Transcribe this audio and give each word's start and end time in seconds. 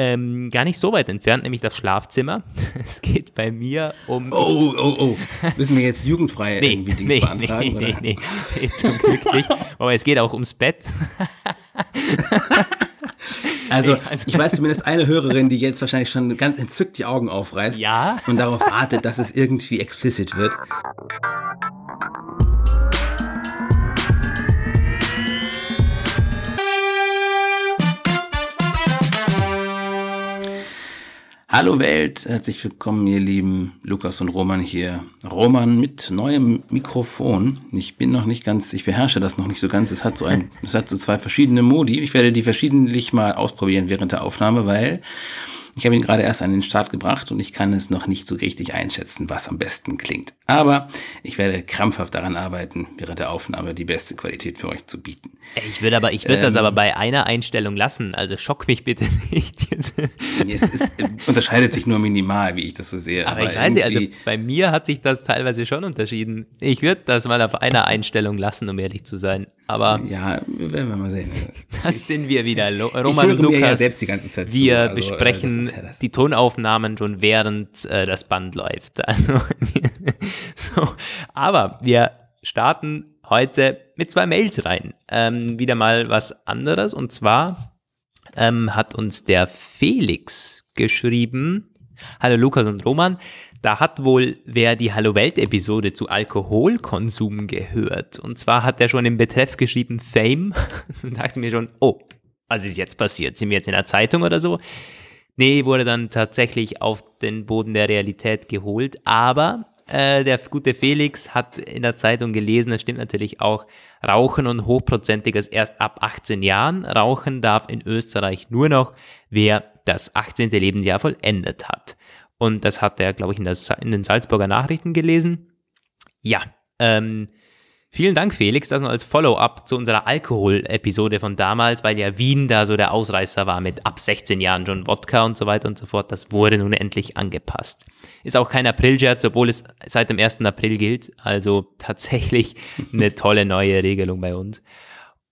ähm, 0.00 0.48
gar 0.50 0.64
nicht 0.64 0.78
so 0.78 0.92
weit 0.92 1.10
entfernt, 1.10 1.42
nämlich 1.42 1.60
das 1.60 1.76
Schlafzimmer. 1.76 2.42
Es 2.88 3.02
geht 3.02 3.34
bei 3.34 3.50
mir 3.52 3.94
um. 4.06 4.30
Oh, 4.32 4.72
oh, 4.76 4.96
oh. 4.98 5.16
Müssen 5.56 5.76
wir 5.76 5.84
jetzt 5.84 6.04
jugendfrei 6.06 6.58
nee, 6.60 6.72
irgendwie 6.72 6.94
Dings 6.94 7.08
nee, 7.08 7.20
beantragen? 7.20 7.68
nee, 7.68 7.76
oder? 7.76 7.86
nee, 7.86 7.96
nee, 8.00 8.16
nee, 8.60 8.68
zum 8.68 8.96
Glück 8.98 9.34
nicht. 9.34 9.48
Aber 9.78 9.92
es 9.92 10.02
geht 10.02 10.18
auch 10.18 10.32
ums 10.32 10.54
Bett. 10.54 10.86
Also, 13.68 13.96
also- 14.10 14.24
ich 14.26 14.36
weiß 14.36 14.56
zumindest 14.56 14.84
eine 14.84 15.06
Hörerin, 15.06 15.48
die 15.48 15.58
jetzt 15.58 15.80
wahrscheinlich 15.80 16.10
schon 16.10 16.36
ganz 16.36 16.58
entzückt 16.58 16.98
die 16.98 17.04
Augen 17.04 17.28
aufreißt 17.28 17.78
Ja. 17.78 18.18
und 18.26 18.38
darauf 18.40 18.60
wartet, 18.60 19.04
dass 19.04 19.18
es 19.18 19.30
irgendwie 19.30 19.78
explicit 19.78 20.36
wird. 20.36 20.54
Hallo 31.52 31.80
Welt, 31.80 32.26
herzlich 32.26 32.62
willkommen, 32.62 33.08
ihr 33.08 33.18
lieben 33.18 33.72
Lukas 33.82 34.20
und 34.20 34.28
Roman 34.28 34.60
hier. 34.60 35.02
Roman 35.28 35.80
mit 35.80 36.08
neuem 36.12 36.62
Mikrofon. 36.70 37.58
Ich 37.72 37.96
bin 37.96 38.12
noch 38.12 38.24
nicht 38.24 38.44
ganz, 38.44 38.72
ich 38.72 38.84
beherrsche 38.84 39.18
das 39.18 39.36
noch 39.36 39.48
nicht 39.48 39.58
so 39.58 39.66
ganz. 39.66 39.90
Es 39.90 40.04
hat 40.04 40.16
so 40.16 40.26
ein, 40.26 40.48
es 40.62 40.74
hat 40.74 40.88
so 40.88 40.96
zwei 40.96 41.18
verschiedene 41.18 41.62
Modi. 41.62 41.98
Ich 41.98 42.14
werde 42.14 42.30
die 42.30 42.42
verschiedentlich 42.42 43.12
mal 43.12 43.32
ausprobieren 43.32 43.88
während 43.88 44.12
der 44.12 44.22
Aufnahme, 44.22 44.64
weil 44.64 45.02
ich 45.80 45.86
habe 45.86 45.96
ihn 45.96 46.02
gerade 46.02 46.22
erst 46.22 46.42
an 46.42 46.52
den 46.52 46.62
Start 46.62 46.90
gebracht 46.90 47.32
und 47.32 47.40
ich 47.40 47.54
kann 47.54 47.72
es 47.72 47.88
noch 47.88 48.06
nicht 48.06 48.26
so 48.26 48.34
richtig 48.34 48.74
einschätzen, 48.74 49.30
was 49.30 49.48
am 49.48 49.56
besten 49.56 49.96
klingt. 49.96 50.34
Aber 50.46 50.88
ich 51.22 51.38
werde 51.38 51.62
krampfhaft 51.62 52.14
daran 52.14 52.36
arbeiten, 52.36 52.86
während 52.98 53.18
der 53.18 53.30
Aufnahme 53.30 53.72
die 53.72 53.86
beste 53.86 54.14
Qualität 54.14 54.58
für 54.58 54.68
euch 54.68 54.86
zu 54.86 55.00
bieten. 55.00 55.30
Ich 55.70 55.80
würde 55.80 55.96
aber, 55.96 56.12
ich 56.12 56.28
würde 56.28 56.42
das 56.42 56.54
Ähm. 56.56 56.60
aber 56.66 56.72
bei 56.72 56.98
einer 56.98 57.26
Einstellung 57.26 57.76
lassen. 57.76 58.14
Also 58.14 58.36
schock 58.36 58.66
mich 58.68 58.84
bitte 58.84 59.04
nicht. 59.30 59.70
Jetzt. 59.70 59.94
Es 60.46 60.62
ist, 60.62 60.82
äh, 60.98 61.08
unterscheidet 61.26 61.72
sich 61.72 61.86
nur 61.86 61.98
minimal, 61.98 62.56
wie 62.56 62.62
ich 62.66 62.74
das 62.74 62.90
so 62.90 62.98
sehe. 62.98 63.26
Aber 63.26 63.50
ich 63.50 63.56
weiß 63.56 63.72
nicht, 63.72 63.84
also 63.84 64.00
bei 64.26 64.36
mir 64.36 64.72
hat 64.72 64.84
sich 64.84 65.00
das 65.00 65.22
teilweise 65.22 65.64
schon 65.64 65.84
unterschieden. 65.84 66.44
Ich 66.60 66.82
würde 66.82 67.00
das 67.06 67.26
mal 67.26 67.40
auf 67.40 67.54
einer 67.54 67.86
Einstellung 67.86 68.36
lassen, 68.36 68.68
um 68.68 68.78
ehrlich 68.78 69.04
zu 69.04 69.16
sein. 69.16 69.46
Aber 69.66 70.00
Ja, 70.10 70.40
werden 70.46 70.88
wir 70.90 70.96
mal 70.96 71.10
sehen. 71.10 71.30
das 71.84 72.06
sind 72.06 72.28
wir 72.28 72.44
wieder. 72.44 72.70
Lo 72.70 72.88
Ich 72.88 72.94
Roman 72.94 73.26
höre 73.28 73.38
und 73.40 73.46
mir 73.46 73.52
ja 73.52 73.58
Lukas. 73.60 73.78
selbst 73.78 74.00
die 74.02 74.06
ganze 74.06 74.28
Zeit 74.28 74.50
zu. 74.50 74.56
wir 74.58 74.78
also, 74.80 74.92
äh, 74.92 74.96
besprechen 74.96 75.58
das 75.62 75.69
das. 75.69 75.69
Die 76.00 76.10
Tonaufnahmen 76.10 76.96
schon 76.96 77.20
während 77.20 77.84
äh, 77.86 78.06
das 78.06 78.24
Band 78.24 78.54
läuft. 78.54 79.00
Also, 79.06 79.40
so. 80.54 80.94
Aber 81.34 81.78
wir 81.82 82.12
starten 82.42 83.16
heute 83.28 83.80
mit 83.96 84.10
zwei 84.10 84.26
Mails 84.26 84.64
rein. 84.64 84.94
Ähm, 85.08 85.58
wieder 85.58 85.74
mal 85.74 86.08
was 86.08 86.46
anderes. 86.46 86.94
Und 86.94 87.12
zwar 87.12 87.74
ähm, 88.36 88.74
hat 88.74 88.94
uns 88.94 89.24
der 89.24 89.46
Felix 89.46 90.64
geschrieben. 90.74 91.74
Hallo 92.20 92.36
Lukas 92.36 92.66
und 92.66 92.84
Roman. 92.84 93.18
Da 93.62 93.78
hat 93.78 94.02
wohl 94.02 94.38
wer 94.46 94.74
die 94.74 94.92
Hallo 94.94 95.14
Welt-Episode 95.14 95.92
zu 95.92 96.08
Alkoholkonsum 96.08 97.46
gehört. 97.46 98.18
Und 98.18 98.38
zwar 98.38 98.62
hat 98.62 98.80
er 98.80 98.88
schon 98.88 99.04
im 99.04 99.18
Betreff 99.18 99.56
geschrieben 99.56 100.00
Fame 100.00 100.54
und 101.02 101.18
dachte 101.18 101.40
mir 101.40 101.50
schon, 101.50 101.68
oh, 101.80 102.00
was 102.48 102.64
ist 102.64 102.78
jetzt 102.78 102.96
passiert? 102.96 103.36
Sind 103.36 103.50
wir 103.50 103.58
jetzt 103.58 103.68
in 103.68 103.74
der 103.74 103.84
Zeitung 103.84 104.22
oder 104.22 104.40
so? 104.40 104.58
Nee, 105.40 105.64
wurde 105.64 105.86
dann 105.86 106.10
tatsächlich 106.10 106.82
auf 106.82 107.02
den 107.20 107.46
Boden 107.46 107.72
der 107.72 107.88
Realität 107.88 108.46
geholt. 108.50 108.98
Aber 109.06 109.64
äh, 109.86 110.22
der 110.22 110.36
gute 110.36 110.74
Felix 110.74 111.34
hat 111.34 111.56
in 111.56 111.80
der 111.80 111.96
Zeitung 111.96 112.34
gelesen, 112.34 112.68
das 112.72 112.82
stimmt 112.82 112.98
natürlich 112.98 113.40
auch, 113.40 113.66
Rauchen 114.06 114.46
und 114.46 114.66
Hochprozentiges 114.66 115.48
erst 115.48 115.80
ab 115.80 116.00
18 116.02 116.42
Jahren. 116.42 116.84
Rauchen 116.84 117.40
darf 117.40 117.70
in 117.70 117.80
Österreich 117.86 118.50
nur 118.50 118.68
noch, 118.68 118.92
wer 119.30 119.64
das 119.86 120.14
18. 120.14 120.50
Lebensjahr 120.50 121.00
vollendet 121.00 121.70
hat. 121.70 121.96
Und 122.36 122.66
das 122.66 122.82
hat 122.82 123.00
er, 123.00 123.14
glaube 123.14 123.32
ich, 123.32 123.38
in, 123.38 123.54
Sa- 123.54 123.76
in 123.76 123.92
den 123.92 124.04
Salzburger 124.04 124.46
Nachrichten 124.46 124.92
gelesen. 124.92 125.52
Ja, 126.20 126.42
ähm, 126.78 127.30
Vielen 127.92 128.14
Dank, 128.14 128.32
Felix, 128.32 128.68
das 128.68 128.82
noch 128.82 128.88
als 128.88 129.02
Follow-up 129.02 129.66
zu 129.66 129.76
unserer 129.76 130.06
Alkohol-Episode 130.06 131.18
von 131.18 131.34
damals, 131.34 131.82
weil 131.82 131.98
ja 131.98 132.16
Wien 132.18 132.46
da 132.46 132.64
so 132.64 132.76
der 132.76 132.94
Ausreißer 132.94 133.48
war 133.48 133.60
mit 133.60 133.84
ab 133.84 133.98
16 133.98 134.40
Jahren 134.40 134.64
schon 134.64 134.86
Wodka 134.86 135.24
und 135.24 135.36
so 135.36 135.44
weiter 135.44 135.66
und 135.66 135.76
so 135.76 135.86
fort. 135.86 136.12
Das 136.12 136.30
wurde 136.30 136.58
nun 136.58 136.72
endlich 136.72 137.16
angepasst. 137.16 137.86
Ist 138.22 138.36
auch 138.36 138.48
kein 138.48 138.68
April-Scherz, 138.68 139.24
obwohl 139.24 139.48
es 139.48 139.64
seit 139.86 140.08
dem 140.08 140.20
1. 140.20 140.40
April 140.42 140.78
gilt. 140.78 141.10
Also 141.16 141.74
tatsächlich 141.78 142.54
eine 142.92 143.12
tolle 143.16 143.44
neue 143.44 143.82
Regelung 143.82 144.20
bei 144.20 144.36
uns. 144.36 144.62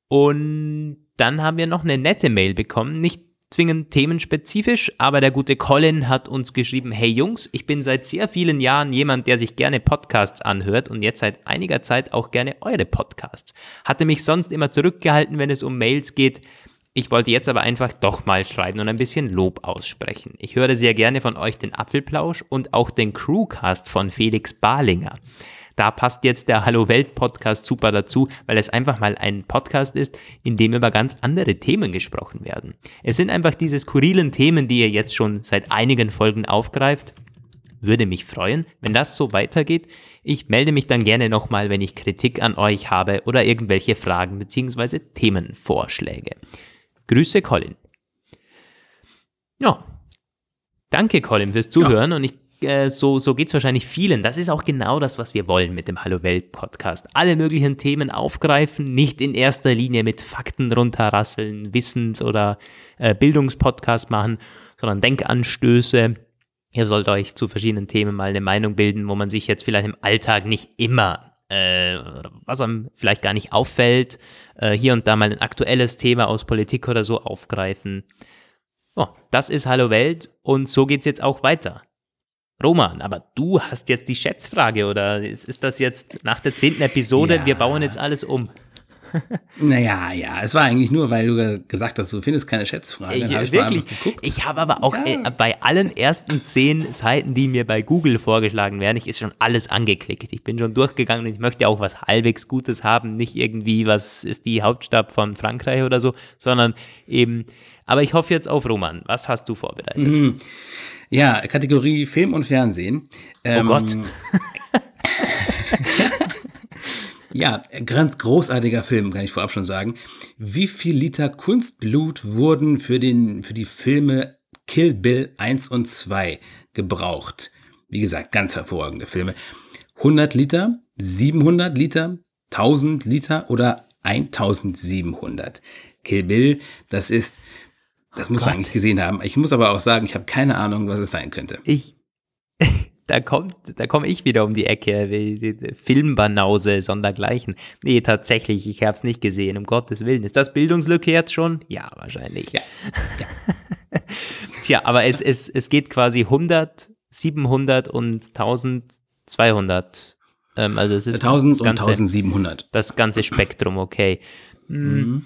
Und 0.09 0.97
dann 1.17 1.43
haben 1.43 1.59
wir 1.59 1.69
noch 1.69 1.85
eine 1.85 1.97
nette 1.97 2.29
Mail 2.29 2.55
bekommen, 2.55 3.01
nicht 3.01 3.23
zwingend 3.51 3.91
themenspezifisch, 3.91 4.93
aber 4.99 5.21
der 5.21 5.31
gute 5.31 5.57
Colin 5.57 6.09
hat 6.09 6.29
uns 6.29 6.53
geschrieben, 6.53 6.93
hey 6.93 7.09
Jungs, 7.09 7.49
ich 7.53 7.67
bin 7.67 7.83
seit 7.83 8.05
sehr 8.05 8.29
vielen 8.29 8.61
Jahren 8.61 8.93
jemand, 8.93 9.27
der 9.27 9.39
sich 9.39 9.57
gerne 9.57 9.81
Podcasts 9.81 10.43
anhört 10.43 10.91
und 10.91 11.03
jetzt 11.03 11.21
seit 11.21 11.47
einiger 11.47 11.83
Zeit 11.83 12.13
auch 12.13 12.31
gerne 12.31 12.57
eure 12.61 12.85
Podcasts. 12.85 13.55
Hatte 13.85 14.05
mich 14.05 14.25
sonst 14.25 14.53
immer 14.53 14.71
zurückgehalten, 14.71 15.39
wenn 15.39 15.51
es 15.51 15.63
um 15.63 15.79
Mails 15.79 16.15
geht. 16.15 16.43
Ich 16.93 17.11
wollte 17.11 17.31
jetzt 17.31 17.49
aber 17.49 17.61
einfach 17.61 17.93
doch 17.93 18.27
mal 18.27 18.45
schreiben 18.45 18.81
und 18.81 18.89
ein 18.89 18.97
bisschen 18.97 19.33
Lob 19.33 19.67
aussprechen. 19.67 20.35
Ich 20.39 20.57
höre 20.57 20.75
sehr 20.77 20.95
gerne 20.95 21.21
von 21.21 21.37
euch 21.37 21.57
den 21.57 21.75
Apfelplausch 21.75 22.45
und 22.49 22.75
auch 22.75 22.91
den 22.91 23.13
Crewcast 23.13 23.89
von 23.89 24.11
Felix 24.11 24.53
Barlinger. 24.53 25.15
Da 25.79 25.93
passt 25.93 26.25
jetzt 26.25 26.49
der 26.49 26.67
Hallo 26.67 26.89
Welt 26.89 27.15
Podcast 27.15 27.65
super 27.65 27.93
dazu, 27.93 28.27
weil 28.47 28.59
es 28.59 28.69
einfach 28.69 28.99
mal 28.99 29.15
ein 29.15 29.45
Podcast 29.45 29.95
ist, 29.95 30.19
in 30.43 30.57
dem 30.57 30.75
über 30.75 30.91
ganz 30.91 31.17
andere 31.21 31.55
Themen 31.55 31.93
gesprochen 31.93 32.45
werden. 32.45 32.75
Es 33.05 33.17
sind 33.17 33.31
einfach 33.31 33.55
diese 33.55 33.79
skurrilen 33.79 34.33
Themen, 34.33 34.67
die 34.67 34.81
ihr 34.81 34.91
jetzt 34.91 35.15
schon 35.15 35.45
seit 35.45 35.71
einigen 35.71 36.11
Folgen 36.11 36.47
aufgreift. 36.47 37.13
Würde 37.81 38.07
mich 38.07 38.25
freuen, 38.25 38.67
wenn 38.81 38.93
das 38.93 39.17
so 39.17 39.31
weitergeht. 39.33 39.87
Ich 40.25 40.49
melde 40.49 40.73
mich 40.73 40.89
dann 40.89 41.05
gerne 41.05 41.29
nochmal, 41.29 41.71
wenn 41.71 41.81
ich 41.81 41.95
Kritik 41.95 42.43
an 42.43 42.57
euch 42.57 42.91
habe 42.91 43.23
oder 43.25 43.45
irgendwelche 43.45 43.95
Fragen 43.95 44.41
bzw. 44.41 44.99
Themenvorschläge. 44.99 46.35
Grüße, 47.07 47.41
Colin. 47.41 47.77
Ja, 49.63 49.85
Danke, 50.91 51.21
Colin, 51.21 51.53
fürs 51.53 51.71
Zuhören. 51.71 52.13
Und 52.13 52.25
ich, 52.25 52.35
äh, 52.63 52.89
so, 52.89 53.19
so 53.19 53.35
geht 53.35 53.49
es 53.49 53.55
wahrscheinlich 53.55 53.87
vielen. 53.87 54.23
Das 54.23 54.39
ist 54.39 54.51
auch 54.51 54.65
genau 54.65 55.01
das, 55.01 55.19
was 55.19 55.35
wir 55.35 55.47
wollen 55.47 55.75
mit 55.75 55.89
dem 55.89 56.05
Hallo 56.05 56.23
Welt 56.23 56.53
Podcast. 56.53 57.07
Alle 57.15 57.37
möglichen 57.37 57.77
Themen 57.77 58.11
aufgreifen, 58.11 58.85
nicht 58.85 59.21
in 59.21 59.35
erster 59.35 59.75
Linie 59.75 60.05
mit 60.05 60.21
Fakten 60.21 60.73
runterrasseln, 60.73 61.73
Wissens- 61.73 62.23
oder 62.23 62.59
äh, 62.99 63.15
Bildungspodcast 63.15 64.11
machen, 64.11 64.39
sondern 64.81 65.01
Denkanstöße. 65.01 66.15
Ihr 66.73 66.87
sollt 66.87 67.09
euch 67.09 67.35
zu 67.35 67.49
verschiedenen 67.49 67.87
Themen 67.87 68.15
mal 68.15 68.31
eine 68.31 68.41
Meinung 68.41 68.75
bilden, 68.75 69.09
wo 69.09 69.15
man 69.15 69.31
sich 69.31 69.47
jetzt 69.47 69.65
vielleicht 69.65 69.87
im 69.87 69.97
Alltag 70.01 70.45
nicht 70.45 70.71
immer, 70.77 71.35
äh, 71.49 71.99
was 72.45 72.61
einem 72.61 72.91
vielleicht 72.95 73.23
gar 73.23 73.33
nicht 73.33 73.53
auffällt, 73.53 74.19
äh, 74.57 74.73
hier 74.73 74.93
und 74.93 75.07
da 75.07 75.17
mal 75.17 75.33
ein 75.33 75.41
aktuelles 75.41 75.97
Thema 75.97 76.29
aus 76.29 76.45
Politik 76.45 76.89
oder 76.89 77.05
so 77.05 77.23
aufgreifen. 77.23 78.05
Oh, 78.97 79.07
das 79.31 79.49
ist 79.49 79.67
Hallo 79.67 79.91
Welt 79.91 80.29
und 80.43 80.69
so 80.69 80.85
geht's 80.85 81.07
jetzt 81.07 81.23
auch 81.23 81.43
weiter. 81.43 81.83
Roman, 82.63 83.01
aber 83.03 83.25
du 83.35 83.61
hast 83.61 83.89
jetzt 83.89 84.09
die 84.09 84.17
Schätzfrage 84.17 84.87
oder 84.87 85.21
ist, 85.23 85.45
ist 85.45 85.63
das 85.63 85.79
jetzt 85.79 86.21
nach 86.25 86.41
der 86.41 86.57
zehnten 86.57 86.83
Episode? 86.83 87.37
Ja. 87.37 87.47
Wir 87.47 87.55
bauen 87.55 87.83
jetzt 87.83 87.99
alles 87.99 88.25
um. 88.25 88.49
Naja, 89.59 90.13
ja, 90.13 90.43
es 90.43 90.55
war 90.55 90.65
eigentlich 90.65 90.91
nur, 90.91 91.09
weil 91.09 91.27
du 91.27 91.63
gesagt 91.67 91.99
hast, 91.99 92.13
du 92.13 92.21
findest 92.21 92.47
keine 92.47 92.67
Schätzfrage. 92.67 93.19
Dann 93.27 93.43
Ich, 93.43 93.53
wirklich. 93.53 93.85
Ich 94.21 94.45
habe 94.45 94.61
aber 94.61 94.85
auch 94.85 94.95
Ja. 94.95 95.05
äh, 95.27 95.31
bei 95.37 95.61
allen 95.63 95.97
ersten 95.97 96.43
zehn 96.43 96.93
Seiten, 96.93 97.33
die 97.33 97.49
mir 97.49 97.67
bei 97.67 97.81
Google 97.81 98.19
vorgeschlagen 98.19 98.81
werden, 98.81 98.99
ich 98.99 99.09
ist 99.09 99.19
schon 99.19 99.33
alles 99.39 99.69
angeklickt. 99.71 100.29
Ich 100.31 100.45
bin 100.45 100.59
schon 100.59 100.75
durchgegangen 100.75 101.25
und 101.27 101.33
ich 101.33 101.39
möchte 101.39 101.67
auch 101.69 101.81
was 101.81 102.03
halbwegs 102.03 102.49
Gutes 102.49 102.85
haben, 102.85 103.17
nicht 103.17 103.35
irgendwie, 103.35 103.87
was 103.87 104.25
ist 104.25 104.45
die 104.45 104.63
Hauptstadt 104.63 105.11
von 105.11 105.37
Frankreich 105.37 105.83
oder 105.83 106.01
so, 106.01 106.15
sondern 106.37 106.75
eben, 107.07 107.47
aber 107.87 108.03
ich 108.03 108.13
hoffe 108.13 108.35
jetzt 108.35 108.47
auf 108.49 108.69
Roman. 108.69 109.03
Was 109.07 109.27
hast 109.29 109.49
du 109.49 109.55
vorbereitet? 109.55 110.35
Ja, 111.11 111.41
Kategorie 111.47 112.07
Film 112.07 112.35
und 112.35 112.45
Fernsehen. 112.45 113.09
Ähm, 113.45 113.67
Oh 113.67 113.69
Gott. 113.69 113.97
Ja, 117.31 117.63
ganz 117.85 118.17
großartiger 118.19 118.83
Film, 118.83 119.13
kann 119.13 119.23
ich 119.23 119.33
vorab 119.33 119.53
schon 119.53 119.65
sagen. 119.65 119.95
Wie 120.39 120.67
viel 120.67 120.97
Liter 120.97 121.29
Kunstblut 121.29 122.25
wurden 122.25 122.81
für, 122.81 122.99
den, 122.99 123.45
für 123.45 123.53
die 123.55 123.67
Filme 123.67 124.39
Kill 124.67 124.95
Bill 124.95 125.35
1 125.37 125.69
und 125.69 125.87
2 125.87 126.41
gebraucht? 126.73 127.53
Wie 127.89 128.01
gesagt, 128.01 128.33
ganz 128.33 128.57
hervorragende 128.57 129.07
Filme. 129.07 129.35
100 129.99 130.35
Liter, 130.35 130.79
700 130.97 131.77
Liter, 131.77 132.19
1000 132.51 133.05
Liter 133.05 133.51
oder 133.51 133.89
1700. 134.03 135.61
Kill 136.05 136.23
Bill, 136.23 136.59
das 136.89 137.11
ist, 137.11 137.39
das 138.17 138.31
muss 138.31 138.45
man 138.45 138.55
eigentlich 138.55 138.73
gesehen 138.73 139.01
haben. 139.01 139.21
Ich 139.23 139.37
muss 139.37 139.53
aber 139.53 139.71
auch 139.71 139.79
sagen, 139.79 140.07
ich 140.07 140.15
habe 140.15 140.25
keine 140.25 140.57
Ahnung, 140.57 140.89
was 140.89 140.99
es 140.99 141.11
sein 141.11 141.31
könnte. 141.31 141.59
Ich, 141.65 141.97
da 143.07 143.21
kommt, 143.21 143.55
da 143.77 143.87
komme 143.87 144.07
ich 144.07 144.25
wieder 144.25 144.45
um 144.45 144.55
die 144.55 144.67
Ecke, 144.67 145.75
Filmbanause, 145.75 146.83
sondergleichen. 146.83 147.57
Nee, 147.83 148.01
tatsächlich, 148.01 148.69
ich 148.69 148.83
habe 148.83 148.93
es 148.93 149.05
nicht 149.05 149.21
gesehen, 149.21 149.57
um 149.57 149.65
Gottes 149.65 150.05
Willen. 150.05 150.25
Ist 150.25 150.37
das 150.37 150.53
Bildungslücke 150.53 151.11
jetzt 151.11 151.33
schon? 151.33 151.61
Ja, 151.69 151.91
wahrscheinlich. 151.97 152.53
Ja, 152.53 152.61
Tja, 154.63 154.81
aber 154.85 155.05
es, 155.05 155.21
es, 155.21 155.49
es 155.49 155.71
geht 155.71 155.91
quasi 155.91 156.21
100, 156.21 156.91
700 157.11 157.89
und 157.89 158.27
1200. 158.27 160.19
Ähm, 160.57 160.79
also 160.79 160.95
es 160.95 161.07
ist 161.07 161.23
1000 161.23 161.61
und 161.61 161.69
1700. 161.69 162.69
Das 162.73 162.97
ganze 162.97 163.23
Spektrum, 163.23 163.79
okay. 163.79 164.21
Hm. 164.67 165.13
Mhm. 165.13 165.25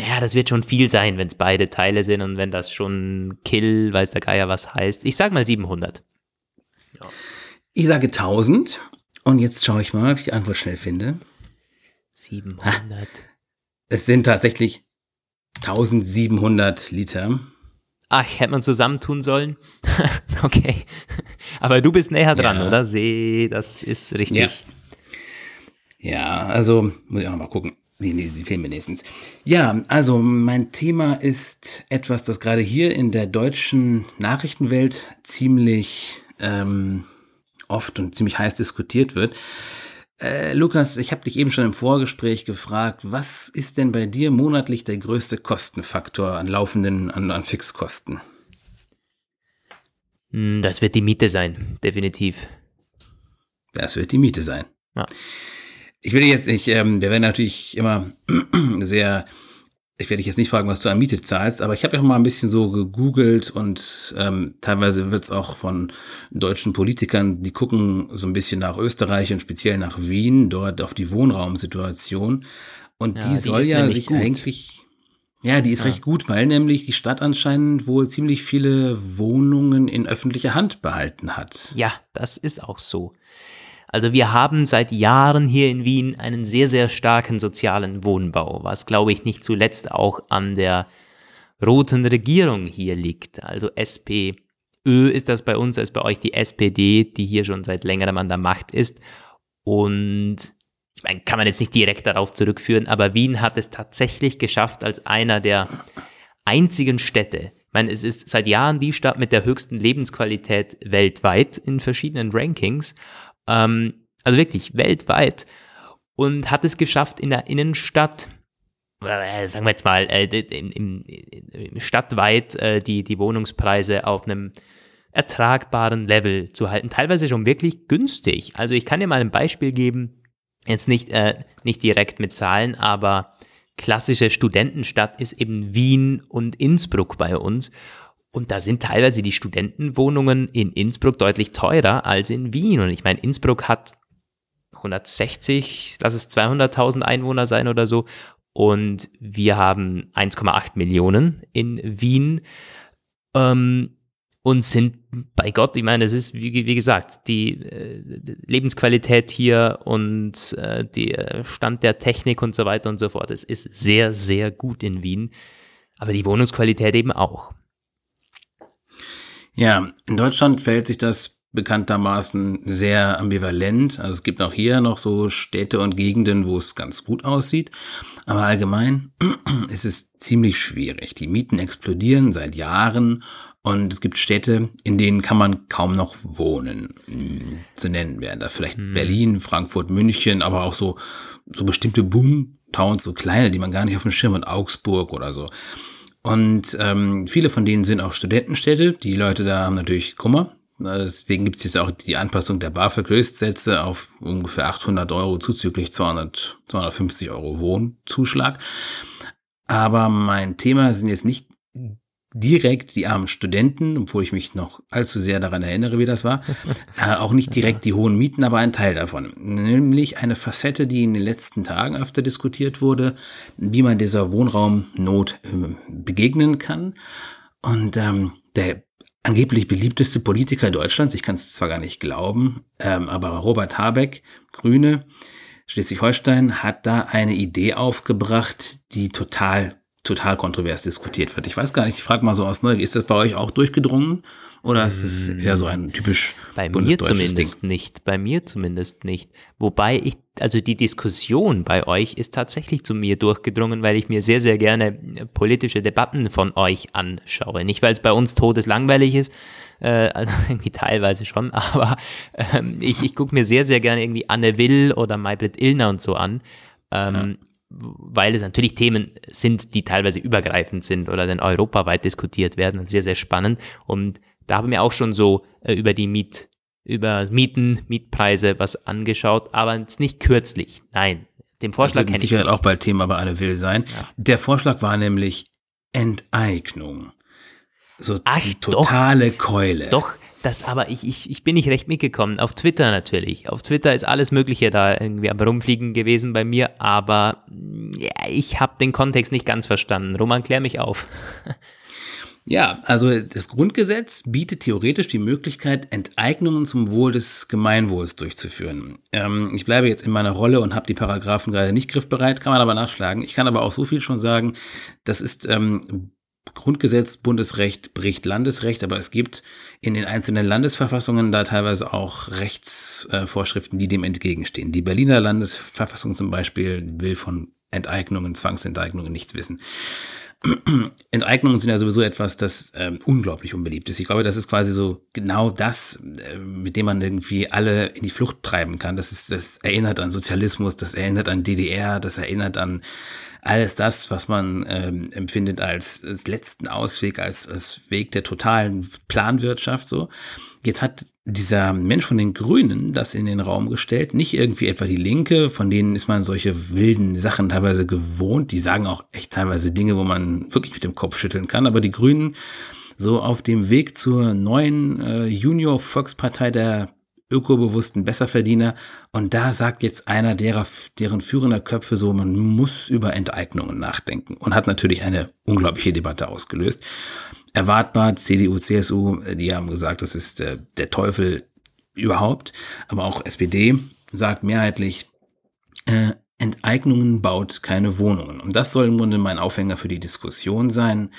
Naja, 0.00 0.20
das 0.20 0.34
wird 0.34 0.48
schon 0.48 0.62
viel 0.62 0.88
sein, 0.88 1.18
wenn 1.18 1.28
es 1.28 1.34
beide 1.34 1.68
Teile 1.68 2.04
sind 2.04 2.22
und 2.22 2.36
wenn 2.38 2.50
das 2.50 2.72
schon 2.72 3.38
Kill, 3.44 3.92
weiß 3.92 4.12
der 4.12 4.22
Geier 4.22 4.48
was 4.48 4.74
heißt. 4.74 5.04
Ich 5.04 5.16
sag 5.16 5.32
mal 5.32 5.44
700. 5.44 6.02
Ja. 6.98 7.08
Ich 7.74 7.86
sage 7.86 8.06
1000 8.06 8.80
und 9.24 9.38
jetzt 9.38 9.64
schaue 9.64 9.82
ich 9.82 9.92
mal, 9.92 10.12
ob 10.12 10.18
ich 10.18 10.24
die 10.24 10.32
Antwort 10.32 10.56
schnell 10.56 10.78
finde. 10.78 11.18
700. 12.14 12.64
Ha, 12.64 12.72
es 13.88 14.06
sind 14.06 14.24
tatsächlich 14.24 14.84
1700 15.56 16.90
Liter. 16.92 17.38
Ach, 18.08 18.26
hätte 18.38 18.50
man 18.50 18.62
zusammentun 18.62 19.20
sollen? 19.20 19.56
okay. 20.42 20.84
Aber 21.60 21.80
du 21.82 21.92
bist 21.92 22.10
näher 22.10 22.34
dran, 22.34 22.56
ja. 22.56 22.66
oder? 22.66 22.84
See, 22.84 23.48
das 23.50 23.82
ist 23.82 24.14
richtig. 24.18 24.64
Ja. 25.98 26.10
ja, 26.10 26.46
also 26.46 26.90
muss 27.08 27.22
ich 27.22 27.28
auch 27.28 27.32
noch 27.32 27.38
mal 27.38 27.48
gucken. 27.48 27.76
Die, 28.00 28.14
die, 28.14 28.30
die 28.30 28.44
fehlen 28.44 28.62
mir 28.62 28.68
nächstens. 28.68 29.02
Ja, 29.44 29.82
also 29.88 30.18
mein 30.18 30.72
Thema 30.72 31.14
ist 31.14 31.84
etwas, 31.90 32.24
das 32.24 32.40
gerade 32.40 32.62
hier 32.62 32.94
in 32.94 33.10
der 33.10 33.26
deutschen 33.26 34.06
Nachrichtenwelt 34.18 35.06
ziemlich 35.22 36.22
ähm, 36.38 37.04
oft 37.68 37.98
und 37.98 38.14
ziemlich 38.14 38.38
heiß 38.38 38.54
diskutiert 38.54 39.14
wird. 39.14 39.36
Äh, 40.20 40.54
Lukas, 40.54 40.96
ich 40.96 41.12
habe 41.12 41.24
dich 41.24 41.38
eben 41.38 41.50
schon 41.50 41.64
im 41.64 41.72
Vorgespräch 41.72 42.44
gefragt, 42.44 43.00
was 43.02 43.48
ist 43.48 43.78
denn 43.78 43.92
bei 43.92 44.06
dir 44.06 44.30
monatlich 44.30 44.84
der 44.84 44.98
größte 44.98 45.38
Kostenfaktor 45.38 46.32
an 46.32 46.46
laufenden, 46.46 47.10
an, 47.10 47.30
an 47.30 47.42
Fixkosten? 47.42 48.20
Hm, 50.30 50.62
das 50.62 50.82
wird 50.82 50.94
die 50.94 51.00
Miete 51.00 51.28
sein, 51.28 51.78
definitiv. 51.82 52.46
Das 53.72 53.96
wird 53.96 54.12
die 54.12 54.18
Miete 54.18 54.42
sein. 54.42 54.64
Ja. 54.94 55.06
Ich 56.02 56.12
will 56.12 56.24
jetzt 56.24 56.46
nicht, 56.46 56.68
ähm, 56.68 57.00
wir 57.00 57.10
werden 57.10 57.22
natürlich 57.22 57.76
immer 57.76 58.06
sehr 58.80 59.26
ich 60.00 60.08
werde 60.08 60.18
dich 60.18 60.26
jetzt 60.26 60.38
nicht 60.38 60.48
fragen, 60.48 60.68
was 60.68 60.80
du 60.80 60.88
an 60.88 60.98
Miete 60.98 61.20
zahlst, 61.20 61.60
aber 61.60 61.74
ich 61.74 61.84
habe 61.84 61.96
ja 61.96 62.02
mal 62.02 62.16
ein 62.16 62.22
bisschen 62.22 62.48
so 62.48 62.70
gegoogelt 62.70 63.50
und 63.50 64.14
ähm, 64.16 64.54
teilweise 64.62 65.10
wird 65.10 65.24
es 65.24 65.30
auch 65.30 65.56
von 65.56 65.92
deutschen 66.30 66.72
Politikern, 66.72 67.42
die 67.42 67.52
gucken 67.52 68.08
so 68.12 68.26
ein 68.26 68.32
bisschen 68.32 68.60
nach 68.60 68.78
Österreich 68.78 69.30
und 69.32 69.40
speziell 69.40 69.76
nach 69.76 69.98
Wien, 70.00 70.48
dort 70.48 70.80
auf 70.80 70.94
die 70.94 71.10
Wohnraumsituation. 71.10 72.46
Und 72.96 73.18
ja, 73.18 73.28
die, 73.28 73.34
die 73.34 73.40
soll 73.40 73.64
ja 73.64 73.86
sich 73.88 74.06
gut. 74.06 74.16
eigentlich, 74.16 74.80
ja, 75.42 75.60
die 75.60 75.72
ist 75.72 75.80
ja. 75.80 75.86
recht 75.86 76.00
gut, 76.00 76.30
weil 76.30 76.46
nämlich 76.46 76.86
die 76.86 76.92
Stadt 76.92 77.20
anscheinend 77.20 77.86
wohl 77.86 78.08
ziemlich 78.08 78.42
viele 78.42 79.18
Wohnungen 79.18 79.86
in 79.86 80.06
öffentlicher 80.06 80.54
Hand 80.54 80.80
behalten 80.80 81.36
hat. 81.36 81.72
Ja, 81.74 81.92
das 82.14 82.38
ist 82.38 82.62
auch 82.62 82.78
so. 82.78 83.12
Also 83.92 84.12
wir 84.12 84.32
haben 84.32 84.66
seit 84.66 84.92
Jahren 84.92 85.48
hier 85.48 85.68
in 85.68 85.84
Wien 85.84 86.18
einen 86.18 86.44
sehr, 86.44 86.68
sehr 86.68 86.88
starken 86.88 87.40
sozialen 87.40 88.04
Wohnbau, 88.04 88.60
was 88.62 88.86
glaube 88.86 89.12
ich 89.12 89.24
nicht 89.24 89.44
zuletzt 89.44 89.90
auch 89.90 90.20
an 90.28 90.54
der 90.54 90.86
roten 91.64 92.06
Regierung 92.06 92.66
hier 92.66 92.94
liegt. 92.94 93.42
Also 93.42 93.70
SPÖ 93.74 95.08
ist 95.08 95.28
das 95.28 95.42
bei 95.42 95.56
uns, 95.56 95.76
als 95.76 95.90
bei 95.90 96.02
euch 96.02 96.18
die 96.18 96.34
SPD, 96.34 97.04
die 97.04 97.26
hier 97.26 97.44
schon 97.44 97.64
seit 97.64 97.82
längerem 97.82 98.16
an 98.16 98.28
der 98.28 98.38
Macht 98.38 98.70
ist. 98.70 99.00
Und 99.64 100.36
ich 100.96 101.02
meine, 101.02 101.20
kann 101.20 101.38
man 101.38 101.48
jetzt 101.48 101.60
nicht 101.60 101.74
direkt 101.74 102.06
darauf 102.06 102.32
zurückführen, 102.32 102.86
aber 102.86 103.14
Wien 103.14 103.40
hat 103.40 103.58
es 103.58 103.70
tatsächlich 103.70 104.38
geschafft, 104.38 104.84
als 104.84 105.04
einer 105.06 105.40
der 105.40 105.68
einzigen 106.44 106.98
Städte, 106.98 107.52
ich 107.70 107.74
meine, 107.74 107.92
es 107.92 108.02
ist 108.02 108.28
seit 108.28 108.48
Jahren 108.48 108.80
die 108.80 108.92
Stadt 108.92 109.16
mit 109.16 109.30
der 109.30 109.44
höchsten 109.44 109.78
Lebensqualität 109.78 110.76
weltweit 110.84 111.56
in 111.56 111.78
verschiedenen 111.78 112.32
Rankings 112.32 112.96
ähm, 113.50 114.06
also 114.24 114.38
wirklich 114.38 114.76
weltweit. 114.76 115.46
Und 116.16 116.50
hat 116.50 116.64
es 116.64 116.76
geschafft, 116.76 117.18
in 117.18 117.30
der 117.30 117.46
Innenstadt, 117.48 118.28
äh, 119.04 119.46
sagen 119.46 119.64
wir 119.64 119.70
jetzt 119.70 119.84
mal, 119.84 120.04
äh, 120.10 120.24
im, 120.24 120.70
im, 120.70 121.04
im 121.52 121.80
stadtweit 121.80 122.54
äh, 122.56 122.80
die, 122.80 123.02
die 123.02 123.18
Wohnungspreise 123.18 124.06
auf 124.06 124.24
einem 124.24 124.52
ertragbaren 125.12 126.06
Level 126.06 126.52
zu 126.52 126.70
halten. 126.70 126.90
Teilweise 126.90 127.26
schon 127.26 127.46
wirklich 127.46 127.88
günstig. 127.88 128.52
Also 128.54 128.74
ich 128.74 128.84
kann 128.84 129.00
dir 129.00 129.06
mal 129.06 129.20
ein 129.20 129.30
Beispiel 129.30 129.72
geben, 129.72 130.22
jetzt 130.66 130.88
nicht, 130.88 131.10
äh, 131.10 131.42
nicht 131.64 131.82
direkt 131.82 132.20
mit 132.20 132.36
Zahlen, 132.36 132.74
aber 132.74 133.34
klassische 133.76 134.30
Studentenstadt 134.30 135.20
ist 135.20 135.32
eben 135.32 135.74
Wien 135.74 136.22
und 136.28 136.56
Innsbruck 136.56 137.16
bei 137.16 137.36
uns. 137.36 137.72
Und 138.32 138.50
da 138.50 138.60
sind 138.60 138.82
teilweise 138.82 139.22
die 139.22 139.32
Studentenwohnungen 139.32 140.48
in 140.48 140.72
Innsbruck 140.72 141.18
deutlich 141.18 141.52
teurer 141.52 142.06
als 142.06 142.30
in 142.30 142.52
Wien. 142.52 142.80
Und 142.80 142.90
ich 142.90 143.02
meine, 143.02 143.20
Innsbruck 143.20 143.68
hat 143.68 143.92
160, 144.76 145.96
lass 146.00 146.14
es 146.14 146.30
200.000 146.30 147.02
Einwohner 147.02 147.46
sein 147.46 147.66
oder 147.66 147.86
so. 147.86 148.06
Und 148.52 149.10
wir 149.18 149.56
haben 149.56 150.10
1,8 150.14 150.72
Millionen 150.74 151.42
in 151.52 151.80
Wien. 151.82 152.42
Ähm, 153.34 153.96
und 154.42 154.64
sind, 154.64 154.96
bei 155.36 155.50
Gott, 155.50 155.76
ich 155.76 155.82
meine, 155.82 156.04
es 156.04 156.12
ist, 156.12 156.32
wie, 156.32 156.64
wie 156.64 156.74
gesagt, 156.74 157.28
die 157.28 157.60
äh, 157.60 158.02
Lebensqualität 158.46 159.30
hier 159.30 159.80
und 159.84 160.54
äh, 160.54 160.84
der 160.84 161.44
Stand 161.44 161.82
der 161.82 161.98
Technik 161.98 162.40
und 162.40 162.54
so 162.54 162.64
weiter 162.64 162.88
und 162.88 162.98
so 162.98 163.10
fort. 163.10 163.30
Es 163.30 163.44
ist 163.44 163.74
sehr, 163.74 164.14
sehr 164.14 164.50
gut 164.50 164.82
in 164.82 165.02
Wien. 165.02 165.30
Aber 165.98 166.14
die 166.14 166.24
Wohnungsqualität 166.24 166.94
eben 166.94 167.12
auch. 167.12 167.52
Ja, 169.54 169.90
in 170.06 170.16
Deutschland 170.16 170.60
verhält 170.60 170.86
sich 170.86 170.98
das 170.98 171.40
bekanntermaßen 171.52 172.60
sehr 172.64 173.18
ambivalent. 173.18 173.98
Also 173.98 174.12
es 174.12 174.22
gibt 174.22 174.40
auch 174.40 174.52
hier 174.52 174.80
noch 174.80 174.98
so 174.98 175.30
Städte 175.30 175.80
und 175.80 175.96
Gegenden, 175.96 176.46
wo 176.46 176.58
es 176.58 176.74
ganz 176.74 177.04
gut 177.04 177.24
aussieht. 177.24 177.70
Aber 178.26 178.42
allgemein 178.42 179.12
ist 179.68 179.84
es 179.84 180.12
ziemlich 180.18 180.58
schwierig. 180.58 181.14
Die 181.14 181.26
Mieten 181.26 181.58
explodieren 181.58 182.32
seit 182.32 182.54
Jahren 182.54 183.24
und 183.62 183.92
es 183.92 184.00
gibt 184.00 184.16
Städte, 184.16 184.70
in 184.84 184.96
denen 184.96 185.22
kann 185.22 185.36
man 185.36 185.68
kaum 185.68 185.94
noch 185.94 186.16
wohnen. 186.22 186.94
Hm, 187.06 187.58
zu 187.74 187.88
nennen 187.88 188.20
wären 188.20 188.40
da 188.40 188.48
vielleicht 188.48 188.78
hm. 188.78 188.94
Berlin, 188.94 189.40
Frankfurt, 189.40 189.90
München, 189.90 190.42
aber 190.42 190.62
auch 190.62 190.74
so, 190.74 190.98
so 191.52 191.64
bestimmte 191.64 192.02
Boom-Towns, 192.02 193.02
so 193.02 193.12
kleine, 193.12 193.50
die 193.50 193.58
man 193.58 193.72
gar 193.72 193.84
nicht 193.84 193.96
auf 193.96 194.02
dem 194.02 194.12
Schirm 194.12 194.34
hat, 194.34 194.46
Augsburg 194.46 195.12
oder 195.12 195.32
so. 195.32 195.50
Und 196.22 196.76
ähm, 196.78 197.26
viele 197.26 197.48
von 197.48 197.64
denen 197.64 197.84
sind 197.84 198.00
auch 198.00 198.12
Studentenstädte. 198.12 198.92
Die 198.92 199.16
Leute 199.16 199.44
da 199.44 199.64
haben 199.64 199.74
natürlich 199.74 200.16
Kummer. 200.16 200.54
Deswegen 200.78 201.44
gibt 201.44 201.58
es 201.58 201.64
jetzt 201.64 201.76
auch 201.76 201.90
die 201.90 202.16
Anpassung 202.16 202.58
der 202.58 202.70
BAföG-Höchstsätze 202.70 203.84
auf 203.84 204.08
ungefähr 204.20 204.68
800 204.68 205.12
Euro 205.12 205.38
zuzüglich 205.38 205.92
200, 205.92 206.58
250 206.68 207.30
Euro 207.30 207.60
Wohnzuschlag. 207.60 208.58
Aber 209.66 210.08
mein 210.08 210.56
Thema 210.56 210.92
sind 210.92 211.08
jetzt 211.08 211.24
nicht 211.24 211.46
direkt 212.32 212.94
die 212.94 213.06
armen 213.06 213.26
Studenten, 213.26 213.98
obwohl 213.98 214.22
ich 214.22 214.32
mich 214.32 214.54
noch 214.54 214.82
allzu 214.90 215.18
sehr 215.18 215.40
daran 215.40 215.62
erinnere, 215.62 215.98
wie 215.98 216.06
das 216.06 216.24
war. 216.24 216.42
äh, 216.96 217.14
auch 217.16 217.32
nicht 217.32 217.54
direkt 217.54 217.84
die 217.84 217.92
hohen 217.92 218.16
Mieten, 218.16 218.44
aber 218.44 218.58
ein 218.58 218.72
Teil 218.72 218.94
davon. 218.94 219.32
Nämlich 219.36 220.18
eine 220.18 220.36
Facette, 220.36 220.86
die 220.86 221.02
in 221.02 221.14
den 221.14 221.22
letzten 221.22 221.64
Tagen 221.64 221.96
öfter 221.96 222.22
diskutiert 222.22 222.80
wurde, 222.80 223.14
wie 223.56 223.82
man 223.82 223.98
dieser 223.98 224.32
Wohnraumnot 224.32 225.40
äh, 225.42 225.74
begegnen 225.88 226.58
kann. 226.58 226.94
Und 227.62 227.96
ähm, 227.96 228.32
der 228.54 228.84
angeblich 229.22 229.66
beliebteste 229.66 230.20
Politiker 230.20 230.70
Deutschlands, 230.70 231.14
ich 231.14 231.22
kann 231.22 231.34
es 231.34 231.52
zwar 231.52 231.68
gar 231.68 231.80
nicht 231.80 232.00
glauben, 232.00 232.64
ähm, 232.78 233.08
aber 233.08 233.30
Robert 233.30 233.76
Habeck, 233.76 234.22
Grüne, 234.52 235.04
Schleswig-Holstein, 235.66 236.62
hat 236.62 236.86
da 236.86 237.02
eine 237.02 237.34
Idee 237.34 237.74
aufgebracht, 237.74 238.78
die 238.92 239.08
total 239.08 239.79
total 240.02 240.36
kontrovers 240.36 240.82
diskutiert 240.82 241.34
wird. 241.36 241.46
Ich 241.46 241.56
weiß 241.56 241.72
gar 241.72 241.86
nicht, 241.86 241.98
ich 241.98 242.02
frage 242.02 242.24
mal 242.24 242.34
so 242.34 242.46
aus 242.46 242.62
Neugier, 242.62 242.84
ist 242.84 242.96
das 242.96 243.04
bei 243.04 243.14
euch 243.14 243.34
auch 243.34 243.50
durchgedrungen 243.50 244.22
oder 244.62 244.86
ist 244.86 245.02
es 245.02 245.28
eher 245.28 245.56
so 245.56 245.66
ein 245.66 245.90
typisch 245.90 246.34
Bei 246.54 246.68
mir 246.68 246.98
zumindest 246.98 247.62
Ding? 247.62 247.68
nicht, 247.68 248.04
bei 248.04 248.18
mir 248.18 248.44
zumindest 248.44 249.04
nicht. 249.04 249.30
Wobei 249.58 249.98
ich, 249.98 250.14
also 250.38 250.60
die 250.60 250.76
Diskussion 250.76 251.64
bei 251.64 251.86
euch 251.86 252.14
ist 252.14 252.34
tatsächlich 252.34 252.84
zu 252.84 252.94
mir 252.94 253.16
durchgedrungen, 253.16 253.82
weil 253.82 253.96
ich 253.96 254.10
mir 254.10 254.20
sehr, 254.20 254.38
sehr 254.38 254.58
gerne 254.58 254.92
politische 255.32 255.80
Debatten 255.80 256.28
von 256.28 256.52
euch 256.56 256.94
anschaue. 256.94 257.64
Nicht, 257.64 257.80
weil 257.80 257.92
es 257.92 258.00
bei 258.00 258.12
uns 258.12 258.34
todeslangweilig 258.34 259.14
ist, 259.14 259.32
äh, 259.80 260.08
also 260.08 260.32
irgendwie 260.50 260.70
teilweise 260.70 261.24
schon, 261.24 261.50
aber 261.52 261.96
ähm, 262.34 262.76
ich, 262.80 263.02
ich 263.02 263.14
gucke 263.14 263.34
mir 263.34 263.44
sehr, 263.44 263.64
sehr 263.64 263.80
gerne 263.80 264.02
irgendwie 264.02 264.28
Anne 264.28 264.58
Will 264.58 264.92
oder 264.92 265.16
Maybrit 265.16 265.60
Illner 265.60 265.88
und 265.88 266.02
so 266.02 266.14
an. 266.14 266.42
Ähm, 266.90 267.14
ja 267.40 267.46
weil 267.70 268.34
es 268.34 268.42
natürlich 268.42 268.74
Themen 268.74 269.12
sind, 269.28 269.74
die 269.74 269.84
teilweise 269.84 270.18
übergreifend 270.18 270.84
sind 270.84 271.08
oder 271.08 271.26
dann 271.26 271.40
europaweit 271.40 272.04
diskutiert 272.04 272.56
werden. 272.56 272.84
Sehr, 272.86 273.02
sehr 273.02 273.14
spannend. 273.14 273.60
Und 273.86 274.20
da 274.46 274.56
haben 274.56 274.70
wir 274.70 274.82
auch 274.82 274.92
schon 274.92 275.14
so 275.14 275.44
äh, 275.62 275.74
über 275.74 275.94
die 275.94 276.08
Miet, 276.08 276.48
über 276.84 277.26
Mieten, 277.30 277.82
Mietpreise 277.88 278.58
was 278.58 278.86
angeschaut, 278.86 279.54
aber 279.54 279.76
jetzt 279.76 280.00
nicht 280.00 280.20
kürzlich. 280.20 280.82
Nein. 280.92 281.26
Den 281.62 281.72
Vorschlag 281.72 282.06
kenne 282.06 282.16
ich. 282.16 282.22
Sicherheit 282.22 282.48
auch 282.48 282.60
bald 282.60 282.80
Thema 282.80 283.06
bei 283.06 283.16
alle 283.16 283.38
will 283.38 283.54
sein. 283.54 283.84
Ja. 283.92 284.08
Der 284.16 284.38
Vorschlag 284.38 284.82
war 284.82 284.96
nämlich 284.96 285.50
Enteignung. 285.92 287.12
So 287.98 288.18
Ach, 288.24 288.40
die 288.40 288.54
totale 288.54 289.30
doch, 289.30 289.38
Keule. 289.38 289.90
Doch, 289.90 290.14
das 290.42 290.62
aber 290.64 290.88
ich, 290.88 291.06
ich, 291.06 291.30
ich 291.30 291.44
bin 291.44 291.54
nicht 291.54 291.68
recht 291.68 291.88
mitgekommen. 291.88 292.40
Auf 292.40 292.54
Twitter 292.54 292.90
natürlich. 292.90 293.48
Auf 293.48 293.62
Twitter 293.62 293.94
ist 293.94 294.04
alles 294.04 294.32
Mögliche 294.32 294.70
da 294.70 294.98
irgendwie 294.98 295.30
am 295.30 295.38
Rumfliegen 295.38 295.92
gewesen 295.94 296.32
bei 296.32 296.44
mir, 296.44 296.80
aber 296.80 297.44
ja, 297.98 298.28
ich 298.28 298.60
habe 298.60 298.74
den 298.80 298.92
Kontext 298.92 299.32
nicht 299.32 299.46
ganz 299.46 299.66
verstanden. 299.66 300.16
Roman, 300.16 300.42
klär 300.42 300.60
mich 300.60 300.80
auf. 300.80 301.06
Ja, 302.46 302.80
also 302.84 303.20
das 303.20 303.48
Grundgesetz 303.48 304.24
bietet 304.26 304.60
theoretisch 304.60 305.08
die 305.08 305.18
Möglichkeit, 305.18 305.92
Enteignungen 305.92 306.66
zum 306.66 306.90
Wohl 306.90 307.12
des 307.12 307.48
Gemeinwohls 307.48 308.16
durchzuführen. 308.16 308.98
Ähm, 309.12 309.52
ich 309.54 309.66
bleibe 309.66 309.88
jetzt 309.88 310.04
in 310.04 310.10
meiner 310.10 310.32
Rolle 310.32 310.60
und 310.60 310.74
habe 310.74 310.86
die 310.86 310.94
Paragraphen 310.94 311.52
gerade 311.52 311.72
nicht 311.72 311.90
griffbereit, 311.90 312.40
kann 312.40 312.52
man 312.52 312.60
aber 312.60 312.74
nachschlagen. 312.74 313.22
Ich 313.22 313.34
kann 313.34 313.46
aber 313.46 313.62
auch 313.62 313.72
so 313.72 313.84
viel 313.84 314.00
schon 314.00 314.16
sagen, 314.16 314.54
das 315.04 315.20
ist 315.20 315.46
ähm, 315.48 316.12
Grundgesetz, 316.54 317.16
Bundesrecht 317.16 317.94
bricht 317.94 318.26
Landesrecht, 318.26 318.82
aber 318.82 318.96
es 318.96 319.10
gibt 319.10 319.42
in 319.80 319.94
den 319.94 320.04
einzelnen 320.04 320.46
Landesverfassungen 320.46 321.32
da 321.32 321.44
teilweise 321.44 321.92
auch 321.92 322.28
Rechtsvorschriften, 322.28 323.78
die 323.78 323.88
dem 323.88 324.04
entgegenstehen. 324.04 324.72
Die 324.72 324.82
Berliner 324.82 325.20
Landesverfassung 325.20 326.14
zum 326.14 326.30
Beispiel 326.30 326.82
will 326.98 327.14
von 327.14 327.52
Enteignungen, 327.70 328.34
Zwangsenteignungen 328.34 329.12
nichts 329.12 329.34
wissen. 329.34 329.60
Enteignungen 331.10 331.58
sind 331.58 331.68
ja 331.68 331.78
sowieso 331.78 332.00
etwas, 332.00 332.36
das 332.36 332.72
ähm, 332.74 332.98
unglaublich 333.04 333.54
unbeliebt 333.54 333.88
ist. 333.88 334.00
Ich 334.00 334.06
glaube, 334.06 334.22
das 334.22 334.36
ist 334.36 334.48
quasi 334.48 334.72
so 334.72 335.04
genau 335.12 335.50
das, 335.50 335.96
äh, 335.96 336.38
mit 336.38 336.76
dem 336.76 336.86
man 336.86 337.02
irgendwie 337.02 337.50
alle 337.50 337.86
in 337.86 338.02
die 338.02 338.10
Flucht 338.10 338.42
treiben 338.42 338.78
kann. 338.78 338.96
Das 338.96 339.12
ist, 339.12 339.30
das 339.30 339.58
erinnert 339.58 340.00
an 340.00 340.10
Sozialismus, 340.10 340.76
das 340.76 340.94
erinnert 340.94 341.28
an 341.28 341.42
DDR, 341.42 342.00
das 342.00 342.16
erinnert 342.16 342.56
an 342.56 342.82
alles 343.42 343.74
das, 343.74 344.10
was 344.10 344.28
man 344.28 344.66
ähm, 344.68 345.12
empfindet 345.12 345.60
als, 345.60 346.04
als 346.04 346.26
letzten 346.26 346.68
Ausweg, 346.68 347.18
als, 347.18 347.46
als 347.46 347.80
Weg 347.88 348.10
der 348.12 348.22
totalen 348.22 348.90
Planwirtschaft 349.08 349.88
so. 349.88 350.08
Jetzt 350.62 350.82
hat 350.82 351.06
dieser 351.24 351.72
Mensch 351.72 352.04
von 352.04 352.18
den 352.18 352.34
Grünen 352.34 352.92
das 352.92 353.14
in 353.14 353.26
den 353.26 353.40
Raum 353.40 353.70
gestellt, 353.70 354.12
nicht 354.12 354.34
irgendwie 354.34 354.68
etwa 354.68 354.84
die 354.84 354.96
Linke, 354.96 355.48
von 355.48 355.70
denen 355.70 355.94
ist 355.96 356.06
man 356.08 356.22
solche 356.22 356.70
wilden 356.70 357.16
Sachen 357.16 357.48
teilweise 357.48 357.86
gewohnt, 357.86 358.52
die 358.52 358.58
sagen 358.58 358.86
auch 358.86 359.04
echt 359.12 359.32
teilweise 359.32 359.72
Dinge, 359.72 359.96
wo 359.96 360.04
man 360.04 360.52
wirklich 360.52 360.74
mit 360.74 360.84
dem 360.84 360.94
Kopf 360.94 361.16
schütteln 361.16 361.46
kann, 361.46 361.66
aber 361.66 361.80
die 361.80 361.90
Grünen 361.90 362.36
so 362.98 363.22
auf 363.22 363.40
dem 363.40 363.70
Weg 363.70 363.96
zur 363.96 364.34
neuen 364.34 365.00
äh, 365.00 365.26
Junior 365.26 365.80
Volkspartei 365.80 366.50
der 366.50 366.90
ökobewussten 367.30 368.04
Besserverdiener. 368.04 368.74
Und 369.12 369.34
da 369.34 369.52
sagt 369.52 369.82
jetzt 369.82 370.08
einer 370.08 370.34
derer, 370.34 370.66
deren 370.98 371.20
führender 371.20 371.60
Köpfe 371.60 371.96
so, 371.96 372.12
man 372.12 372.36
muss 372.36 372.88
über 372.88 373.14
Enteignungen 373.14 373.78
nachdenken 373.78 374.36
und 374.36 374.54
hat 374.54 374.66
natürlich 374.66 375.02
eine 375.02 375.30
unglaubliche 375.44 375.92
Debatte 375.92 376.28
ausgelöst. 376.28 376.82
Erwartbar, 377.52 378.16
CDU, 378.16 378.58
CSU, 378.58 379.20
die 379.34 379.54
haben 379.54 379.68
gesagt, 379.68 380.02
das 380.02 380.14
ist 380.14 380.40
der, 380.40 380.56
der 380.56 380.90
Teufel 380.90 381.44
überhaupt. 381.94 382.52
Aber 382.88 383.04
auch 383.04 383.24
SPD 383.24 383.76
sagt 384.12 384.42
mehrheitlich, 384.42 385.08
äh, 385.86 386.12
Enteignungen 386.38 387.20
baut 387.20 387.62
keine 387.62 387.98
Wohnungen. 387.98 388.40
Und 388.40 388.56
das 388.56 388.72
soll 388.72 388.86
im 388.86 388.96
Grunde 388.96 389.18
mein 389.18 389.38
Aufhänger 389.38 389.76
für 389.76 389.88
die 389.88 390.00
Diskussion 390.00 390.70
sein. 390.70 391.10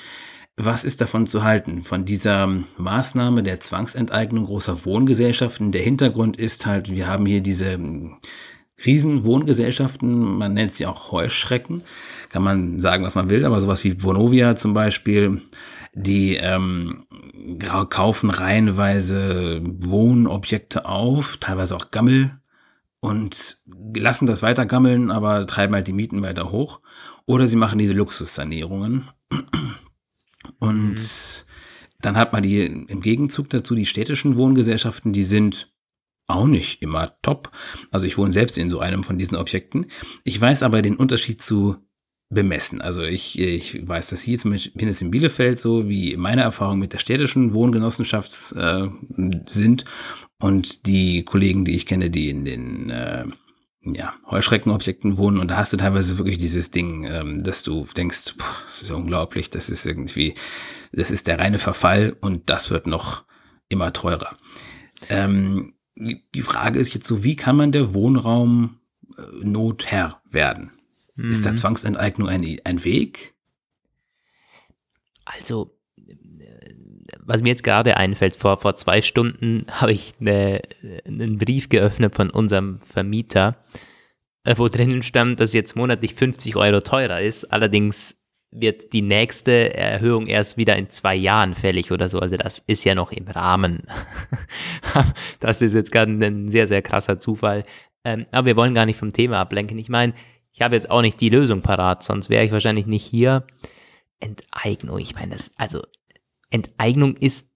Was 0.56 0.84
ist 0.84 1.00
davon 1.00 1.26
zu 1.26 1.42
halten? 1.42 1.82
Von 1.82 2.04
dieser 2.04 2.46
Maßnahme 2.76 3.42
der 3.42 3.60
Zwangsenteignung 3.60 4.44
großer 4.44 4.84
Wohngesellschaften. 4.84 5.72
Der 5.72 5.82
Hintergrund 5.82 6.36
ist 6.36 6.66
halt, 6.66 6.90
wir 6.90 7.06
haben 7.06 7.24
hier 7.24 7.40
diese 7.40 7.78
Riesenwohngesellschaften, 8.84 10.38
man 10.38 10.52
nennt 10.52 10.72
sie 10.72 10.86
auch 10.86 11.10
Heuschrecken. 11.10 11.82
Kann 12.28 12.42
man 12.42 12.80
sagen, 12.80 13.04
was 13.04 13.14
man 13.14 13.30
will, 13.30 13.44
aber 13.44 13.60
sowas 13.60 13.82
wie 13.84 14.02
Vonovia 14.02 14.54
zum 14.56 14.74
Beispiel, 14.74 15.40
die 15.94 16.36
ähm, 16.36 17.04
kaufen 17.88 18.30
reihenweise 18.30 19.62
Wohnobjekte 19.64 20.84
auf, 20.86 21.38
teilweise 21.38 21.76
auch 21.76 21.90
Gammel 21.90 22.38
und 23.00 23.58
lassen 23.96 24.26
das 24.26 24.42
weiter 24.42 24.66
gammeln, 24.66 25.10
aber 25.10 25.46
treiben 25.46 25.74
halt 25.74 25.86
die 25.86 25.92
Mieten 25.92 26.22
weiter 26.22 26.50
hoch. 26.50 26.80
Oder 27.26 27.46
sie 27.46 27.56
machen 27.56 27.78
diese 27.78 27.94
Luxussanierungen. 27.94 29.08
Und 30.58 30.94
mhm. 30.94 30.98
dann 32.00 32.16
hat 32.16 32.32
man 32.32 32.42
die 32.42 32.62
im 32.62 33.00
Gegenzug 33.00 33.50
dazu 33.50 33.74
die 33.74 33.86
städtischen 33.86 34.36
Wohngesellschaften, 34.36 35.12
die 35.12 35.22
sind 35.22 35.72
auch 36.26 36.46
nicht 36.46 36.82
immer 36.82 37.16
top. 37.22 37.50
Also 37.90 38.06
ich 38.06 38.16
wohne 38.16 38.32
selbst 38.32 38.56
in 38.58 38.70
so 38.70 38.80
einem 38.80 39.04
von 39.04 39.18
diesen 39.18 39.36
Objekten. 39.36 39.86
Ich 40.24 40.40
weiß 40.40 40.62
aber 40.62 40.82
den 40.82 40.96
Unterschied 40.96 41.42
zu 41.42 41.76
bemessen. 42.30 42.80
Also 42.80 43.02
ich, 43.02 43.38
ich 43.38 43.86
weiß, 43.86 44.08
dass 44.08 44.22
hier 44.22 44.38
zum 44.38 44.52
Beispiel 44.52 44.88
in 44.88 45.10
Bielefeld 45.10 45.58
so, 45.58 45.88
wie 45.88 46.16
meine 46.16 46.42
Erfahrungen 46.42 46.80
mit 46.80 46.92
der 46.92 46.98
städtischen 46.98 47.52
Wohngenossenschaft 47.52 48.54
äh, 48.56 48.88
sind 49.46 49.84
und 50.40 50.86
die 50.86 51.24
Kollegen, 51.24 51.64
die 51.64 51.76
ich 51.76 51.86
kenne, 51.86 52.10
die 52.10 52.30
in 52.30 52.44
den 52.44 52.90
äh, 52.90 53.26
ja, 53.84 54.14
Heuschreckenobjekten 54.30 55.16
wohnen 55.16 55.38
und 55.38 55.48
da 55.48 55.56
hast 55.56 55.72
du 55.72 55.76
teilweise 55.76 56.18
wirklich 56.18 56.38
dieses 56.38 56.70
Ding, 56.70 57.04
ähm, 57.04 57.42
dass 57.42 57.62
du 57.62 57.84
denkst, 57.96 58.34
pff, 58.38 58.60
das 58.66 58.82
ist 58.82 58.90
unglaublich, 58.90 59.50
das 59.50 59.68
ist 59.68 59.86
irgendwie, 59.86 60.34
das 60.92 61.10
ist 61.10 61.26
der 61.26 61.38
reine 61.38 61.58
Verfall 61.58 62.16
und 62.20 62.48
das 62.48 62.70
wird 62.70 62.86
noch 62.86 63.24
immer 63.68 63.92
teurer. 63.92 64.36
Ähm, 65.08 65.74
die 65.96 66.42
Frage 66.42 66.78
ist 66.78 66.94
jetzt 66.94 67.06
so, 67.06 67.24
wie 67.24 67.36
kann 67.36 67.56
man 67.56 67.72
der 67.72 67.92
Wohnraum 67.92 68.80
äh, 69.18 69.22
Notherr 69.44 70.22
werden? 70.28 70.70
Mhm. 71.16 71.30
Ist 71.30 71.44
da 71.44 71.50
mhm. 71.50 71.56
Zwangsenteignung 71.56 72.28
ein, 72.28 72.58
ein 72.64 72.84
Weg? 72.84 73.34
Also, 75.24 75.76
was 77.24 77.42
mir 77.42 77.50
jetzt 77.50 77.64
gerade 77.64 77.96
einfällt, 77.96 78.36
vor, 78.36 78.56
vor 78.58 78.74
zwei 78.74 79.00
Stunden 79.00 79.66
habe 79.70 79.92
ich 79.92 80.14
eine, 80.20 80.60
einen 81.06 81.38
Brief 81.38 81.68
geöffnet 81.68 82.14
von 82.14 82.30
unserem 82.30 82.80
Vermieter, 82.84 83.56
äh, 84.44 84.54
wo 84.56 84.68
drinnen 84.68 85.02
stand, 85.02 85.40
dass 85.40 85.52
jetzt 85.52 85.76
monatlich 85.76 86.14
50 86.14 86.56
Euro 86.56 86.80
teurer 86.80 87.20
ist. 87.20 87.44
Allerdings 87.52 88.18
wird 88.50 88.92
die 88.92 89.02
nächste 89.02 89.74
Erhöhung 89.74 90.26
erst 90.26 90.58
wieder 90.58 90.76
in 90.76 90.90
zwei 90.90 91.14
Jahren 91.14 91.54
fällig 91.54 91.90
oder 91.90 92.08
so. 92.08 92.18
Also 92.18 92.36
das 92.36 92.58
ist 92.58 92.84
ja 92.84 92.94
noch 92.94 93.10
im 93.10 93.26
Rahmen. 93.26 93.84
das 95.40 95.62
ist 95.62 95.74
jetzt 95.74 95.90
gerade 95.90 96.12
ein 96.12 96.50
sehr, 96.50 96.66
sehr 96.66 96.82
krasser 96.82 97.18
Zufall. 97.18 97.62
Ähm, 98.04 98.26
aber 98.30 98.46
wir 98.48 98.56
wollen 98.56 98.74
gar 98.74 98.84
nicht 98.84 98.98
vom 98.98 99.12
Thema 99.12 99.38
ablenken. 99.38 99.78
Ich 99.78 99.88
meine, 99.88 100.12
ich 100.52 100.60
habe 100.60 100.74
jetzt 100.74 100.90
auch 100.90 101.00
nicht 101.00 101.20
die 101.20 101.30
Lösung 101.30 101.62
parat, 101.62 102.02
sonst 102.02 102.28
wäre 102.28 102.44
ich 102.44 102.52
wahrscheinlich 102.52 102.86
nicht 102.86 103.06
hier. 103.06 103.46
Enteignung, 104.20 104.98
ich 104.98 105.14
meine, 105.14 105.32
das, 105.32 105.52
also 105.56 105.82
Enteignung 106.52 107.16
ist, 107.16 107.48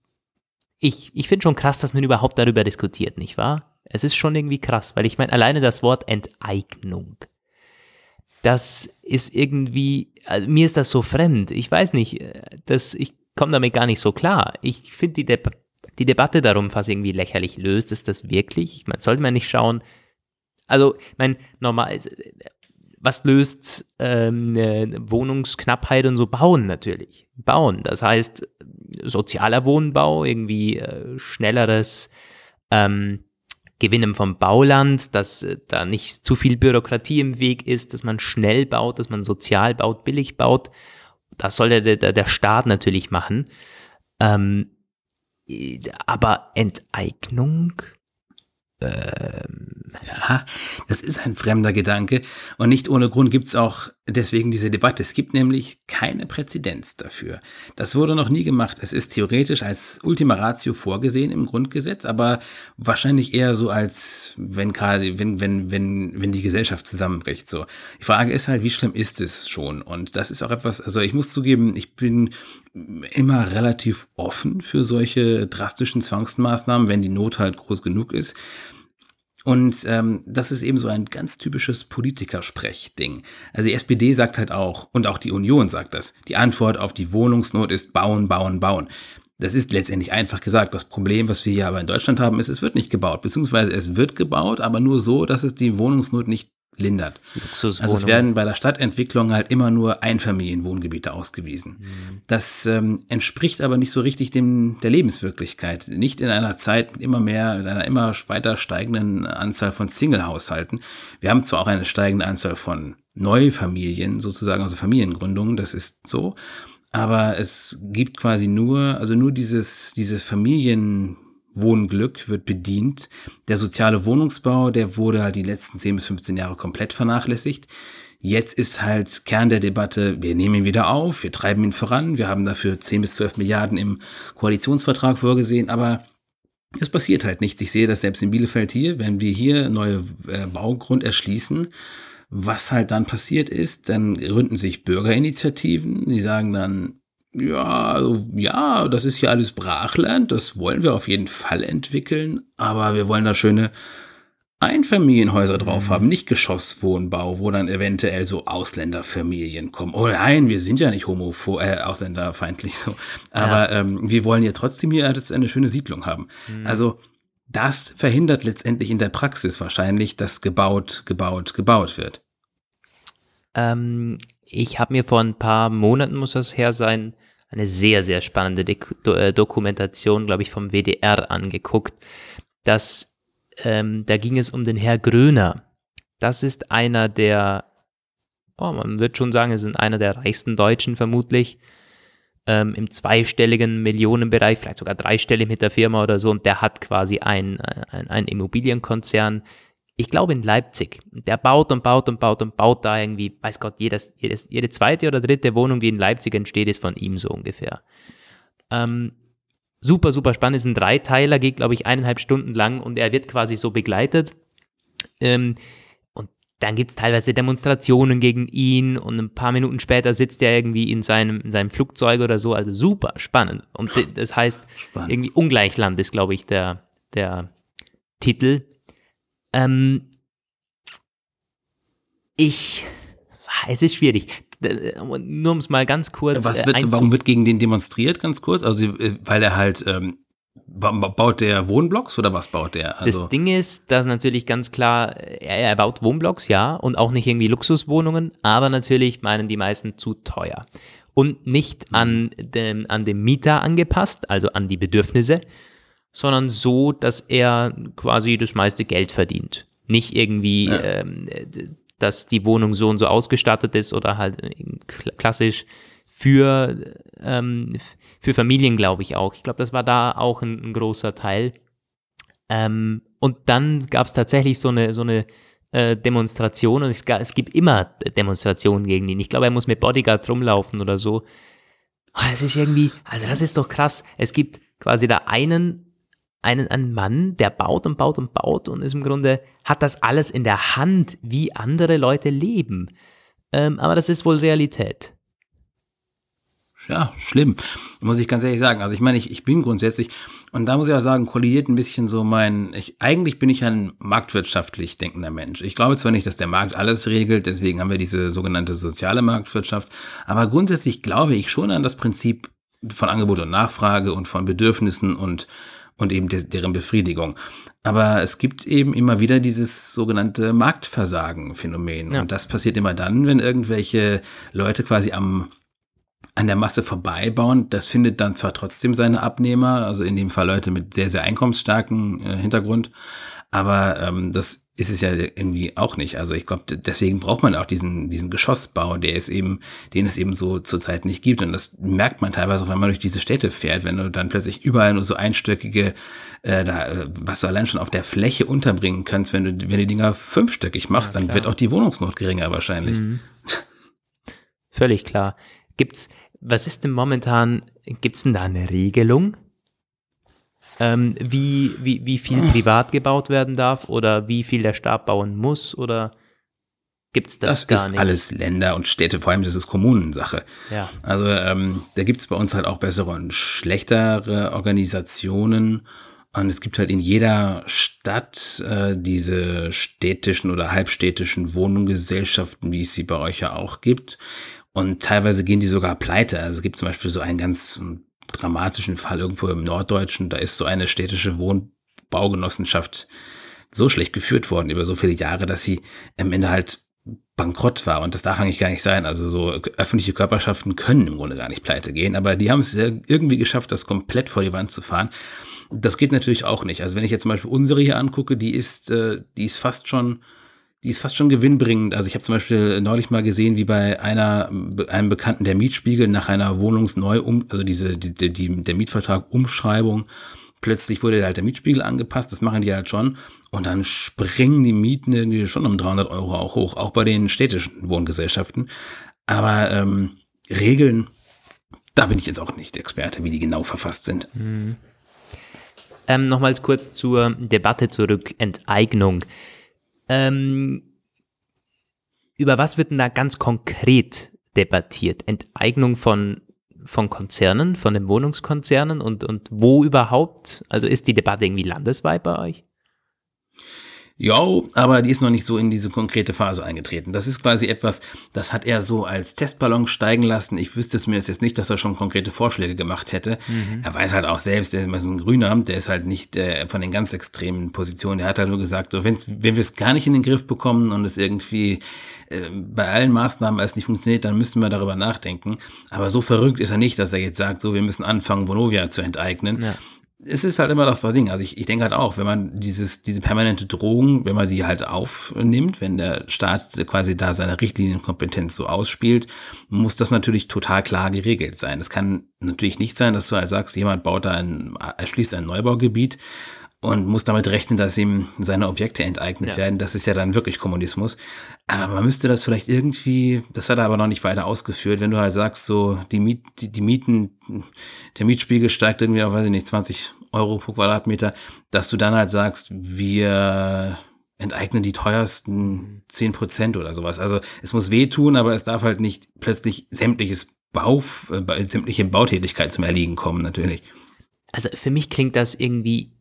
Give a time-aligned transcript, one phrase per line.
[0.78, 3.78] ich, ich finde schon krass, dass man überhaupt darüber diskutiert, nicht wahr?
[3.84, 7.16] Es ist schon irgendwie krass, weil ich meine, alleine das Wort Enteignung,
[8.42, 11.50] das ist irgendwie, also mir ist das so fremd.
[11.50, 12.22] Ich weiß nicht,
[12.66, 14.54] das, ich komme damit gar nicht so klar.
[14.62, 15.40] Ich finde die, De
[15.98, 17.56] die Debatte darum fast irgendwie lächerlich.
[17.56, 18.76] Löst es das wirklich?
[18.76, 19.82] Ich meine, sollte man nicht schauen,
[20.66, 21.96] also, ich meine, normal,
[22.98, 24.56] was löst ähm,
[25.10, 26.26] Wohnungsknappheit und so?
[26.26, 27.28] Bauen natürlich.
[27.36, 27.82] Bauen.
[27.82, 28.48] Das heißt,
[29.02, 32.10] sozialer Wohnbau, irgendwie äh, schnelleres
[32.70, 33.24] ähm,
[33.78, 38.18] Gewinnen vom Bauland, dass äh, da nicht zu viel Bürokratie im Weg ist, dass man
[38.18, 40.70] schnell baut, dass man sozial baut, billig baut.
[41.36, 43.46] Das soll der, der, der Staat natürlich machen.
[44.20, 44.70] Ähm,
[46.06, 47.74] aber Enteignung
[48.80, 50.44] ähm, ja,
[50.88, 52.22] das ist ein fremder Gedanke
[52.58, 55.02] und nicht ohne Grund gibt es auch deswegen diese Debatte.
[55.02, 57.40] Es gibt nämlich keine Präzedenz dafür.
[57.74, 58.78] Das wurde noch nie gemacht.
[58.80, 62.40] Es ist theoretisch als Ultima Ratio vorgesehen im Grundgesetz, aber
[62.76, 67.48] wahrscheinlich eher so als wenn quasi, wenn, wenn, wenn, wenn die Gesellschaft zusammenbricht.
[67.48, 67.66] So.
[68.00, 69.82] Die Frage ist halt, wie schlimm ist es schon?
[69.82, 72.30] Und das ist auch etwas, also ich muss zugeben, ich bin
[73.12, 78.34] immer relativ offen für solche drastischen Zwangsmaßnahmen, wenn die Not halt groß genug ist.
[79.44, 83.22] Und ähm, das ist eben so ein ganz typisches Politikersprech-Ding.
[83.52, 86.92] Also die SPD sagt halt auch, und auch die Union sagt das, die Antwort auf
[86.92, 88.88] die Wohnungsnot ist bauen, bauen, bauen.
[89.38, 90.74] Das ist letztendlich einfach gesagt.
[90.74, 93.72] Das Problem, was wir hier aber in Deutschland haben, ist, es wird nicht gebaut, beziehungsweise
[93.72, 97.20] es wird gebaut, aber nur so, dass es die Wohnungsnot nicht lindert.
[97.52, 101.76] Also es werden bei der Stadtentwicklung halt immer nur Einfamilienwohngebiete ausgewiesen.
[101.78, 102.20] Mhm.
[102.26, 105.88] Das ähm, entspricht aber nicht so richtig dem der Lebenswirklichkeit.
[105.88, 110.80] Nicht in einer Zeit mit immer mehr, mit einer immer weiter steigenden Anzahl von Single-Haushalten.
[111.20, 116.34] Wir haben zwar auch eine steigende Anzahl von Neufamilien, sozusagen, also Familiengründungen, das ist so.
[116.92, 121.16] Aber es gibt quasi nur, also nur dieses, dieses Familien,
[121.56, 123.08] Wohnglück wird bedient.
[123.48, 127.66] Der soziale Wohnungsbau, der wurde halt die letzten 10 bis 15 Jahre komplett vernachlässigt.
[128.20, 132.18] Jetzt ist halt Kern der Debatte, wir nehmen ihn wieder auf, wir treiben ihn voran,
[132.18, 133.98] wir haben dafür 10 bis 12 Milliarden im
[134.34, 136.04] Koalitionsvertrag vorgesehen, aber
[136.80, 137.60] es passiert halt nichts.
[137.60, 141.68] Ich sehe das selbst in Bielefeld hier, wenn wir hier neue äh, Baugrund erschließen,
[142.28, 147.00] was halt dann passiert ist, dann gründen sich Bürgerinitiativen, die sagen dann,
[147.38, 152.44] ja, also, ja, das ist ja alles Brachland, das wollen wir auf jeden Fall entwickeln,
[152.56, 153.70] aber wir wollen da schöne
[154.58, 155.90] Einfamilienhäuser drauf mhm.
[155.90, 159.92] haben, nicht Geschosswohnbau, wo dann eventuell so Ausländerfamilien kommen.
[159.94, 162.94] Oh nein, wir sind ja nicht homopho äh, ausländerfeindlich so,
[163.30, 163.80] aber ja.
[163.80, 166.28] ähm, wir wollen ja trotzdem hier eine schöne Siedlung haben.
[166.48, 166.66] Mhm.
[166.66, 166.98] Also
[167.48, 172.22] das verhindert letztendlich in der Praxis wahrscheinlich, dass gebaut, gebaut, gebaut wird.
[173.54, 177.14] Ähm, ich habe mir vor ein paar Monaten, muss das her sein,
[177.56, 181.94] eine sehr, sehr spannende Do äh, Dokumentation, glaube ich, vom WDR angeguckt.
[182.64, 183.16] Das,
[183.64, 185.64] ähm, da ging es um den Herr Gröner.
[186.18, 187.64] Das ist einer der,
[188.58, 191.58] oh, man wird schon sagen, es ist einer der reichsten Deutschen vermutlich,
[192.46, 196.30] ähm, im zweistelligen Millionenbereich, vielleicht sogar dreistellig mit der Firma oder so.
[196.30, 199.42] Und der hat quasi ein, ein, ein Immobilienkonzern,
[199.96, 201.00] ich glaube in Leipzig.
[201.10, 204.68] Der baut und baut und baut und baut da irgendwie, weiß Gott, jedes, jedes, jede
[204.68, 207.82] zweite oder dritte Wohnung, die in Leipzig entsteht, ist von ihm so ungefähr.
[208.70, 209.12] Ähm,
[209.80, 210.56] super, super spannend.
[210.56, 214.34] Ist ein Dreiteiler, geht, glaube ich, eineinhalb Stunden lang und er wird quasi so begleitet.
[215.18, 215.54] Ähm,
[216.12, 216.28] und
[216.58, 220.92] dann gibt es teilweise Demonstrationen gegen ihn und ein paar Minuten später sitzt er irgendwie
[220.92, 222.52] in seinem, in seinem Flugzeug oder so.
[222.52, 223.62] Also super spannend.
[223.72, 225.10] Und das heißt, spannend.
[225.10, 226.82] irgendwie Ungleichland ist, glaube ich, der,
[227.14, 227.50] der
[228.20, 228.62] Titel.
[229.56, 230.10] Ähm,
[232.36, 232.84] ich,
[233.68, 234.28] es ist schwierig.
[234.60, 236.44] Nur um es mal ganz kurz.
[236.44, 238.62] Was äh, wird, warum wird gegen den demonstriert, ganz kurz?
[238.62, 240.18] Also, äh, weil er halt, ähm,
[240.68, 243.00] baut der Wohnblocks oder was baut der?
[243.00, 247.12] Also das Ding ist, dass natürlich ganz klar, er, er baut Wohnblocks, ja, und auch
[247.12, 250.66] nicht irgendwie Luxuswohnungen, aber natürlich meinen die meisten zu teuer.
[251.14, 252.50] Und nicht an mhm.
[252.50, 255.40] dem, an dem Mieter angepasst, also an die Bedürfnisse,
[256.16, 259.66] sondern so, dass er quasi das meiste Geld verdient.
[259.86, 260.82] Nicht irgendwie, ja.
[260.82, 261.28] ähm,
[261.98, 264.54] dass die Wohnung so und so ausgestattet ist oder halt äh,
[265.18, 265.66] klassisch
[266.06, 267.76] für, ähm,
[268.18, 269.34] für Familien, glaube ich auch.
[269.34, 271.52] Ich glaube, das war da auch ein, ein großer Teil.
[272.48, 275.26] Ähm, und dann gab es tatsächlich so eine, so eine
[275.72, 279.20] äh, Demonstration und es, es, gibt immer Demonstrationen gegen ihn.
[279.20, 281.24] Ich glaube, er muss mit Bodyguards rumlaufen oder so.
[282.14, 284.02] Oh, es ist irgendwie, also das ist doch krass.
[284.16, 285.85] Es gibt quasi da einen
[286.42, 290.02] einen, einen Mann, der baut und baut und baut und ist im Grunde, hat das
[290.02, 292.88] alles in der Hand, wie andere Leute leben.
[293.52, 295.16] Ähm, aber das ist wohl Realität.
[296.88, 297.56] Ja, schlimm,
[298.00, 298.80] muss ich ganz ehrlich sagen.
[298.80, 300.08] Also ich meine, ich, ich bin grundsätzlich,
[300.52, 303.64] und da muss ich auch sagen, kollidiert ein bisschen so mein, ich, eigentlich bin ich
[303.64, 305.62] ein marktwirtschaftlich denkender Mensch.
[305.62, 309.22] Ich glaube zwar nicht, dass der Markt alles regelt, deswegen haben wir diese sogenannte soziale
[309.22, 309.88] Marktwirtschaft,
[310.26, 312.50] aber grundsätzlich glaube ich schon an das Prinzip
[312.92, 315.48] von Angebot und Nachfrage und von Bedürfnissen und
[315.98, 317.38] und eben de deren Befriedigung.
[317.82, 322.12] Aber es gibt eben immer wieder dieses sogenannte Marktversagen-Phänomen.
[322.12, 322.20] Ja.
[322.20, 324.20] Und das passiert immer dann, wenn irgendwelche
[324.52, 325.48] Leute quasi am
[326.34, 327.70] an der Masse vorbeibauen.
[327.70, 331.22] Das findet dann zwar trotzdem seine Abnehmer, also in dem Fall Leute mit sehr, sehr
[331.22, 332.90] einkommensstarken äh, Hintergrund,
[333.50, 336.18] aber ähm, das ist es ja irgendwie auch nicht.
[336.18, 339.60] Also ich glaube, deswegen braucht man auch diesen, diesen Geschossbau, der ist eben,
[339.94, 341.40] den es eben so zurzeit nicht gibt.
[341.40, 344.28] Und das merkt man teilweise auch, wenn man durch diese Städte fährt, wenn du dann
[344.28, 345.94] plötzlich überall nur so einstöckige,
[346.42, 349.76] äh, da, was du allein schon auf der Fläche unterbringen kannst, wenn du, wenn du
[349.78, 352.98] die Dinger fünfstöckig machst, ja, dann wird auch die Wohnungsnot geringer wahrscheinlich.
[352.98, 353.20] Mhm.
[354.68, 355.36] Völlig klar.
[355.78, 356.10] Gibt's,
[356.40, 357.62] was ist denn momentan,
[358.02, 359.38] gibt's denn da eine Regelung?
[360.80, 365.36] Ähm, wie, wie, wie viel privat gebaut werden darf oder wie viel der Staat bauen
[365.36, 366.12] muss oder
[367.12, 367.86] gibt es das, das gar nicht?
[367.86, 370.44] Das ist alles Länder und Städte, vor allem das ist Kommunensache.
[370.70, 370.88] Ja.
[371.02, 375.86] Also ähm, da gibt es bei uns halt auch bessere und schlechtere Organisationen.
[376.34, 382.92] Und es gibt halt in jeder Stadt äh, diese städtischen oder halbstädtischen Wohnungsgesellschaften, wie es
[382.92, 384.18] sie bei euch ja auch gibt.
[384.74, 386.38] Und teilweise gehen die sogar pleite.
[386.38, 387.80] Also es gibt zum Beispiel so einen ganz
[388.36, 390.28] dramatischen Fall irgendwo im Norddeutschen.
[390.28, 393.08] Da ist so eine städtische Wohnbaugenossenschaft
[393.70, 395.82] so schlecht geführt worden über so viele Jahre, dass sie
[396.18, 396.80] am Ende halt
[397.36, 398.02] bankrott war.
[398.02, 399.06] Und das darf eigentlich gar nicht sein.
[399.06, 402.16] Also so öffentliche Körperschaften können im Grunde gar nicht pleite gehen.
[402.16, 405.10] Aber die haben es irgendwie geschafft, das komplett vor die Wand zu fahren.
[405.70, 406.80] Das geht natürlich auch nicht.
[406.80, 409.88] Also wenn ich jetzt zum Beispiel unsere hier angucke, die ist, äh, die ist fast
[409.88, 410.20] schon,
[410.86, 411.94] die ist fast schon gewinnbringend.
[411.94, 414.48] Also ich habe zum Beispiel neulich mal gesehen, wie bei einer,
[414.88, 420.04] einem Bekannten der Mietspiegel nach einer Wohnungsneu also diese, die, die, der Mietvertrag Umschreibung,
[420.60, 423.16] plötzlich wurde halt der Mietspiegel angepasst, das machen die halt schon.
[423.50, 427.28] Und dann springen die Mieten irgendwie schon um 300 Euro auch hoch, auch bei den
[427.28, 428.68] städtischen Wohngesellschaften.
[429.26, 430.10] Aber ähm,
[430.48, 431.08] Regeln,
[431.96, 434.28] da bin ich jetzt auch nicht Experte, wie die genau verfasst sind.
[434.34, 434.76] Mhm.
[436.06, 439.24] Ähm, Nochmals kurz zur Debatte zurück, Enteignung.
[440.08, 440.94] Ähm,
[442.36, 445.26] über was wird denn da ganz konkret debattiert?
[445.26, 446.42] Enteignung von,
[446.84, 450.64] von Konzernen, von den Wohnungskonzernen und, und wo überhaupt?
[450.68, 452.64] Also ist die Debatte irgendwie landesweit bei euch?
[454.18, 454.34] Ja,
[454.72, 457.12] aber die ist noch nicht so in diese konkrete Phase eingetreten.
[457.12, 458.00] Das ist quasi etwas,
[458.32, 460.56] das hat er so als Testballon steigen lassen.
[460.56, 463.36] Ich wüsste es mir jetzt nicht, dass er schon konkrete Vorschläge gemacht hätte.
[463.46, 463.82] Mhm.
[463.82, 466.80] Er weiß halt auch selbst, er ist ein Grüner, der ist halt nicht äh, von
[466.80, 468.20] den ganz extremen Positionen.
[468.20, 470.46] Er hat halt nur gesagt, so, wenn's, wenn wir es gar nicht in den Griff
[470.46, 471.80] bekommen und es irgendwie
[472.30, 475.58] äh, bei allen Maßnahmen als nicht funktioniert, dann müssen wir darüber nachdenken.
[475.90, 478.88] Aber so verrückt ist er nicht, dass er jetzt sagt, so, wir müssen anfangen, Vonovia
[478.88, 479.60] zu enteignen.
[479.60, 479.74] Ja
[480.28, 481.30] es ist halt immer das Ding.
[481.30, 484.64] Also ich, ich denke halt auch, wenn man dieses, diese permanente Drohung, wenn man sie
[484.64, 489.26] halt aufnimmt, wenn der Staat quasi da seine Richtlinienkompetenz so ausspielt,
[489.68, 491.80] muss das natürlich total klar geregelt sein.
[491.80, 495.46] Es kann natürlich nicht sein, dass du halt sagst, jemand baut da ein, erschließt ein
[495.46, 496.18] Neubaugebiet
[496.80, 499.56] und muss damit rechnen, dass ihm seine Objekte enteignet ja.
[499.56, 499.78] werden.
[499.78, 501.16] Das ist ja dann wirklich Kommunismus.
[501.68, 505.10] Aber man müsste das vielleicht irgendwie, das hat er aber noch nicht weiter ausgeführt, wenn
[505.10, 507.38] du halt sagst, so die, Miet, die, die Mieten,
[508.18, 511.34] der Mietspiegel steigt irgendwie auf, weiß ich nicht, 20 Euro pro Quadratmeter,
[511.72, 513.98] dass du dann halt sagst, wir
[514.38, 517.18] enteignen die teuersten 10 Prozent oder sowas.
[517.18, 522.72] Also es muss wehtun, aber es darf halt nicht plötzlich sämtliches Bau, äh, sämtliche Bautätigkeit
[522.72, 523.82] zum Erliegen kommen, natürlich.
[524.52, 526.12] Also für mich klingt das irgendwie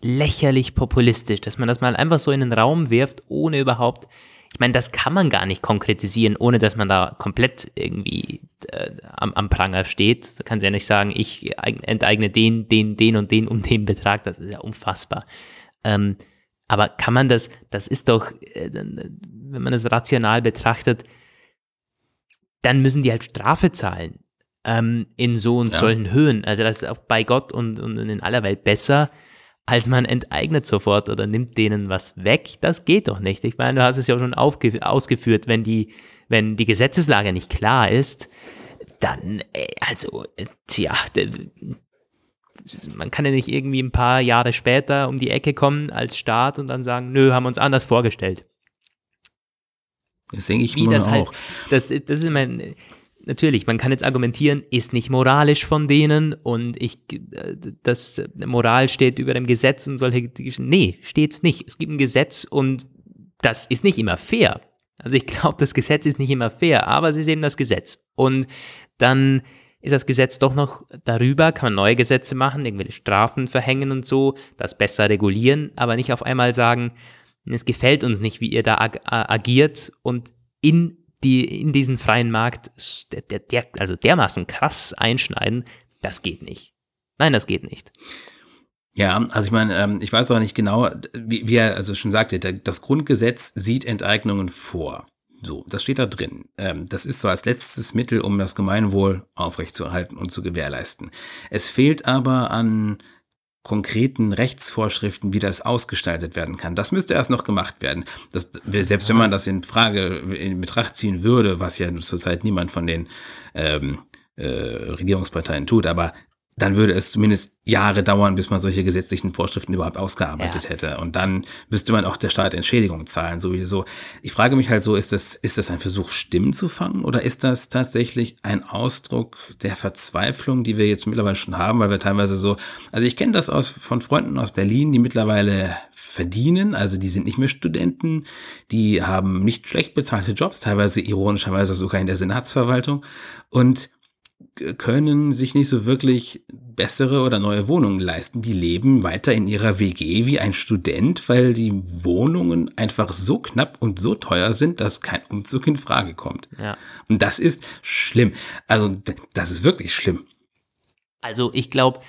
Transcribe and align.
lächerlich 0.00 0.74
populistisch, 0.74 1.40
dass 1.40 1.58
man 1.58 1.68
das 1.68 1.80
mal 1.80 1.96
einfach 1.96 2.18
so 2.18 2.30
in 2.30 2.40
den 2.40 2.52
Raum 2.52 2.90
wirft, 2.90 3.24
ohne 3.28 3.58
überhaupt, 3.58 4.08
ich 4.52 4.60
meine, 4.60 4.72
das 4.72 4.92
kann 4.92 5.12
man 5.12 5.30
gar 5.30 5.46
nicht 5.46 5.62
konkretisieren, 5.62 6.36
ohne 6.36 6.58
dass 6.58 6.76
man 6.76 6.88
da 6.88 7.14
komplett 7.18 7.70
irgendwie 7.74 8.40
äh, 8.70 8.90
am, 9.02 9.34
am 9.34 9.48
Pranger 9.48 9.84
steht. 9.84 10.38
Da 10.38 10.44
kann 10.44 10.60
ja 10.60 10.70
nicht 10.70 10.86
sagen, 10.86 11.12
ich 11.14 11.56
enteigne 11.58 12.30
den, 12.30 12.68
den, 12.68 12.96
den 12.96 13.16
und 13.16 13.30
den 13.30 13.48
um 13.48 13.62
den 13.62 13.84
Betrag, 13.84 14.24
das 14.24 14.38
ist 14.38 14.50
ja 14.50 14.60
unfassbar. 14.60 15.26
Ähm, 15.84 16.16
aber 16.68 16.88
kann 16.88 17.14
man 17.14 17.28
das, 17.28 17.50
das 17.70 17.86
ist 17.86 18.08
doch, 18.08 18.32
äh, 18.40 18.70
wenn 18.72 19.62
man 19.62 19.72
das 19.72 19.90
rational 19.90 20.42
betrachtet, 20.42 21.04
dann 22.62 22.82
müssen 22.82 23.02
die 23.02 23.10
halt 23.10 23.24
Strafe 23.24 23.70
zahlen 23.72 24.20
ähm, 24.64 25.06
in 25.16 25.38
so 25.38 25.58
und 25.58 25.72
ja. 25.72 25.78
solchen 25.78 26.12
Höhen. 26.12 26.44
Also 26.44 26.62
das 26.62 26.82
ist 26.82 26.88
auch 26.88 26.98
bei 26.98 27.22
Gott 27.22 27.52
und, 27.52 27.78
und 27.78 27.96
in 27.98 28.22
aller 28.22 28.42
Welt 28.42 28.64
besser, 28.64 29.10
als 29.66 29.88
man 29.88 30.04
enteignet 30.04 30.64
sofort 30.64 31.10
oder 31.10 31.26
nimmt 31.26 31.58
denen 31.58 31.88
was 31.88 32.16
weg, 32.16 32.54
das 32.60 32.84
geht 32.84 33.08
doch 33.08 33.18
nicht. 33.18 33.44
Ich 33.44 33.58
meine, 33.58 33.80
du 33.80 33.84
hast 33.84 33.96
es 33.96 34.06
ja 34.06 34.18
schon 34.18 34.32
ausgeführt, 34.32 35.48
wenn 35.48 35.64
die, 35.64 35.92
wenn 36.28 36.56
die 36.56 36.66
Gesetzeslage 36.66 37.32
nicht 37.32 37.50
klar 37.50 37.90
ist, 37.90 38.28
dann, 39.00 39.42
äh, 39.52 39.66
also, 39.80 40.24
äh, 40.36 40.46
tja, 40.68 40.94
man 42.94 43.10
kann 43.10 43.24
ja 43.24 43.32
nicht 43.32 43.48
irgendwie 43.48 43.82
ein 43.82 43.90
paar 43.90 44.20
Jahre 44.20 44.52
später 44.52 45.08
um 45.08 45.16
die 45.16 45.30
Ecke 45.30 45.52
kommen 45.52 45.90
als 45.90 46.16
Staat 46.16 46.58
und 46.58 46.68
dann 46.68 46.84
sagen, 46.84 47.12
nö, 47.12 47.32
haben 47.32 47.44
wir 47.44 47.48
uns 47.48 47.58
anders 47.58 47.84
vorgestellt. 47.84 48.46
Das 50.32 50.46
denke 50.46 50.64
ich 50.64 50.74
Wie 50.76 50.86
das 50.86 51.08
halt 51.08 51.28
auch. 51.28 51.32
Halt, 51.32 51.72
das, 51.72 51.88
das 51.88 52.22
ist 52.22 52.30
mein, 52.30 52.74
natürlich, 53.26 53.66
man 53.66 53.76
kann 53.76 53.90
jetzt 53.90 54.04
argumentieren, 54.04 54.64
ist 54.70 54.92
nicht 54.92 55.10
moralisch 55.10 55.66
von 55.66 55.88
denen 55.88 56.32
und 56.32 56.80
ich, 56.82 56.98
äh, 57.32 57.56
das 57.82 58.22
Moral 58.44 58.88
steht 58.88 59.18
über 59.18 59.34
dem 59.34 59.46
Gesetz 59.46 59.86
und 59.86 59.98
solche, 59.98 60.30
nee, 60.58 60.98
steht's 61.02 61.42
nicht. 61.42 61.64
Es 61.66 61.76
gibt 61.76 61.92
ein 61.92 61.98
Gesetz 61.98 62.44
und 62.44 62.86
das 63.42 63.66
ist 63.66 63.84
nicht 63.84 63.98
immer 63.98 64.16
fair. 64.16 64.60
Also 64.98 65.16
ich 65.16 65.26
glaube, 65.26 65.56
das 65.58 65.74
Gesetz 65.74 66.06
ist 66.06 66.18
nicht 66.18 66.30
immer 66.30 66.50
fair, 66.50 66.86
aber 66.86 67.08
es 67.08 67.16
ist 67.16 67.28
eben 67.28 67.42
das 67.42 67.56
Gesetz. 67.56 68.06
Und 68.14 68.46
dann 68.98 69.42
ist 69.80 69.92
das 69.92 70.06
Gesetz 70.06 70.38
doch 70.38 70.54
noch 70.54 70.84
darüber, 71.04 71.52
kann 71.52 71.66
man 71.66 71.74
neue 71.74 71.96
Gesetze 71.96 72.34
machen, 72.34 72.64
irgendwelche 72.64 72.92
Strafen 72.92 73.46
verhängen 73.46 73.90
und 73.90 74.06
so, 74.06 74.36
das 74.56 74.78
besser 74.78 75.08
regulieren, 75.08 75.72
aber 75.76 75.96
nicht 75.96 76.12
auf 76.12 76.22
einmal 76.22 76.54
sagen, 76.54 76.92
es 77.48 77.64
gefällt 77.64 78.02
uns 78.02 78.20
nicht, 78.20 78.40
wie 78.40 78.48
ihr 78.48 78.62
da 78.62 78.76
ag 78.78 78.98
agiert 79.04 79.92
und 80.02 80.32
in 80.60 81.05
die 81.26 81.60
in 81.60 81.72
diesen 81.72 81.98
freien 81.98 82.30
Markt 82.30 82.70
der, 83.12 83.22
der, 83.22 83.40
der, 83.40 83.66
also 83.78 83.96
dermaßen 83.96 84.46
krass 84.46 84.92
einschneiden, 84.92 85.64
das 86.00 86.22
geht 86.22 86.42
nicht. 86.42 86.74
Nein, 87.18 87.32
das 87.32 87.46
geht 87.46 87.68
nicht. 87.68 87.90
Ja, 88.94 89.18
also 89.30 89.46
ich 89.46 89.52
meine, 89.52 89.76
ähm, 89.76 90.00
ich 90.00 90.12
weiß 90.12 90.30
auch 90.30 90.38
nicht 90.38 90.54
genau, 90.54 90.88
wie, 91.14 91.48
wie 91.48 91.56
er 91.56 91.74
also 91.74 91.94
schon 91.94 92.12
sagte, 92.12 92.38
das 92.38 92.80
Grundgesetz 92.80 93.52
sieht 93.54 93.84
Enteignungen 93.84 94.48
vor. 94.48 95.06
So, 95.42 95.64
das 95.68 95.82
steht 95.82 95.98
da 95.98 96.06
drin. 96.06 96.46
Ähm, 96.56 96.88
das 96.88 97.04
ist 97.04 97.20
so 97.20 97.28
als 97.28 97.44
letztes 97.44 97.92
Mittel, 97.92 98.20
um 98.20 98.38
das 98.38 98.54
Gemeinwohl 98.54 99.26
aufrechtzuerhalten 99.34 100.16
und 100.16 100.30
zu 100.30 100.42
gewährleisten. 100.42 101.10
Es 101.50 101.68
fehlt 101.68 102.06
aber 102.06 102.52
an 102.52 102.98
konkreten 103.66 104.32
Rechtsvorschriften, 104.32 105.32
wie 105.32 105.40
das 105.40 105.60
ausgestaltet 105.60 106.36
werden 106.36 106.56
kann. 106.56 106.76
Das 106.76 106.92
müsste 106.92 107.14
erst 107.14 107.30
noch 107.30 107.42
gemacht 107.42 107.74
werden. 107.80 108.04
Das, 108.30 108.52
selbst 108.64 109.08
wenn 109.08 109.16
man 109.16 109.32
das 109.32 109.48
in 109.48 109.64
Frage 109.64 110.18
in 110.18 110.60
Betracht 110.60 110.94
ziehen 110.94 111.24
würde, 111.24 111.58
was 111.58 111.78
ja 111.78 111.92
zurzeit 111.96 112.44
niemand 112.44 112.70
von 112.70 112.86
den 112.86 113.08
ähm, 113.54 113.98
äh, 114.36 114.46
Regierungsparteien 114.46 115.66
tut, 115.66 115.84
aber 115.88 116.12
dann 116.56 116.76
würde 116.76 116.92
es 116.92 117.10
zumindest 117.10 117.55
Jahre 117.68 118.04
dauern, 118.04 118.36
bis 118.36 118.48
man 118.48 118.60
solche 118.60 118.84
gesetzlichen 118.84 119.34
Vorschriften 119.34 119.74
überhaupt 119.74 119.96
ausgearbeitet 119.96 120.62
ja. 120.62 120.70
hätte. 120.70 120.96
Und 120.98 121.16
dann 121.16 121.44
müsste 121.68 121.90
man 121.90 122.04
auch 122.04 122.16
der 122.16 122.30
Staat 122.30 122.54
Entschädigung 122.54 123.08
zahlen, 123.08 123.40
sowieso. 123.40 123.84
Ich 124.22 124.30
frage 124.30 124.54
mich 124.54 124.70
halt 124.70 124.82
so, 124.82 124.94
ist 124.94 125.10
das, 125.10 125.34
ist 125.34 125.58
das 125.58 125.72
ein 125.72 125.80
Versuch, 125.80 126.10
Stimmen 126.10 126.52
zu 126.52 126.68
fangen? 126.68 127.04
Oder 127.04 127.22
ist 127.22 127.42
das 127.42 127.68
tatsächlich 127.68 128.36
ein 128.44 128.62
Ausdruck 128.62 129.36
der 129.62 129.74
Verzweiflung, 129.74 130.62
die 130.62 130.78
wir 130.78 130.86
jetzt 130.86 131.08
mittlerweile 131.08 131.34
schon 131.34 131.58
haben, 131.58 131.80
weil 131.80 131.90
wir 131.90 131.98
teilweise 131.98 132.36
so, 132.36 132.54
also 132.92 133.04
ich 133.04 133.16
kenne 133.16 133.32
das 133.32 133.50
aus, 133.50 133.68
von 133.68 134.00
Freunden 134.00 134.38
aus 134.38 134.52
Berlin, 134.52 134.92
die 134.92 135.00
mittlerweile 135.00 135.76
verdienen, 135.90 136.76
also 136.76 136.98
die 136.98 137.08
sind 137.08 137.26
nicht 137.26 137.36
mehr 137.36 137.48
Studenten, 137.48 138.26
die 138.70 139.02
haben 139.02 139.44
nicht 139.44 139.66
schlecht 139.66 139.94
bezahlte 139.94 140.32
Jobs, 140.32 140.60
teilweise 140.60 141.00
ironischerweise 141.00 141.74
sogar 141.74 142.00
in 142.00 142.06
der 142.06 142.16
Senatsverwaltung 142.16 143.04
und 143.50 143.90
können 144.78 145.32
sich 145.32 145.54
nicht 145.54 145.68
so 145.68 145.84
wirklich 145.84 146.44
bessere 146.50 147.22
oder 147.22 147.38
neue 147.38 147.68
Wohnungen 147.68 148.00
leisten. 148.00 148.42
Die 148.42 148.52
leben 148.52 149.02
weiter 149.02 149.32
in 149.32 149.48
ihrer 149.48 149.78
WG 149.78 150.26
wie 150.26 150.40
ein 150.40 150.52
Student, 150.52 151.28
weil 151.28 151.54
die 151.54 151.72
Wohnungen 151.74 152.76
einfach 152.76 153.12
so 153.12 153.38
knapp 153.38 153.78
und 153.80 153.98
so 153.98 154.14
teuer 154.14 154.52
sind, 154.52 154.80
dass 154.80 155.00
kein 155.00 155.22
Umzug 155.28 155.66
in 155.66 155.76
Frage 155.76 156.14
kommt. 156.14 156.48
Ja. 156.58 156.76
Und 157.08 157.22
das 157.22 157.38
ist 157.38 157.64
schlimm. 157.82 158.32
Also 158.66 158.94
das 159.32 159.50
ist 159.50 159.62
wirklich 159.62 159.94
schlimm. 159.94 160.26
Also 161.20 161.50
ich 161.54 161.70
glaube, 161.70 162.00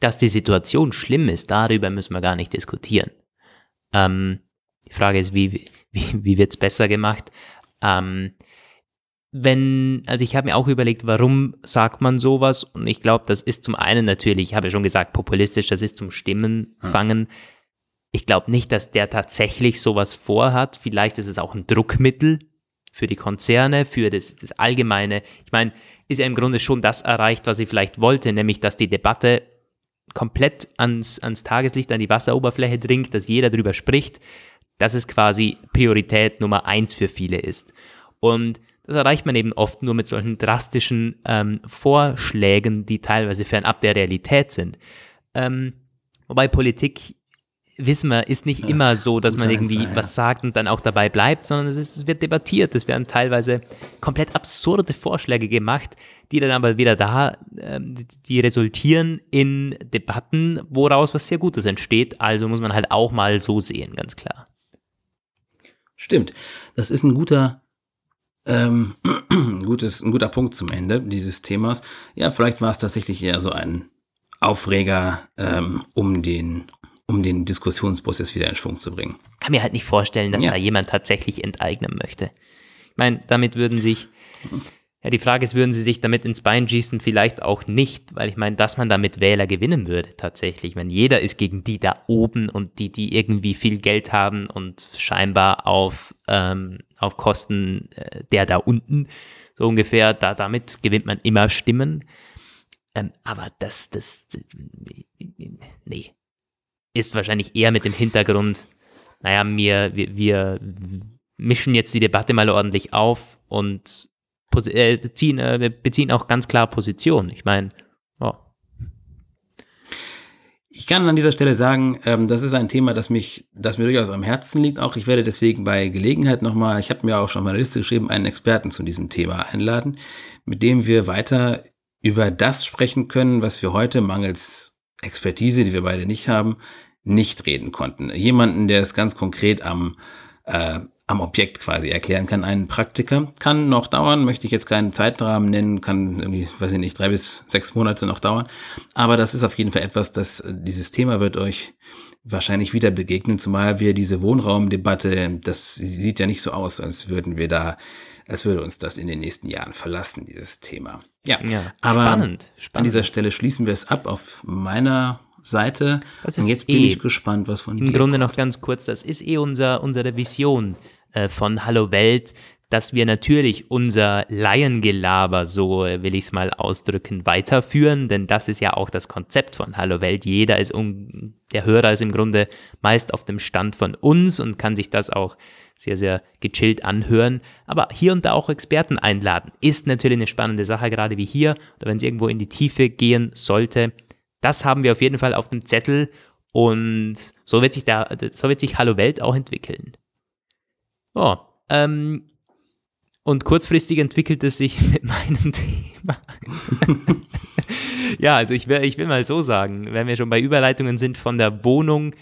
dass 0.00 0.16
die 0.16 0.28
Situation 0.28 0.92
schlimm 0.92 1.28
ist, 1.28 1.50
darüber 1.50 1.90
müssen 1.90 2.14
wir 2.14 2.20
gar 2.20 2.36
nicht 2.36 2.52
diskutieren. 2.52 3.10
Ähm, 3.92 4.40
die 4.86 4.92
Frage 4.92 5.18
ist, 5.18 5.34
wie, 5.34 5.64
wie, 5.92 6.24
wie 6.24 6.38
wird 6.38 6.52
es 6.52 6.56
besser 6.56 6.88
gemacht? 6.88 7.32
Ähm, 7.82 8.34
wenn, 9.30 10.02
also 10.06 10.24
ich 10.24 10.36
habe 10.36 10.46
mir 10.46 10.56
auch 10.56 10.68
überlegt, 10.68 11.06
warum 11.06 11.54
sagt 11.62 12.00
man 12.00 12.18
sowas? 12.18 12.64
Und 12.64 12.86
ich 12.86 13.00
glaube, 13.00 13.24
das 13.26 13.42
ist 13.42 13.64
zum 13.64 13.74
einen 13.74 14.04
natürlich, 14.04 14.50
ich 14.50 14.54
habe 14.54 14.68
ja 14.68 14.70
schon 14.70 14.82
gesagt, 14.82 15.12
populistisch, 15.12 15.68
das 15.68 15.82
ist 15.82 15.98
zum 15.98 16.10
Stimmenfangen. 16.10 17.28
Ich 18.10 18.24
glaube 18.24 18.50
nicht, 18.50 18.72
dass 18.72 18.90
der 18.90 19.10
tatsächlich 19.10 19.82
sowas 19.82 20.14
vorhat. 20.14 20.78
Vielleicht 20.82 21.18
ist 21.18 21.26
es 21.26 21.38
auch 21.38 21.54
ein 21.54 21.66
Druckmittel 21.66 22.38
für 22.90 23.06
die 23.06 23.16
Konzerne, 23.16 23.84
für 23.84 24.08
das, 24.08 24.34
das 24.36 24.52
Allgemeine. 24.52 25.22
Ich 25.44 25.52
meine, 25.52 25.72
ist 26.08 26.18
ja 26.18 26.26
im 26.26 26.34
Grunde 26.34 26.58
schon 26.58 26.80
das 26.80 27.02
erreicht, 27.02 27.46
was 27.46 27.58
ich 27.58 27.68
vielleicht 27.68 28.00
wollte, 28.00 28.32
nämlich 28.32 28.60
dass 28.60 28.78
die 28.78 28.88
Debatte 28.88 29.42
komplett 30.14 30.68
ans, 30.78 31.18
ans 31.18 31.42
Tageslicht, 31.42 31.92
an 31.92 32.00
die 32.00 32.08
Wasseroberfläche 32.08 32.78
dringt, 32.78 33.12
dass 33.12 33.28
jeder 33.28 33.50
darüber 33.50 33.74
spricht, 33.74 34.20
dass 34.78 34.94
es 34.94 35.06
quasi 35.06 35.58
Priorität 35.74 36.40
Nummer 36.40 36.64
eins 36.66 36.94
für 36.94 37.08
viele 37.08 37.38
ist. 37.38 37.74
Und 38.20 38.58
das 38.88 38.96
erreicht 38.96 39.26
man 39.26 39.34
eben 39.34 39.52
oft 39.52 39.82
nur 39.82 39.92
mit 39.92 40.08
solchen 40.08 40.38
drastischen 40.38 41.16
ähm, 41.26 41.60
Vorschlägen, 41.66 42.86
die 42.86 43.00
teilweise 43.00 43.44
fernab 43.44 43.82
der 43.82 43.94
Realität 43.94 44.50
sind. 44.50 44.78
Ähm, 45.34 45.74
wobei 46.26 46.48
Politik, 46.48 47.14
wissen 47.76 48.08
wir, 48.08 48.28
ist 48.28 48.46
nicht 48.46 48.62
ja, 48.62 48.68
immer 48.70 48.96
so, 48.96 49.20
dass 49.20 49.36
man 49.36 49.50
irgendwie 49.50 49.76
Fall, 49.76 49.90
ja. 49.90 49.96
was 49.96 50.14
sagt 50.14 50.42
und 50.42 50.56
dann 50.56 50.66
auch 50.66 50.80
dabei 50.80 51.10
bleibt, 51.10 51.44
sondern 51.44 51.66
es, 51.66 51.76
ist, 51.76 51.98
es 51.98 52.06
wird 52.06 52.22
debattiert. 52.22 52.74
Es 52.74 52.88
werden 52.88 53.06
teilweise 53.06 53.60
komplett 54.00 54.34
absurde 54.34 54.94
Vorschläge 54.94 55.48
gemacht, 55.48 55.94
die 56.32 56.40
dann 56.40 56.50
aber 56.50 56.78
wieder 56.78 56.96
da, 56.96 57.36
ähm, 57.58 57.94
die 58.24 58.40
resultieren 58.40 59.20
in 59.30 59.76
Debatten, 59.92 60.62
woraus 60.70 61.12
was 61.12 61.28
sehr 61.28 61.38
Gutes 61.38 61.66
entsteht. 61.66 62.22
Also 62.22 62.48
muss 62.48 62.62
man 62.62 62.72
halt 62.72 62.90
auch 62.90 63.12
mal 63.12 63.38
so 63.38 63.60
sehen, 63.60 63.94
ganz 63.94 64.16
klar. 64.16 64.46
Stimmt. 65.94 66.32
Das 66.74 66.90
ist 66.90 67.02
ein 67.02 67.12
guter 67.12 67.60
ähm, 68.48 68.94
gutes, 69.64 70.02
ein 70.02 70.10
guter 70.10 70.28
Punkt 70.28 70.54
zum 70.54 70.70
Ende 70.70 71.00
dieses 71.00 71.42
Themas. 71.42 71.82
Ja, 72.14 72.30
vielleicht 72.30 72.60
war 72.60 72.70
es 72.70 72.78
tatsächlich 72.78 73.22
eher 73.22 73.38
so 73.40 73.50
ein 73.50 73.90
Aufreger, 74.40 75.28
ähm, 75.36 75.84
um 75.94 76.22
den 76.22 76.70
um 77.10 77.22
den 77.22 77.46
Diskussionsprozess 77.46 78.34
wieder 78.34 78.50
in 78.50 78.54
Schwung 78.54 78.78
zu 78.78 78.94
bringen. 78.94 79.16
Kann 79.40 79.52
mir 79.52 79.62
halt 79.62 79.72
nicht 79.72 79.86
vorstellen, 79.86 80.30
dass 80.30 80.44
ja. 80.44 80.50
da 80.50 80.58
jemand 80.58 80.90
tatsächlich 80.90 81.42
enteignen 81.42 81.98
möchte. 82.02 82.30
Ich 82.90 82.96
meine, 82.98 83.22
damit 83.26 83.56
würden 83.56 83.80
sich 83.80 84.08
ja, 85.02 85.10
die 85.10 85.20
Frage 85.20 85.44
ist, 85.44 85.54
würden 85.54 85.72
sie 85.72 85.82
sich 85.82 86.00
damit 86.00 86.24
ins 86.24 86.42
Bein 86.42 86.66
schießen? 86.66 86.98
Vielleicht 86.98 87.42
auch 87.42 87.68
nicht, 87.68 88.16
weil 88.16 88.28
ich 88.28 88.36
meine, 88.36 88.56
dass 88.56 88.78
man 88.78 88.88
damit 88.88 89.20
Wähler 89.20 89.46
gewinnen 89.46 89.86
würde 89.86 90.16
tatsächlich. 90.16 90.74
Wenn 90.74 90.90
jeder 90.90 91.20
ist 91.20 91.38
gegen 91.38 91.62
die 91.62 91.78
da 91.78 92.02
oben 92.08 92.48
und 92.48 92.80
die, 92.80 92.90
die 92.90 93.14
irgendwie 93.16 93.54
viel 93.54 93.78
Geld 93.78 94.12
haben 94.12 94.48
und 94.48 94.88
scheinbar 94.96 95.68
auf, 95.68 96.16
ähm, 96.26 96.78
auf 96.98 97.16
Kosten 97.16 97.90
äh, 97.94 98.24
der 98.32 98.44
da 98.44 98.56
unten, 98.56 99.06
so 99.54 99.68
ungefähr, 99.68 100.14
da, 100.14 100.34
damit 100.34 100.82
gewinnt 100.82 101.06
man 101.06 101.20
immer 101.22 101.48
Stimmen. 101.48 102.04
Ähm, 102.96 103.12
aber 103.22 103.52
das, 103.60 103.90
das, 103.90 104.26
nee, 105.84 106.14
ist 106.92 107.14
wahrscheinlich 107.14 107.54
eher 107.54 107.70
mit 107.70 107.84
dem 107.84 107.92
Hintergrund, 107.92 108.66
naja, 109.20 109.44
wir, 109.46 109.94
wir, 109.94 110.16
wir 110.16 110.60
mischen 111.36 111.76
jetzt 111.76 111.94
die 111.94 112.00
Debatte 112.00 112.32
mal 112.34 112.50
ordentlich 112.50 112.92
auf 112.92 113.38
und 113.46 114.08
äh, 114.54 114.98
ziehen, 115.14 115.38
äh, 115.38 115.70
beziehen 115.82 116.10
auch 116.10 116.26
ganz 116.26 116.48
klar 116.48 116.66
Position. 116.68 117.30
Ich 117.30 117.44
meine, 117.44 117.70
oh. 118.20 118.32
Ich 120.70 120.86
kann 120.86 121.08
an 121.08 121.16
dieser 121.16 121.32
Stelle 121.32 121.54
sagen, 121.54 121.98
ähm, 122.04 122.28
das 122.28 122.42
ist 122.42 122.54
ein 122.54 122.68
Thema, 122.68 122.94
das 122.94 123.10
mich, 123.10 123.48
das 123.52 123.78
mir 123.78 123.84
durchaus 123.84 124.10
am 124.10 124.22
Herzen 124.22 124.62
liegt. 124.62 124.78
Auch 124.78 124.96
ich 124.96 125.06
werde 125.06 125.22
deswegen 125.22 125.64
bei 125.64 125.88
Gelegenheit 125.88 126.42
nochmal, 126.42 126.78
ich 126.80 126.90
habe 126.90 127.04
mir 127.04 127.18
auch 127.18 127.28
schon 127.28 127.42
mal 127.42 127.50
eine 127.50 127.58
Liste 127.58 127.80
geschrieben, 127.80 128.10
einen 128.10 128.26
Experten 128.26 128.70
zu 128.70 128.82
diesem 128.82 129.08
Thema 129.08 129.46
einladen, 129.52 129.98
mit 130.44 130.62
dem 130.62 130.86
wir 130.86 131.06
weiter 131.06 131.62
über 132.00 132.30
das 132.30 132.64
sprechen 132.64 133.08
können, 133.08 133.42
was 133.42 133.60
wir 133.60 133.72
heute 133.72 134.00
mangels 134.00 134.78
Expertise, 135.02 135.64
die 135.64 135.72
wir 135.72 135.82
beide 135.82 136.06
nicht 136.06 136.28
haben, 136.28 136.56
nicht 137.02 137.46
reden 137.46 137.72
konnten. 137.72 138.10
Jemanden, 138.10 138.68
der 138.68 138.80
es 138.80 138.94
ganz 138.94 139.16
konkret 139.16 139.62
am 139.62 139.96
äh, 140.44 140.80
am 141.08 141.20
Objekt 141.20 141.60
quasi 141.60 141.88
erklären 141.88 142.26
kann, 142.26 142.44
einen 142.44 142.68
Praktiker. 142.68 143.32
Kann 143.40 143.70
noch 143.70 143.86
dauern, 143.86 144.24
möchte 144.24 144.46
ich 144.46 144.52
jetzt 144.52 144.66
keinen 144.66 144.92
Zeitrahmen 144.92 145.48
nennen, 145.48 145.80
kann 145.80 146.20
irgendwie, 146.20 146.46
weiß 146.58 146.74
ich 146.74 146.78
nicht, 146.78 146.98
drei 146.98 147.08
bis 147.08 147.44
sechs 147.48 147.74
Monate 147.74 148.04
noch 148.04 148.20
dauern. 148.20 148.46
Aber 148.94 149.16
das 149.16 149.34
ist 149.34 149.42
auf 149.42 149.56
jeden 149.56 149.72
Fall 149.72 149.82
etwas, 149.82 150.12
das, 150.12 150.44
dieses 150.46 150.90
Thema 150.90 151.18
wird 151.18 151.38
euch 151.38 151.72
wahrscheinlich 152.24 152.74
wieder 152.74 152.90
begegnen, 152.90 153.38
zumal 153.38 153.80
wir 153.80 153.94
diese 153.94 154.20
Wohnraumdebatte, 154.20 155.40
das 155.42 155.76
sieht 155.76 156.20
ja 156.20 156.26
nicht 156.26 156.42
so 156.42 156.50
aus, 156.50 156.78
als 156.78 157.08
würden 157.08 157.38
wir 157.38 157.48
da, 157.48 157.78
als 158.28 158.44
würde 158.44 158.62
uns 158.62 158.76
das 158.76 158.98
in 158.98 159.06
den 159.06 159.20
nächsten 159.20 159.48
Jahren 159.48 159.72
verlassen, 159.72 160.26
dieses 160.26 160.60
Thema. 160.60 161.00
Ja, 161.26 161.42
ja 161.42 161.72
aber 161.80 162.02
spannend, 162.02 162.48
spannend. 162.58 162.76
an 162.76 162.84
dieser 162.84 163.02
Stelle 163.02 163.30
schließen 163.30 163.64
wir 163.64 163.72
es 163.72 163.88
ab 163.88 164.06
auf 164.06 164.42
meiner 164.44 165.20
Seite. 165.42 166.00
Und 166.24 166.46
jetzt 166.46 166.66
bin 166.66 166.76
eh, 166.76 166.88
ich 166.88 166.98
gespannt, 166.98 167.48
was 167.48 167.62
von 167.62 167.78
dir 167.78 167.86
Im 167.86 167.92
Grunde 167.94 168.18
kommt. 168.18 168.30
noch 168.30 168.36
ganz 168.36 168.60
kurz, 168.60 168.84
das 168.84 169.02
ist 169.02 169.22
eh 169.22 169.38
unser, 169.38 169.82
unsere 169.82 170.14
Vision 170.16 170.76
äh, 171.18 171.28
von 171.28 171.64
Hallo 171.66 171.90
Welt, 171.90 172.34
dass 172.70 172.92
wir 172.92 173.06
natürlich 173.06 173.70
unser 173.70 174.26
Laiengelaber, 174.28 175.46
so 175.46 175.80
will 175.80 176.14
ich 176.14 176.26
es 176.26 176.32
mal 176.32 176.50
ausdrücken, 176.50 177.24
weiterführen, 177.24 178.08
denn 178.08 178.26
das 178.26 178.48
ist 178.48 178.60
ja 178.60 178.74
auch 178.74 178.90
das 178.90 179.08
Konzept 179.08 179.56
von 179.56 179.76
Hallo 179.76 180.00
Welt. 180.02 180.26
Jeder 180.26 180.58
ist, 180.58 180.72
um, 180.72 181.34
der 181.52 181.64
Hörer 181.64 181.92
ist 181.92 182.02
im 182.02 182.12
Grunde 182.12 182.46
meist 182.82 183.14
auf 183.14 183.24
dem 183.24 183.38
Stand 183.38 183.74
von 183.74 183.94
uns 183.94 184.38
und 184.38 184.58
kann 184.58 184.76
sich 184.76 184.90
das 184.90 185.08
auch 185.08 185.38
sehr, 185.76 185.96
sehr 185.96 186.20
gechillt 186.40 186.84
anhören. 186.84 187.40
Aber 187.66 187.88
hier 187.90 188.12
und 188.12 188.24
da 188.24 188.32
auch 188.32 188.50
Experten 188.50 188.98
einladen, 188.98 189.50
ist 189.60 189.86
natürlich 189.86 190.18
eine 190.18 190.26
spannende 190.26 190.66
Sache, 190.66 190.90
gerade 190.90 191.16
wie 191.16 191.24
hier, 191.24 191.54
oder 191.78 191.88
wenn 191.88 191.96
es 191.96 192.02
irgendwo 192.02 192.28
in 192.28 192.38
die 192.38 192.48
Tiefe 192.48 192.90
gehen 192.90 193.30
sollte. 193.32 193.92
Das 194.42 194.64
haben 194.64 194.82
wir 194.82 194.92
auf 194.92 195.00
jeden 195.00 195.18
Fall 195.18 195.34
auf 195.34 195.48
dem 195.48 195.64
Zettel 195.64 196.10
und 196.52 197.16
so 197.44 197.62
wird 197.62 197.74
sich, 197.74 197.84
da, 197.84 198.08
so 198.30 198.48
wird 198.48 198.60
sich 198.60 198.76
Hallo 198.76 198.96
Welt 198.96 199.22
auch 199.22 199.34
entwickeln. 199.34 199.96
Oh, 201.18 201.36
ähm, 201.68 202.22
und 203.24 203.44
kurzfristig 203.44 203.98
entwickelt 203.98 204.44
es 204.44 204.56
sich 204.56 204.80
mit 204.92 205.02
meinem 205.02 205.52
Thema. 205.52 206.16
ja, 208.20 208.36
also 208.36 208.54
ich 208.54 208.68
will, 208.68 208.84
ich 208.84 208.98
will 208.98 209.08
mal 209.08 209.24
so 209.24 209.42
sagen, 209.42 209.88
wenn 209.90 210.06
wir 210.06 210.14
schon 210.14 210.30
bei 210.30 210.40
Überleitungen 210.40 210.96
sind 210.96 211.18
von 211.18 211.36
der 211.36 211.64
Wohnung 211.64 212.12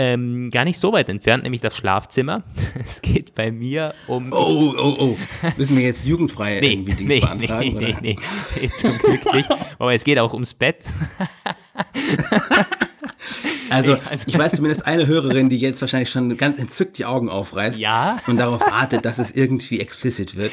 ähm, 0.00 0.48
gar 0.50 0.64
nicht 0.64 0.78
so 0.78 0.94
weit 0.94 1.10
entfernt, 1.10 1.42
nämlich 1.42 1.60
das 1.60 1.76
Schlafzimmer. 1.76 2.42
Es 2.88 3.02
geht 3.02 3.34
bei 3.34 3.52
mir 3.52 3.94
um. 4.06 4.30
Oh, 4.32 4.72
oh, 4.78 4.96
oh. 4.98 5.16
Müssen 5.56 5.76
wir 5.76 5.84
jetzt 5.84 6.06
jugendfrei 6.06 6.58
nee, 6.60 6.72
irgendwie 6.72 6.94
Dings 6.94 7.08
nee, 7.08 7.20
beantragen? 7.20 7.68
Nee, 7.68 7.76
oder? 7.76 7.86
nee, 7.86 7.96
nee, 8.00 8.16
nee, 8.60 8.68
zum 8.68 8.90
Glück 8.98 9.34
nicht. 9.34 9.48
Aber 9.78 9.92
es 9.92 10.02
geht 10.02 10.18
auch 10.18 10.32
ums 10.32 10.54
Bett. 10.54 10.86
Also, 13.70 13.96
also, 14.10 14.24
ich 14.26 14.36
weiß 14.36 14.56
zumindest 14.56 14.84
eine 14.84 15.06
Hörerin, 15.06 15.48
die 15.48 15.58
jetzt 15.58 15.80
wahrscheinlich 15.80 16.10
schon 16.10 16.36
ganz 16.36 16.58
entzückt 16.58 16.98
die 16.98 17.04
Augen 17.04 17.28
aufreißt 17.28 17.78
ja? 17.78 18.18
und 18.26 18.38
darauf 18.38 18.60
wartet, 18.60 19.04
dass 19.04 19.18
es 19.18 19.30
irgendwie 19.30 19.78
explizit 19.78 20.34
wird. 20.34 20.52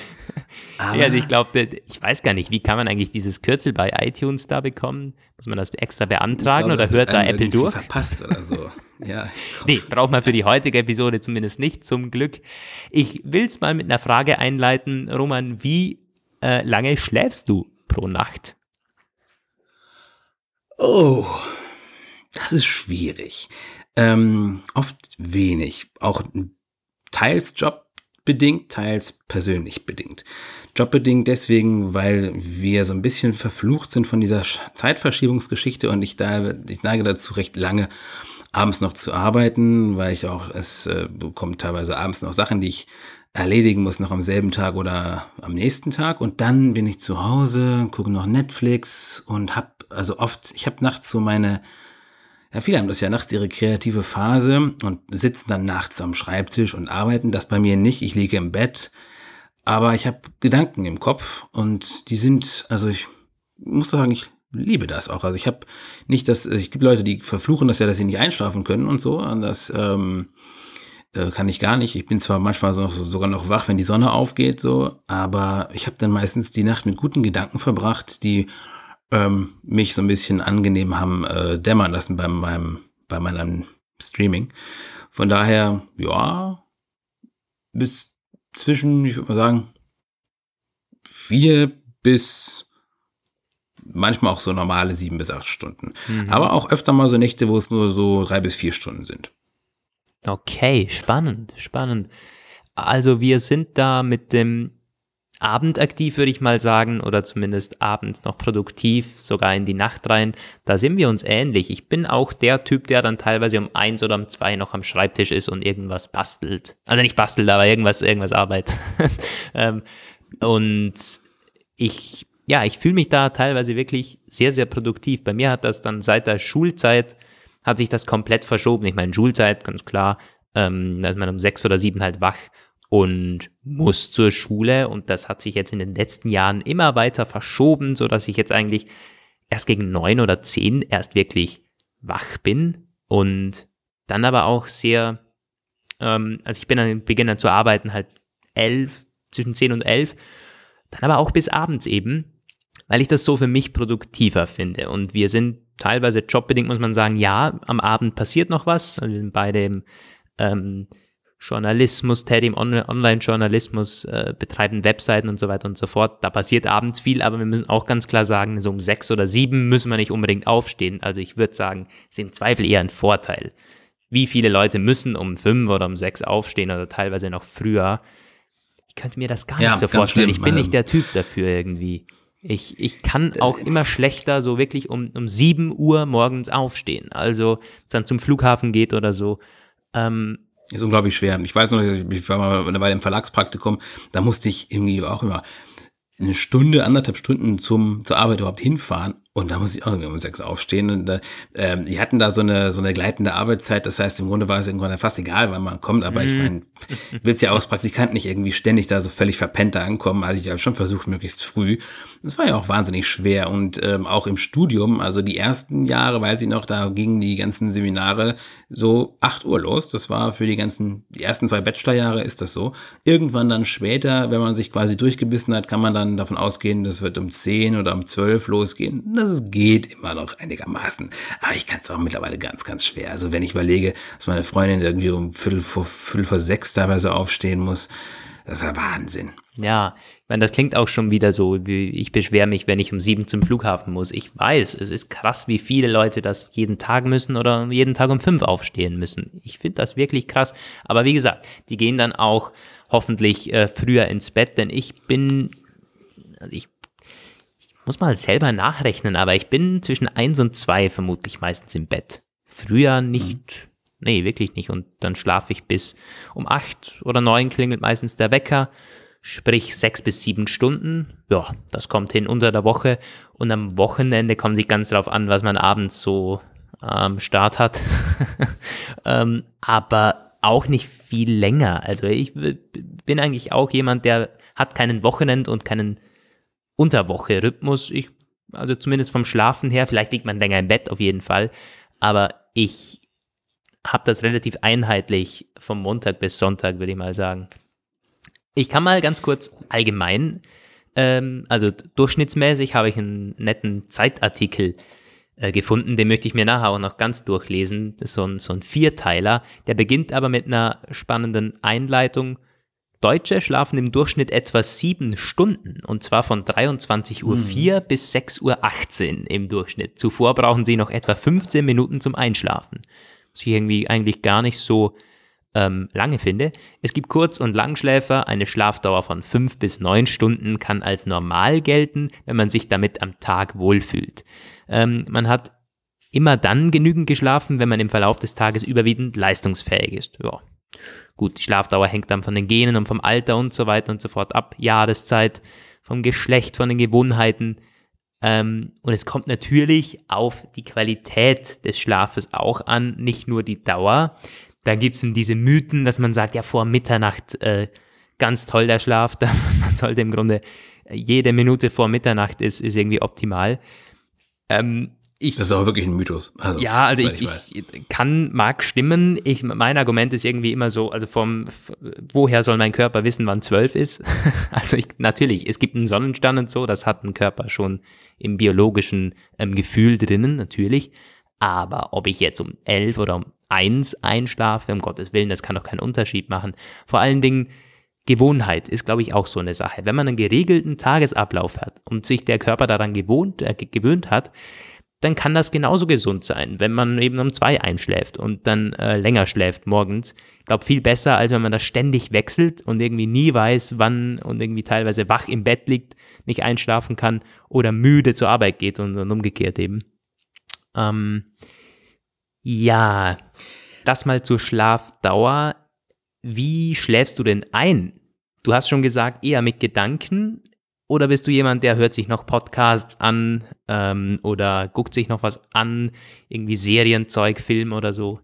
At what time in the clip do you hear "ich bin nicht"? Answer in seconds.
180.36-180.74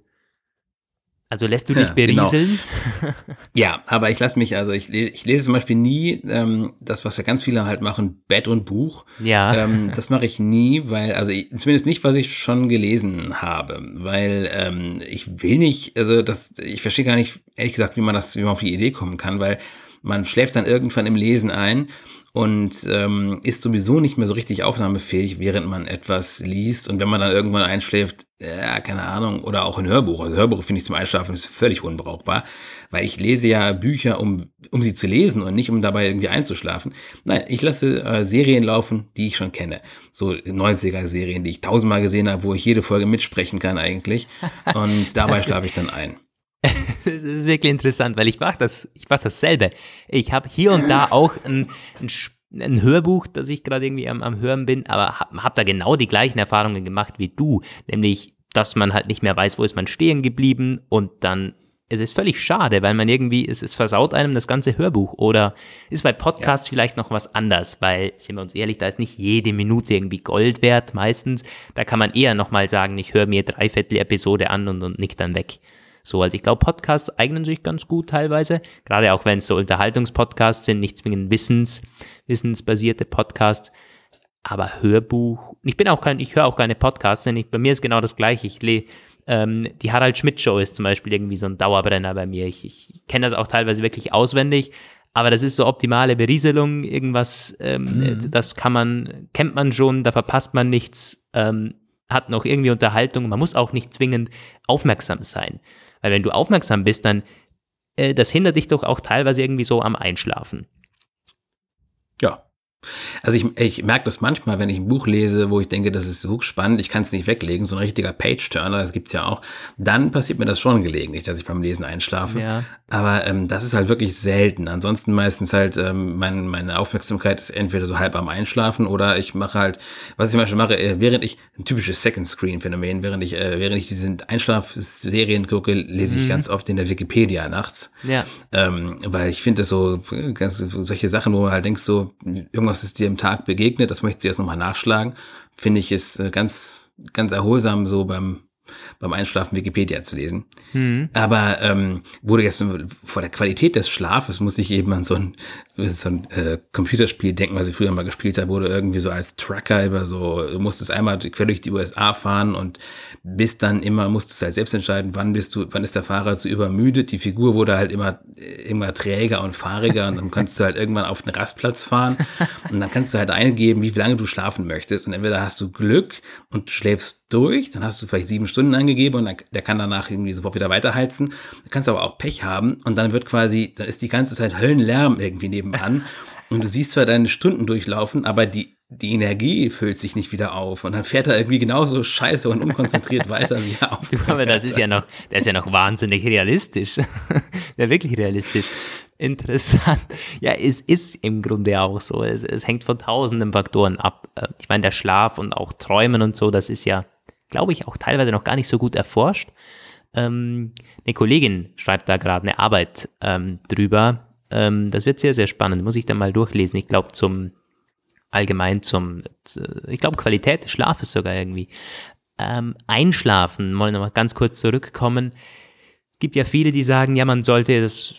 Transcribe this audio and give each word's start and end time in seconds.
Also 1.34 1.48
lässt 1.48 1.68
du 1.68 1.74
dich 1.74 1.88
ja, 1.88 1.94
genau. 1.96 2.30
berieseln? 2.30 2.60
Genau. 3.02 3.14
ja, 3.56 3.82
aber 3.88 4.12
ich 4.12 4.20
lasse 4.20 4.38
mich, 4.38 4.56
also 4.56 4.72
ich, 4.72 4.94
ich, 4.94 5.26
lese 5.26 5.46
zum 5.46 5.54
Beispiel 5.54 5.76
nie 5.76 6.22
ähm, 6.30 6.74
das, 6.80 7.06
was 7.06 7.18
ja 7.18 7.24
ganz 7.24 7.42
viele 7.42 7.66
halt 7.66 7.82
machen, 7.82 8.22
Bett 8.28 8.48
und 8.48 8.66
Buch. 8.66 9.06
Ja. 9.20 9.56
Ähm, 9.56 9.92
das 9.96 10.12
mache 10.12 10.26
ich 10.26 10.38
nie, 10.38 10.84
weil, 10.86 11.14
also 11.14 11.32
ich, 11.32 11.50
zumindest 11.58 11.88
nicht, 11.88 12.04
was 12.04 12.16
ich 12.16 12.38
schon 12.38 12.70
gelesen 12.70 13.42
habe, 13.42 13.80
weil 13.96 14.48
ähm, 14.54 15.02
ich 15.10 15.42
will 15.42 15.58
nicht, 15.58 15.98
also 15.98 16.22
das, 16.22 16.54
ich 16.60 16.84
verstehe 16.84 17.04
gar 17.04 17.16
nicht, 17.16 17.40
ehrlich 17.56 17.74
gesagt, 17.74 17.98
wie 17.98 18.02
man 18.02 18.14
das, 18.14 18.36
wie 18.36 18.42
man 18.42 18.52
auf 18.52 18.60
die 18.60 18.72
Idee 18.72 18.92
kommen 18.92 19.18
kann, 19.18 19.40
weil 19.40 19.58
man 20.04 20.26
schläft 20.26 20.56
dann 20.56 20.68
irgendwann 20.68 21.08
im 21.08 21.16
Lesen 21.16 21.50
ein 21.50 21.88
und 22.36 22.88
ähm, 22.90 23.40
ist 23.44 23.62
sowieso 23.62 24.00
nicht 24.00 24.18
mehr 24.18 24.26
so 24.26 24.34
richtig 24.34 24.64
aufnahmefähig, 24.64 25.38
während 25.38 25.68
man 25.68 25.86
etwas 25.86 26.40
liest. 26.40 26.88
Und 26.88 27.00
wenn 27.00 27.08
man 27.08 27.22
dann 27.22 27.32
irgendwann 27.32 27.62
einschläft, 27.62 28.26
ja, 28.40 28.80
keine 28.80 29.04
Ahnung, 29.04 29.44
oder 29.44 29.66
auch 29.66 29.78
ein 29.78 29.86
Hörbuch. 29.86 30.22
Also 30.22 30.36
Hörbuch 30.36 30.64
finde 30.64 30.80
ich 30.80 30.86
zum 30.86 30.96
Einschlafen 30.96 31.36
ist 31.36 31.46
völlig 31.46 31.84
unbrauchbar, 31.84 32.44
weil 32.90 33.06
ich 33.06 33.20
lese 33.20 33.48
ja 33.48 33.72
Bücher, 33.74 34.20
um, 34.20 34.48
um 34.72 34.82
sie 34.82 34.96
zu 34.96 35.06
lesen 35.06 35.44
und 35.44 35.54
nicht 35.54 35.70
um 35.70 35.84
dabei 35.84 36.08
irgendwie 36.08 36.28
einzuschlafen. 36.28 36.94
Nein, 37.24 37.44
ich 37.50 37.62
lasse 37.62 38.04
äh, 38.04 38.26
Serien 38.26 38.64
laufen, 38.64 39.10
die 39.16 39.28
ich 39.28 39.38
schon 39.38 39.52
kenne. 39.52 39.82
So 40.12 40.32
90er-Serien, 40.32 41.44
die 41.44 41.52
ich 41.52 41.62
tausendmal 41.62 42.02
gesehen 42.02 42.28
habe, 42.30 42.42
wo 42.42 42.56
ich 42.56 42.66
jede 42.66 42.82
Folge 42.82 43.06
mitsprechen 43.06 43.60
kann 43.60 43.78
eigentlich. 43.78 44.28
Und 44.74 45.16
dabei 45.16 45.40
schlafe 45.44 45.68
ich 45.68 45.74
dann 45.74 45.92
ein. 45.92 46.16
das 47.06 47.24
ist 47.24 47.46
wirklich 47.46 47.72
interessant, 47.72 48.18
weil 48.18 48.28
ich 48.28 48.40
mache 48.40 48.58
das, 48.58 48.90
ich 48.94 49.10
mache 49.10 49.24
dasselbe. 49.24 49.70
Ich 50.08 50.32
habe 50.32 50.50
hier 50.50 50.72
und 50.72 50.90
da 50.90 51.08
auch 51.10 51.34
ein, 51.46 51.68
ein, 52.02 52.10
ein 52.62 52.82
Hörbuch, 52.82 53.28
das 53.28 53.50
ich 53.50 53.64
gerade 53.64 53.86
irgendwie 53.86 54.08
am, 54.08 54.24
am 54.24 54.40
Hören 54.40 54.66
bin, 54.66 54.86
aber 54.88 55.20
habe 55.20 55.44
hab 55.44 55.56
da 55.56 55.64
genau 55.64 55.96
die 55.96 56.08
gleichen 56.08 56.40
Erfahrungen 56.40 56.86
gemacht 56.86 57.16
wie 57.18 57.30
du, 57.30 57.62
nämlich, 57.88 58.34
dass 58.54 58.76
man 58.76 58.94
halt 58.94 59.08
nicht 59.08 59.24
mehr 59.24 59.36
weiß, 59.36 59.58
wo 59.60 59.64
ist 59.64 59.76
man 59.76 59.88
stehen 59.88 60.22
geblieben 60.22 60.82
und 60.90 61.12
dann 61.22 61.54
es 61.90 62.00
ist 62.00 62.16
völlig 62.16 62.42
schade, 62.42 62.82
weil 62.82 62.96
man 62.96 63.08
irgendwie, 63.08 63.48
es, 63.48 63.62
es 63.62 63.76
versaut 63.76 64.14
einem 64.14 64.34
das 64.34 64.48
ganze 64.48 64.78
Hörbuch 64.78 65.14
oder 65.14 65.54
ist 65.90 66.04
bei 66.04 66.14
Podcasts 66.14 66.68
ja. 66.68 66.72
vielleicht 66.72 66.98
noch 66.98 67.12
was 67.12 67.36
anders, 67.36 67.82
weil, 67.82 68.14
sind 68.18 68.36
wir 68.36 68.42
uns 68.42 68.56
ehrlich, 68.56 68.80
da 68.80 68.88
ist 68.88 69.00
nicht 69.00 69.20
jede 69.20 69.54
Minute 69.54 69.94
irgendwie 69.94 70.18
Gold 70.18 70.62
wert 70.62 70.96
meistens. 70.96 71.44
Da 71.76 71.84
kann 71.84 72.00
man 72.00 72.12
eher 72.14 72.34
nochmal 72.34 72.68
sagen, 72.70 72.98
ich 72.98 73.14
höre 73.14 73.28
mir 73.28 73.44
dreiviertel 73.44 74.00
Episode 74.00 74.50
an 74.50 74.68
und, 74.68 74.82
und 74.82 74.98
nick 74.98 75.18
dann 75.18 75.36
weg. 75.36 75.60
So, 76.04 76.22
also 76.22 76.36
ich 76.36 76.44
glaube, 76.44 76.64
Podcasts 76.64 77.10
eignen 77.18 77.46
sich 77.46 77.64
ganz 77.64 77.88
gut 77.88 78.10
teilweise, 78.10 78.62
gerade 78.86 79.14
auch 79.14 79.24
wenn 79.26 79.40
es 79.40 79.48
so 79.48 79.56
Unterhaltungspodcasts 79.56 80.66
sind, 80.66 80.80
nicht 80.80 80.98
zwingend 80.98 81.32
Wissens, 81.32 81.82
wissensbasierte 82.28 83.06
Podcasts. 83.06 83.72
Aber 84.44 84.82
Hörbuch, 84.82 85.56
ich 85.64 85.78
bin 85.78 85.88
auch 85.88 86.02
kein, 86.02 86.20
ich 86.20 86.36
höre 86.36 86.46
auch 86.46 86.58
keine 86.58 86.76
Podcasts, 86.76 87.24
denn 87.24 87.38
ich, 87.38 87.50
bei 87.50 87.58
mir 87.58 87.72
ist 87.72 87.82
genau 87.82 88.02
das 88.02 88.18
gleiche. 88.18 88.48
Ich 88.48 88.62
lese 88.62 88.88
ähm, 89.28 89.70
die 89.82 89.92
Harald 89.92 90.18
Schmidt 90.18 90.42
Show 90.42 90.58
ist 90.58 90.76
zum 90.76 90.84
Beispiel 90.84 91.14
irgendwie 91.14 91.38
so 91.38 91.46
ein 91.46 91.58
Dauerbrenner 91.58 92.14
bei 92.14 92.26
mir. 92.26 92.46
Ich, 92.46 92.66
ich 92.66 93.04
kenne 93.08 93.26
das 93.28 93.38
auch 93.38 93.48
teilweise 93.48 93.82
wirklich 93.82 94.14
auswendig, 94.14 94.72
aber 95.14 95.32
das 95.32 95.44
ist 95.44 95.56
so 95.56 95.66
optimale 95.66 96.16
Berieselung, 96.16 96.84
irgendwas, 96.84 97.56
ähm, 97.60 97.84
mhm. 97.84 98.32
das 98.32 98.56
kann 98.56 98.74
man, 98.74 99.30
kennt 99.34 99.56
man 99.56 99.72
schon, 99.72 100.04
da 100.04 100.12
verpasst 100.12 100.54
man 100.54 100.70
nichts, 100.70 101.26
ähm, 101.34 101.76
hat 102.10 102.30
noch 102.30 102.46
irgendwie 102.46 102.72
Unterhaltung. 102.72 103.30
Man 103.30 103.40
muss 103.40 103.56
auch 103.56 103.74
nicht 103.74 103.94
zwingend 103.94 104.30
aufmerksam 104.68 105.22
sein. 105.22 105.60
Weil 106.04 106.12
wenn 106.12 106.22
du 106.22 106.30
aufmerksam 106.30 106.84
bist, 106.84 107.06
dann, 107.06 107.24
äh, 107.96 108.14
das 108.14 108.30
hindert 108.30 108.58
dich 108.58 108.68
doch 108.68 108.84
auch 108.84 109.00
teilweise 109.00 109.42
irgendwie 109.42 109.64
so 109.64 109.82
am 109.82 109.96
Einschlafen. 109.96 110.68
Ja, 112.22 112.46
also 113.22 113.38
ich, 113.38 113.58
ich 113.58 113.84
merke 113.84 114.06
das 114.06 114.22
manchmal, 114.22 114.60
wenn 114.60 114.70
ich 114.70 114.78
ein 114.78 114.88
Buch 114.88 115.08
lese, 115.08 115.50
wo 115.50 115.60
ich 115.60 115.70
denke, 115.70 115.92
das 115.92 116.06
ist 116.06 116.22
so 116.22 116.40
spannend, 116.42 116.82
ich 116.82 116.90
kann 116.90 117.02
es 117.02 117.12
nicht 117.12 117.28
weglegen, 117.28 117.66
so 117.66 117.76
ein 117.76 117.80
richtiger 117.80 118.14
Page-Turner, 118.14 118.80
das 118.80 118.92
gibt's 118.92 119.14
ja 119.14 119.26
auch, 119.26 119.42
dann 119.78 120.12
passiert 120.12 120.40
mir 120.40 120.46
das 120.46 120.60
schon 120.60 120.84
gelegentlich, 120.84 121.24
dass 121.24 121.38
ich 121.38 121.46
beim 121.46 121.62
Lesen 121.62 121.86
einschlafe. 121.86 122.40
Ja. 122.40 122.64
Aber 122.90 123.26
ähm, 123.26 123.48
das 123.48 123.64
ist 123.64 123.74
halt 123.74 123.88
wirklich 123.88 124.16
selten. 124.16 124.68
Ansonsten 124.68 125.14
meistens 125.14 125.54
halt, 125.54 125.78
ähm, 125.78 126.18
mein, 126.18 126.48
meine 126.48 126.78
Aufmerksamkeit 126.78 127.40
ist 127.40 127.50
entweder 127.50 127.86
so 127.86 127.98
halb 127.98 128.16
am 128.16 128.28
Einschlafen 128.28 128.86
oder 128.86 129.18
ich 129.18 129.34
mache 129.34 129.58
halt, 129.58 129.80
was 130.18 130.30
ich 130.30 130.36
manchmal 130.36 130.68
mache, 130.68 130.78
äh, 130.78 131.00
während 131.00 131.24
ich, 131.24 131.38
ein 131.58 131.66
typisches 131.66 132.02
Second-Screen-Phänomen, 132.02 133.02
während 133.02 133.24
ich, 133.24 133.34
äh, 133.34 133.60
während 133.60 133.78
ich 133.78 133.88
diese 133.88 134.18
Einschlafserien 134.28 135.48
gucke, 135.48 135.74
lese 135.74 136.18
ich 136.18 136.26
mhm. 136.26 136.30
ganz 136.30 136.50
oft 136.50 136.70
in 136.70 136.78
der 136.78 136.90
Wikipedia 136.90 137.48
nachts. 137.50 137.92
Ja. 138.04 138.26
Ähm, 138.52 138.98
weil 139.06 139.30
ich 139.30 139.42
finde 139.42 139.62
das 139.62 139.70
so, 139.70 140.00
ganz, 140.34 140.58
solche 140.58 141.08
Sachen, 141.08 141.34
wo 141.34 141.46
du 141.46 141.52
halt 141.52 141.66
denkst 141.66 141.82
so, 141.82 142.14
irgendwas 142.24 142.73
was 142.74 142.84
ist 142.84 142.98
dir 142.98 143.06
im 143.06 143.18
Tag 143.18 143.46
begegnet, 143.46 143.92
das 143.92 144.02
möchte 144.02 144.20
ich 144.20 144.24
jetzt 144.24 144.40
nochmal 144.40 144.58
nachschlagen, 144.58 145.14
finde 145.56 145.80
ich 145.80 145.92
es 145.92 146.18
äh, 146.18 146.32
ganz, 146.32 146.90
ganz 147.14 147.32
erholsam 147.32 147.86
so 147.86 148.06
beim 148.06 148.42
beim 148.98 149.14
Einschlafen 149.14 149.58
Wikipedia 149.58 150.02
zu 150.02 150.16
lesen. 150.16 150.46
Mhm. 150.72 151.10
Aber 151.14 151.62
ähm, 151.62 152.02
wurde 152.22 152.44
jetzt 152.44 152.64
vor 153.04 153.22
der 153.22 153.30
Qualität 153.30 153.76
des 153.76 153.90
Schlafes 153.90 154.40
muss 154.40 154.58
ich 154.58 154.72
eben 154.72 154.94
an 154.94 155.04
so 155.04 155.16
ein, 155.16 155.36
so 155.76 156.10
ein 156.10 156.30
äh, 156.30 156.60
Computerspiel 156.72 157.34
denken, 157.34 157.56
was 157.56 157.68
ich 157.68 157.76
früher 157.76 157.92
mal 157.92 158.04
gespielt 158.04 158.38
habe, 158.38 158.50
wurde 158.50 158.68
irgendwie 158.68 159.00
so 159.00 159.10
als 159.10 159.36
Trucker 159.36 159.84
über 159.84 160.06
so, 160.06 160.48
du 160.48 160.60
musstest 160.60 160.92
einmal 160.92 161.18
quer 161.18 161.48
durch 161.48 161.62
die 161.62 161.72
USA 161.72 162.14
fahren 162.14 162.54
und 162.54 162.78
bist 163.24 163.64
dann 163.64 163.82
immer, 163.82 164.08
musstest 164.08 164.42
halt 164.44 164.54
selbst 164.54 164.76
entscheiden, 164.76 165.16
wann 165.16 165.34
bist 165.34 165.56
du, 165.56 165.66
wann 165.72 165.84
ist 165.84 165.96
der 165.96 166.04
Fahrer 166.04 166.36
so 166.36 166.48
übermüdet. 166.48 167.12
Die 167.12 167.18
Figur 167.18 167.56
wurde 167.56 167.76
halt 167.78 167.92
immer, 167.92 168.20
immer 168.36 168.94
träger 168.94 169.44
und 169.44 169.56
fahriger 169.56 170.10
und 170.10 170.18
dann 170.18 170.30
kannst 170.30 170.60
du 170.60 170.64
halt 170.64 170.76
irgendwann 170.76 171.06
auf 171.06 171.24
den 171.24 171.32
Rastplatz 171.32 171.84
fahren 171.84 172.18
und 172.70 172.80
dann 172.80 172.92
kannst 172.92 173.16
du 173.16 173.18
halt 173.18 173.32
eingeben, 173.32 173.82
wie 173.82 173.90
lange 173.90 174.16
du 174.16 174.28
schlafen 174.28 174.68
möchtest 174.68 175.08
und 175.08 175.14
entweder 175.14 175.42
hast 175.42 175.60
du 175.60 175.72
Glück 175.72 176.22
und 176.52 176.70
schläfst 176.70 177.24
durch, 177.30 177.72
dann 177.72 177.84
hast 177.84 178.00
du 178.02 178.06
vielleicht 178.06 178.28
sieben 178.28 178.46
Stunden 178.46 178.76
eingegeben 178.76 179.20
und 179.20 179.26
dann, 179.26 179.38
der 179.52 179.64
kann 179.64 179.80
danach 179.80 180.12
irgendwie 180.12 180.34
sofort 180.34 180.54
wieder 180.54 180.70
weiterheizen. 180.70 181.30
Du 181.64 181.70
kannst 181.72 181.90
aber 181.90 182.04
auch 182.04 182.20
Pech 182.20 182.44
haben 182.44 182.78
und 182.84 182.96
dann 182.96 183.12
wird 183.12 183.26
quasi, 183.26 183.74
dann 183.76 183.88
ist 183.88 184.04
die 184.04 184.10
ganze 184.10 184.36
Zeit 184.36 184.60
Höllenlärm 184.60 185.20
irgendwie 185.20 185.50
nebenan 185.64 186.04
und 186.50 186.64
du 186.64 186.68
siehst 186.68 186.92
zwar 186.92 187.06
deine 187.06 187.28
Stunden 187.28 187.66
durchlaufen, 187.66 188.26
aber 188.26 188.46
die, 188.46 188.78
die 188.90 189.14
Energie 189.14 189.70
füllt 189.70 189.98
sich 189.98 190.16
nicht 190.16 190.32
wieder 190.32 190.54
auf 190.56 190.84
und 190.84 190.94
dann 190.94 191.04
fährt 191.04 191.28
er 191.28 191.38
irgendwie 191.38 191.60
genauso 191.60 192.04
scheiße 192.04 192.50
und 192.50 192.62
unkonzentriert 192.62 193.30
weiter 193.30 193.64
wie 193.64 193.76
er 193.80 193.94
auf. 193.94 194.10
Du, 194.12 194.18
aber 194.28 194.46
das 194.46 194.64
ist 194.64 194.78
ja 194.78 194.88
noch, 194.88 195.04
das 195.30 195.40
ist 195.40 195.48
ja 195.48 195.54
noch 195.54 195.72
wahnsinnig 195.72 196.26
realistisch. 196.26 196.98
ja, 197.78 197.90
wirklich 197.90 198.18
realistisch. 198.18 198.66
Interessant. 199.18 200.02
Ja, 200.42 200.54
es 200.54 200.82
ist 200.82 201.16
im 201.24 201.42
Grunde 201.42 201.80
auch 201.80 202.02
so. 202.02 202.24
Es, 202.24 202.44
es 202.44 202.68
hängt 202.68 202.84
von 202.84 202.98
tausenden 202.98 203.54
Faktoren 203.54 203.98
ab. 203.98 204.28
Äh, 204.36 204.48
ich 204.60 204.70
meine, 204.70 204.82
der 204.82 204.92
Schlaf 204.92 205.38
und 205.38 205.54
auch 205.54 205.74
Träumen 205.74 206.22
und 206.22 206.36
so, 206.36 206.52
das 206.52 206.70
ist 206.70 206.86
ja 206.86 207.06
glaube 207.54 207.72
ich, 207.72 207.88
auch 207.88 207.98
teilweise 207.98 208.32
noch 208.32 208.44
gar 208.44 208.56
nicht 208.56 208.68
so 208.68 208.78
gut 208.78 208.96
erforscht. 208.96 209.50
Ähm, 210.16 210.74
eine 211.06 211.14
Kollegin 211.14 211.70
schreibt 211.76 212.10
da 212.10 212.18
gerade 212.18 212.48
eine 212.48 212.60
Arbeit 212.60 213.10
ähm, 213.22 213.60
drüber. 213.70 214.28
Ähm, 214.52 214.92
das 214.92 215.06
wird 215.06 215.20
sehr, 215.20 215.34
sehr 215.34 215.48
spannend. 215.48 215.84
Muss 215.84 215.96
ich 215.96 216.06
dann 216.06 216.18
mal 216.18 216.34
durchlesen. 216.34 216.78
Ich 216.78 216.88
glaube, 216.88 217.10
zum 217.12 217.52
allgemein 218.34 218.82
zum, 218.82 219.24
ich 219.88 220.00
glaube, 220.00 220.18
Qualität 220.18 220.64
des 220.64 220.72
Schlafes 220.72 221.12
sogar 221.12 221.36
irgendwie. 221.36 221.70
Ähm, 222.40 222.76
Einschlafen, 222.88 223.78
wollen 223.78 223.94
wir 223.94 224.00
noch 224.00 224.08
mal 224.08 224.12
ganz 224.12 224.34
kurz 224.34 224.60
zurückkommen. 224.60 225.32
Es 226.12 226.20
gibt 226.20 226.36
ja 226.36 226.44
viele, 226.44 226.72
die 226.72 226.84
sagen, 226.84 227.16
ja, 227.16 227.26
man 227.26 227.44
sollte 227.44 227.80
das 227.80 228.16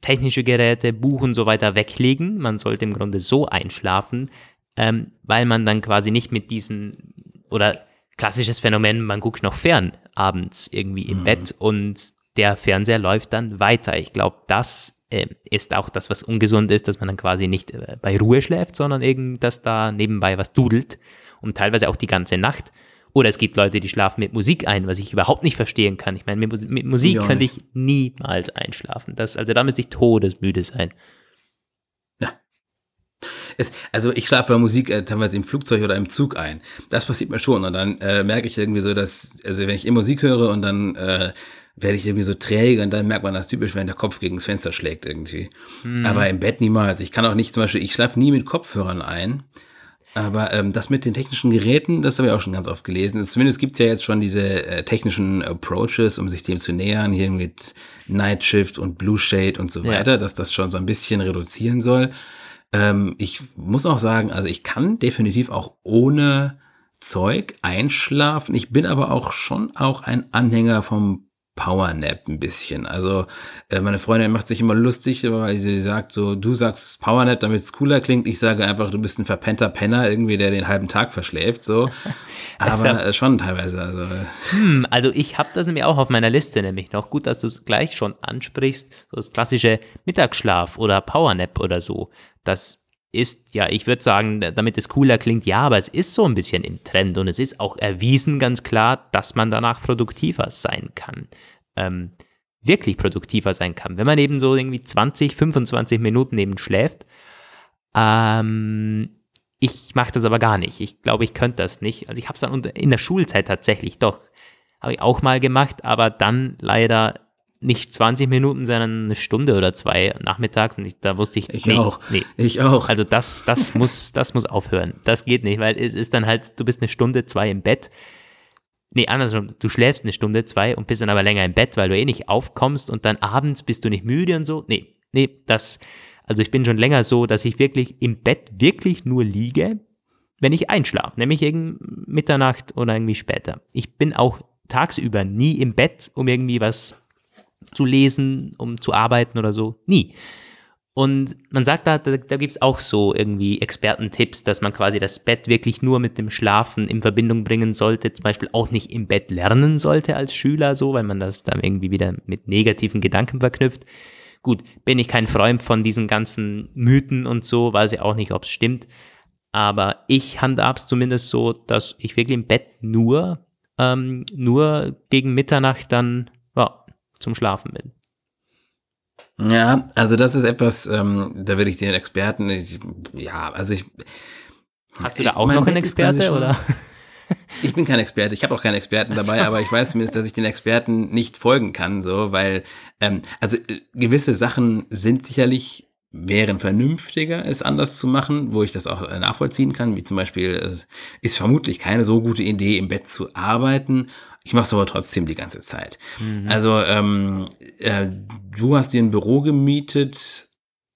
technische 0.00 0.42
Geräte, 0.42 0.92
Buch 0.92 1.22
und 1.22 1.34
so 1.34 1.46
weiter 1.46 1.76
weglegen. 1.76 2.38
Man 2.38 2.58
sollte 2.58 2.84
im 2.84 2.92
Grunde 2.92 3.20
so 3.20 3.46
einschlafen, 3.46 4.30
ähm, 4.76 5.12
weil 5.22 5.46
man 5.46 5.64
dann 5.64 5.80
quasi 5.80 6.10
nicht 6.10 6.32
mit 6.32 6.50
diesen, 6.50 7.14
oder 7.48 7.86
klassisches 8.16 8.60
Phänomen, 8.60 9.00
man 9.00 9.20
guckt 9.20 9.42
noch 9.42 9.54
fern 9.54 9.92
abends 10.14 10.68
irgendwie 10.70 11.02
im 11.02 11.20
mhm. 11.20 11.24
Bett 11.24 11.54
und 11.58 12.00
der 12.36 12.56
Fernseher 12.56 12.98
läuft 12.98 13.32
dann 13.32 13.60
weiter. 13.60 13.96
Ich 13.96 14.12
glaube, 14.12 14.38
das 14.48 15.01
äh, 15.12 15.26
ist 15.50 15.74
auch 15.74 15.88
das, 15.88 16.10
was 16.10 16.22
ungesund 16.22 16.70
ist, 16.70 16.88
dass 16.88 17.00
man 17.00 17.08
dann 17.08 17.16
quasi 17.16 17.46
nicht 17.46 17.70
äh, 17.72 17.96
bei 18.00 18.16
Ruhe 18.16 18.42
schläft, 18.42 18.76
sondern 18.76 19.02
irgend, 19.02 19.44
dass 19.44 19.62
da 19.62 19.92
nebenbei 19.92 20.38
was 20.38 20.52
dudelt 20.52 20.98
und 21.40 21.56
teilweise 21.56 21.88
auch 21.88 21.96
die 21.96 22.06
ganze 22.06 22.38
Nacht. 22.38 22.72
Oder 23.14 23.28
es 23.28 23.36
gibt 23.36 23.56
Leute, 23.56 23.80
die 23.80 23.90
schlafen 23.90 24.20
mit 24.20 24.32
Musik 24.32 24.66
ein, 24.66 24.86
was 24.86 24.98
ich 24.98 25.12
überhaupt 25.12 25.42
nicht 25.42 25.56
verstehen 25.56 25.98
kann. 25.98 26.16
Ich 26.16 26.24
meine, 26.24 26.46
mit, 26.46 26.70
mit 26.70 26.86
Musik 26.86 27.16
ja, 27.16 27.26
könnte 27.26 27.44
ich 27.44 27.60
niemals 27.74 28.48
einschlafen. 28.50 29.14
Das, 29.16 29.36
also 29.36 29.52
da 29.52 29.64
müsste 29.64 29.82
ich 29.82 29.88
todesmüde 29.88 30.62
sein. 30.62 30.94
Ja. 32.20 32.32
Es, 33.58 33.70
also 33.92 34.12
ich 34.12 34.26
schlafe 34.26 34.54
bei 34.54 34.58
Musik 34.58 34.88
äh, 34.88 35.04
teilweise 35.04 35.36
im 35.36 35.44
Flugzeug 35.44 35.82
oder 35.82 35.96
im 35.96 36.08
Zug 36.08 36.38
ein. 36.38 36.62
Das 36.88 37.04
passiert 37.04 37.28
mir 37.28 37.38
schon. 37.38 37.66
Und 37.66 37.74
dann 37.74 38.00
äh, 38.00 38.24
merke 38.24 38.48
ich 38.48 38.56
irgendwie 38.56 38.80
so, 38.80 38.94
dass, 38.94 39.36
also 39.44 39.60
wenn 39.66 39.76
ich 39.76 39.84
immer 39.84 40.00
Musik 40.00 40.22
höre 40.22 40.48
und 40.48 40.62
dann 40.62 40.96
äh, 40.96 41.34
werde 41.76 41.96
ich 41.96 42.06
irgendwie 42.06 42.22
so 42.22 42.34
träge 42.34 42.82
und 42.82 42.90
dann 42.90 43.06
merkt 43.06 43.24
man 43.24 43.34
das 43.34 43.48
typisch, 43.48 43.74
wenn 43.74 43.86
der 43.86 43.96
Kopf 43.96 44.20
gegen 44.20 44.36
das 44.36 44.44
Fenster 44.44 44.72
schlägt 44.72 45.06
irgendwie. 45.06 45.48
Mhm. 45.84 46.04
Aber 46.04 46.28
im 46.28 46.38
Bett 46.38 46.60
niemals. 46.60 47.00
Ich 47.00 47.12
kann 47.12 47.24
auch 47.24 47.34
nicht 47.34 47.54
zum 47.54 47.62
Beispiel, 47.62 47.82
ich 47.82 47.94
schlafe 47.94 48.18
nie 48.18 48.30
mit 48.30 48.46
Kopfhörern 48.46 49.02
ein. 49.02 49.42
Aber 50.14 50.52
ähm, 50.52 50.74
das 50.74 50.90
mit 50.90 51.06
den 51.06 51.14
technischen 51.14 51.50
Geräten, 51.50 52.02
das 52.02 52.18
habe 52.18 52.28
ich 52.28 52.34
auch 52.34 52.40
schon 52.40 52.52
ganz 52.52 52.68
oft 52.68 52.84
gelesen. 52.84 53.24
Zumindest 53.24 53.58
gibt 53.58 53.74
es 53.74 53.78
ja 53.78 53.86
jetzt 53.86 54.04
schon 54.04 54.20
diese 54.20 54.66
äh, 54.66 54.82
technischen 54.84 55.42
Approaches, 55.42 56.18
um 56.18 56.28
sich 56.28 56.42
dem 56.42 56.58
zu 56.58 56.72
nähern, 56.72 57.12
hier 57.12 57.30
mit 57.30 57.74
Night 58.06 58.42
Shift 58.42 58.78
und 58.78 58.98
Blue 58.98 59.18
Shade 59.18 59.58
und 59.58 59.72
so 59.72 59.84
weiter, 59.84 60.12
ja. 60.12 60.18
dass 60.18 60.34
das 60.34 60.52
schon 60.52 60.68
so 60.68 60.76
ein 60.76 60.84
bisschen 60.84 61.22
reduzieren 61.22 61.80
soll. 61.80 62.10
Ähm, 62.72 63.14
ich 63.16 63.40
muss 63.56 63.86
auch 63.86 63.98
sagen, 63.98 64.30
also 64.30 64.48
ich 64.48 64.62
kann 64.62 64.98
definitiv 64.98 65.48
auch 65.48 65.76
ohne 65.82 66.58
Zeug 67.00 67.54
einschlafen. 67.62 68.54
Ich 68.54 68.70
bin 68.70 68.84
aber 68.84 69.12
auch 69.12 69.32
schon 69.32 69.74
auch 69.76 70.02
ein 70.02 70.30
Anhänger 70.32 70.82
vom 70.82 71.26
Powernap 71.54 72.28
ein 72.28 72.38
bisschen. 72.38 72.86
Also 72.86 73.26
äh, 73.68 73.80
meine 73.80 73.98
Freundin 73.98 74.32
macht 74.32 74.48
sich 74.48 74.60
immer 74.60 74.74
lustig, 74.74 75.22
weil 75.30 75.58
sie 75.58 75.80
sagt 75.80 76.12
so, 76.12 76.34
du 76.34 76.54
sagst 76.54 77.00
Powernap, 77.00 77.40
damit 77.40 77.60
es 77.60 77.72
cooler 77.72 78.00
klingt. 78.00 78.26
Ich 78.26 78.38
sage 78.38 78.64
einfach, 78.64 78.90
du 78.90 79.00
bist 79.00 79.18
ein 79.18 79.26
verpennter 79.26 79.68
Penner, 79.68 80.08
irgendwie, 80.08 80.38
der 80.38 80.50
den 80.50 80.66
halben 80.66 80.88
Tag 80.88 81.12
verschläft, 81.12 81.62
so. 81.62 81.90
Aber 82.58 83.04
äh, 83.04 83.12
schon 83.12 83.38
teilweise. 83.38 83.80
Also, 83.80 84.06
hm, 84.50 84.86
also 84.90 85.10
ich 85.12 85.36
habe 85.36 85.50
das 85.54 85.66
nämlich 85.66 85.84
auch 85.84 85.98
auf 85.98 86.08
meiner 86.08 86.30
Liste 86.30 86.62
nämlich 86.62 86.92
noch. 86.92 87.10
Gut, 87.10 87.26
dass 87.26 87.40
du 87.40 87.46
es 87.46 87.64
gleich 87.64 87.96
schon 87.96 88.14
ansprichst. 88.22 88.90
So 89.10 89.16
das 89.16 89.32
klassische 89.32 89.78
Mittagsschlaf 90.06 90.78
oder 90.78 91.00
Powernap 91.02 91.60
oder 91.60 91.80
so. 91.80 92.10
Das 92.44 92.81
ist, 93.12 93.54
ja, 93.54 93.68
ich 93.68 93.86
würde 93.86 94.02
sagen, 94.02 94.40
damit 94.40 94.78
es 94.78 94.88
cooler 94.88 95.18
klingt, 95.18 95.44
ja, 95.44 95.60
aber 95.60 95.76
es 95.76 95.88
ist 95.88 96.14
so 96.14 96.24
ein 96.24 96.34
bisschen 96.34 96.64
im 96.64 96.82
Trend 96.82 97.18
und 97.18 97.28
es 97.28 97.38
ist 97.38 97.60
auch 97.60 97.76
erwiesen 97.76 98.38
ganz 98.38 98.62
klar, 98.62 99.08
dass 99.12 99.34
man 99.34 99.50
danach 99.50 99.82
produktiver 99.82 100.50
sein 100.50 100.90
kann. 100.94 101.28
Ähm, 101.76 102.12
wirklich 102.62 102.96
produktiver 102.96 103.52
sein 103.52 103.74
kann. 103.74 103.98
Wenn 103.98 104.06
man 104.06 104.18
eben 104.18 104.38
so 104.38 104.54
irgendwie 104.54 104.80
20, 104.80 105.36
25 105.36 106.00
Minuten 106.00 106.38
eben 106.38 106.56
schläft, 106.56 107.04
ähm, 107.94 109.10
ich 109.58 109.94
mache 109.94 110.12
das 110.12 110.24
aber 110.24 110.38
gar 110.38 110.58
nicht. 110.58 110.80
Ich 110.80 111.02
glaube, 111.02 111.24
ich 111.24 111.34
könnte 111.34 111.62
das 111.62 111.82
nicht. 111.82 112.08
Also 112.08 112.18
ich 112.18 112.28
habe 112.28 112.34
es 112.34 112.40
dann 112.40 112.64
in 112.64 112.90
der 112.90 112.98
Schulzeit 112.98 113.46
tatsächlich 113.46 113.98
doch, 113.98 114.20
habe 114.80 114.94
ich 114.94 115.00
auch 115.00 115.22
mal 115.22 115.38
gemacht, 115.38 115.84
aber 115.84 116.10
dann 116.10 116.56
leider 116.60 117.20
nicht 117.62 117.92
20 117.92 118.28
Minuten, 118.28 118.64
sondern 118.64 119.04
eine 119.04 119.14
Stunde 119.14 119.56
oder 119.56 119.74
zwei 119.74 120.14
nachmittags. 120.20 120.76
Und 120.76 120.84
ich, 120.84 121.00
da 121.00 121.16
wusste 121.16 121.38
ich, 121.38 121.50
ich 121.50 121.66
nee, 121.66 121.76
auch. 121.76 122.00
Nee. 122.10 122.24
Ich 122.36 122.60
auch. 122.60 122.88
Also 122.88 123.04
das, 123.04 123.44
das 123.44 123.74
muss, 123.76 124.12
das 124.12 124.34
muss 124.34 124.46
aufhören. 124.46 124.94
Das 125.04 125.24
geht 125.24 125.44
nicht, 125.44 125.58
weil 125.58 125.76
es 125.78 125.94
ist 125.94 126.14
dann 126.14 126.26
halt, 126.26 126.58
du 126.58 126.64
bist 126.64 126.80
eine 126.80 126.88
Stunde, 126.88 127.26
zwei 127.26 127.50
im 127.50 127.62
Bett. 127.62 127.90
Nee, 128.90 129.06
andersrum, 129.06 129.48
du 129.58 129.68
schläfst 129.68 130.02
eine 130.02 130.12
Stunde, 130.12 130.44
zwei 130.44 130.76
und 130.76 130.86
bist 130.86 131.00
dann 131.00 131.08
aber 131.08 131.22
länger 131.22 131.44
im 131.44 131.54
Bett, 131.54 131.76
weil 131.76 131.88
du 131.88 131.96
eh 131.96 132.04
nicht 132.04 132.28
aufkommst 132.28 132.90
und 132.90 133.04
dann 133.04 133.16
abends 133.18 133.62
bist 133.62 133.84
du 133.84 133.88
nicht 133.88 134.04
müde 134.04 134.36
und 134.36 134.44
so. 134.44 134.64
Nee, 134.68 134.94
nee, 135.12 135.42
das, 135.46 135.78
also 136.24 136.42
ich 136.42 136.50
bin 136.50 136.64
schon 136.64 136.76
länger 136.76 137.02
so, 137.02 137.26
dass 137.26 137.44
ich 137.44 137.58
wirklich 137.58 138.02
im 138.02 138.22
Bett 138.22 138.52
wirklich 138.58 139.06
nur 139.06 139.24
liege, 139.24 139.80
wenn 140.40 140.52
ich 140.52 140.68
einschlafe, 140.68 141.18
nämlich 141.18 141.40
gegen 141.40 141.78
Mitternacht 142.06 142.76
oder 142.76 142.94
irgendwie 142.94 143.14
später. 143.14 143.62
Ich 143.72 143.96
bin 143.96 144.12
auch 144.12 144.40
tagsüber 144.68 145.24
nie 145.24 145.60
im 145.60 145.74
Bett, 145.74 146.10
um 146.14 146.28
irgendwie 146.28 146.60
was 146.60 147.01
zu 147.72 147.84
lesen, 147.84 148.54
um 148.58 148.80
zu 148.80 148.92
arbeiten 148.92 149.38
oder 149.38 149.52
so. 149.52 149.80
Nie. 149.86 150.14
Und 150.94 151.36
man 151.50 151.64
sagt 151.64 151.86
da, 151.86 151.96
da, 151.96 152.18
da 152.18 152.36
gibt 152.36 152.50
es 152.50 152.60
auch 152.60 152.78
so 152.78 153.14
irgendwie 153.14 153.62
Expertentipps, 153.62 154.44
dass 154.44 154.60
man 154.60 154.74
quasi 154.74 154.98
das 154.98 155.24
Bett 155.24 155.48
wirklich 155.48 155.80
nur 155.80 156.00
mit 156.00 156.18
dem 156.18 156.28
Schlafen 156.28 156.86
in 156.86 157.00
Verbindung 157.00 157.44
bringen 157.44 157.72
sollte, 157.72 158.12
zum 158.12 158.24
Beispiel 158.24 158.50
auch 158.52 158.70
nicht 158.70 158.90
im 158.90 159.06
Bett 159.06 159.30
lernen 159.30 159.78
sollte 159.78 160.16
als 160.16 160.34
Schüler 160.34 160.74
so, 160.74 160.92
weil 160.92 161.04
man 161.04 161.18
das 161.18 161.42
dann 161.42 161.60
irgendwie 161.60 161.90
wieder 161.90 162.14
mit 162.26 162.46
negativen 162.46 163.00
Gedanken 163.00 163.40
verknüpft. 163.40 163.86
Gut, 164.42 164.64
bin 164.84 164.98
ich 164.98 165.08
kein 165.08 165.28
Freund 165.28 165.62
von 165.62 165.82
diesen 165.82 166.08
ganzen 166.08 166.68
Mythen 166.74 167.26
und 167.26 167.44
so, 167.44 167.72
weiß 167.72 167.92
ich 167.92 168.00
auch 168.00 168.14
nicht, 168.14 168.32
ob 168.32 168.42
es 168.42 168.50
stimmt. 168.50 168.86
Aber 169.52 170.04
ich 170.08 170.42
handhab's 170.42 170.86
zumindest 170.86 171.30
so, 171.30 171.52
dass 171.52 171.94
ich 171.98 172.16
wirklich 172.16 172.34
im 172.34 172.46
Bett 172.46 172.66
nur, 172.80 173.46
ähm, 173.78 174.26
nur 174.34 174.96
gegen 175.08 175.32
Mitternacht 175.32 175.90
dann 175.92 176.30
zum 177.22 177.34
Schlafen 177.34 177.72
bin. 177.72 177.92
Ja, 179.50 179.86
also 179.94 180.16
das 180.16 180.34
ist 180.34 180.44
etwas, 180.44 180.86
ähm, 180.86 181.32
da 181.34 181.56
würde 181.56 181.70
ich 181.70 181.76
den 181.76 181.94
Experten, 181.94 182.50
ich, 182.50 182.78
ja, 183.12 183.50
also 183.50 183.74
ich. 183.74 183.84
Hast 184.94 185.18
du 185.18 185.22
da 185.22 185.36
auch 185.36 185.50
noch 185.50 185.66
einen 185.66 185.76
Experte 185.76 186.32
oder? 186.32 186.58
Ich 187.62 187.72
bin 187.72 187.86
kein 187.86 187.98
Experte, 187.98 188.34
ich 188.34 188.42
habe 188.42 188.54
auch 188.54 188.62
keinen 188.62 188.74
Experten 188.74 189.14
dabei, 189.14 189.38
so. 189.38 189.44
aber 189.44 189.60
ich 189.60 189.70
weiß 189.70 189.90
zumindest, 189.90 190.16
dass 190.16 190.26
ich 190.26 190.34
den 190.34 190.44
Experten 190.44 191.14
nicht 191.14 191.38
folgen 191.38 191.72
kann, 191.72 192.02
so, 192.02 192.30
weil, 192.30 192.62
ähm, 193.00 193.22
also 193.40 193.56
äh, 193.56 193.80
gewisse 193.94 194.34
Sachen 194.34 194.84
sind 194.90 195.24
sicherlich 195.24 195.88
wären 196.12 196.60
vernünftiger, 196.60 197.46
es 197.46 197.62
anders 197.62 197.96
zu 197.96 198.06
machen, 198.06 198.52
wo 198.52 198.62
ich 198.62 198.72
das 198.72 198.86
auch 198.86 199.00
nachvollziehen 199.18 199.72
kann, 199.72 199.96
wie 199.96 200.04
zum 200.04 200.16
Beispiel, 200.16 200.50
es 200.50 200.86
ist 201.22 201.38
vermutlich 201.38 201.78
keine 201.78 202.04
so 202.04 202.20
gute 202.20 202.42
Idee, 202.42 202.76
im 202.76 202.88
Bett 202.88 203.08
zu 203.08 203.34
arbeiten. 203.34 204.08
Ich 204.44 204.52
mache 204.52 204.64
es 204.64 204.72
aber 204.74 204.86
trotzdem 204.86 205.24
die 205.26 205.34
ganze 205.34 205.60
Zeit. 205.60 205.98
Mhm. 206.18 206.48
Also, 206.48 206.78
ähm, 206.78 207.46
äh, 207.78 208.08
du 208.58 208.76
hast 208.76 208.92
dir 208.92 209.02
ein 209.02 209.10
Büro 209.10 209.40
gemietet. 209.40 210.48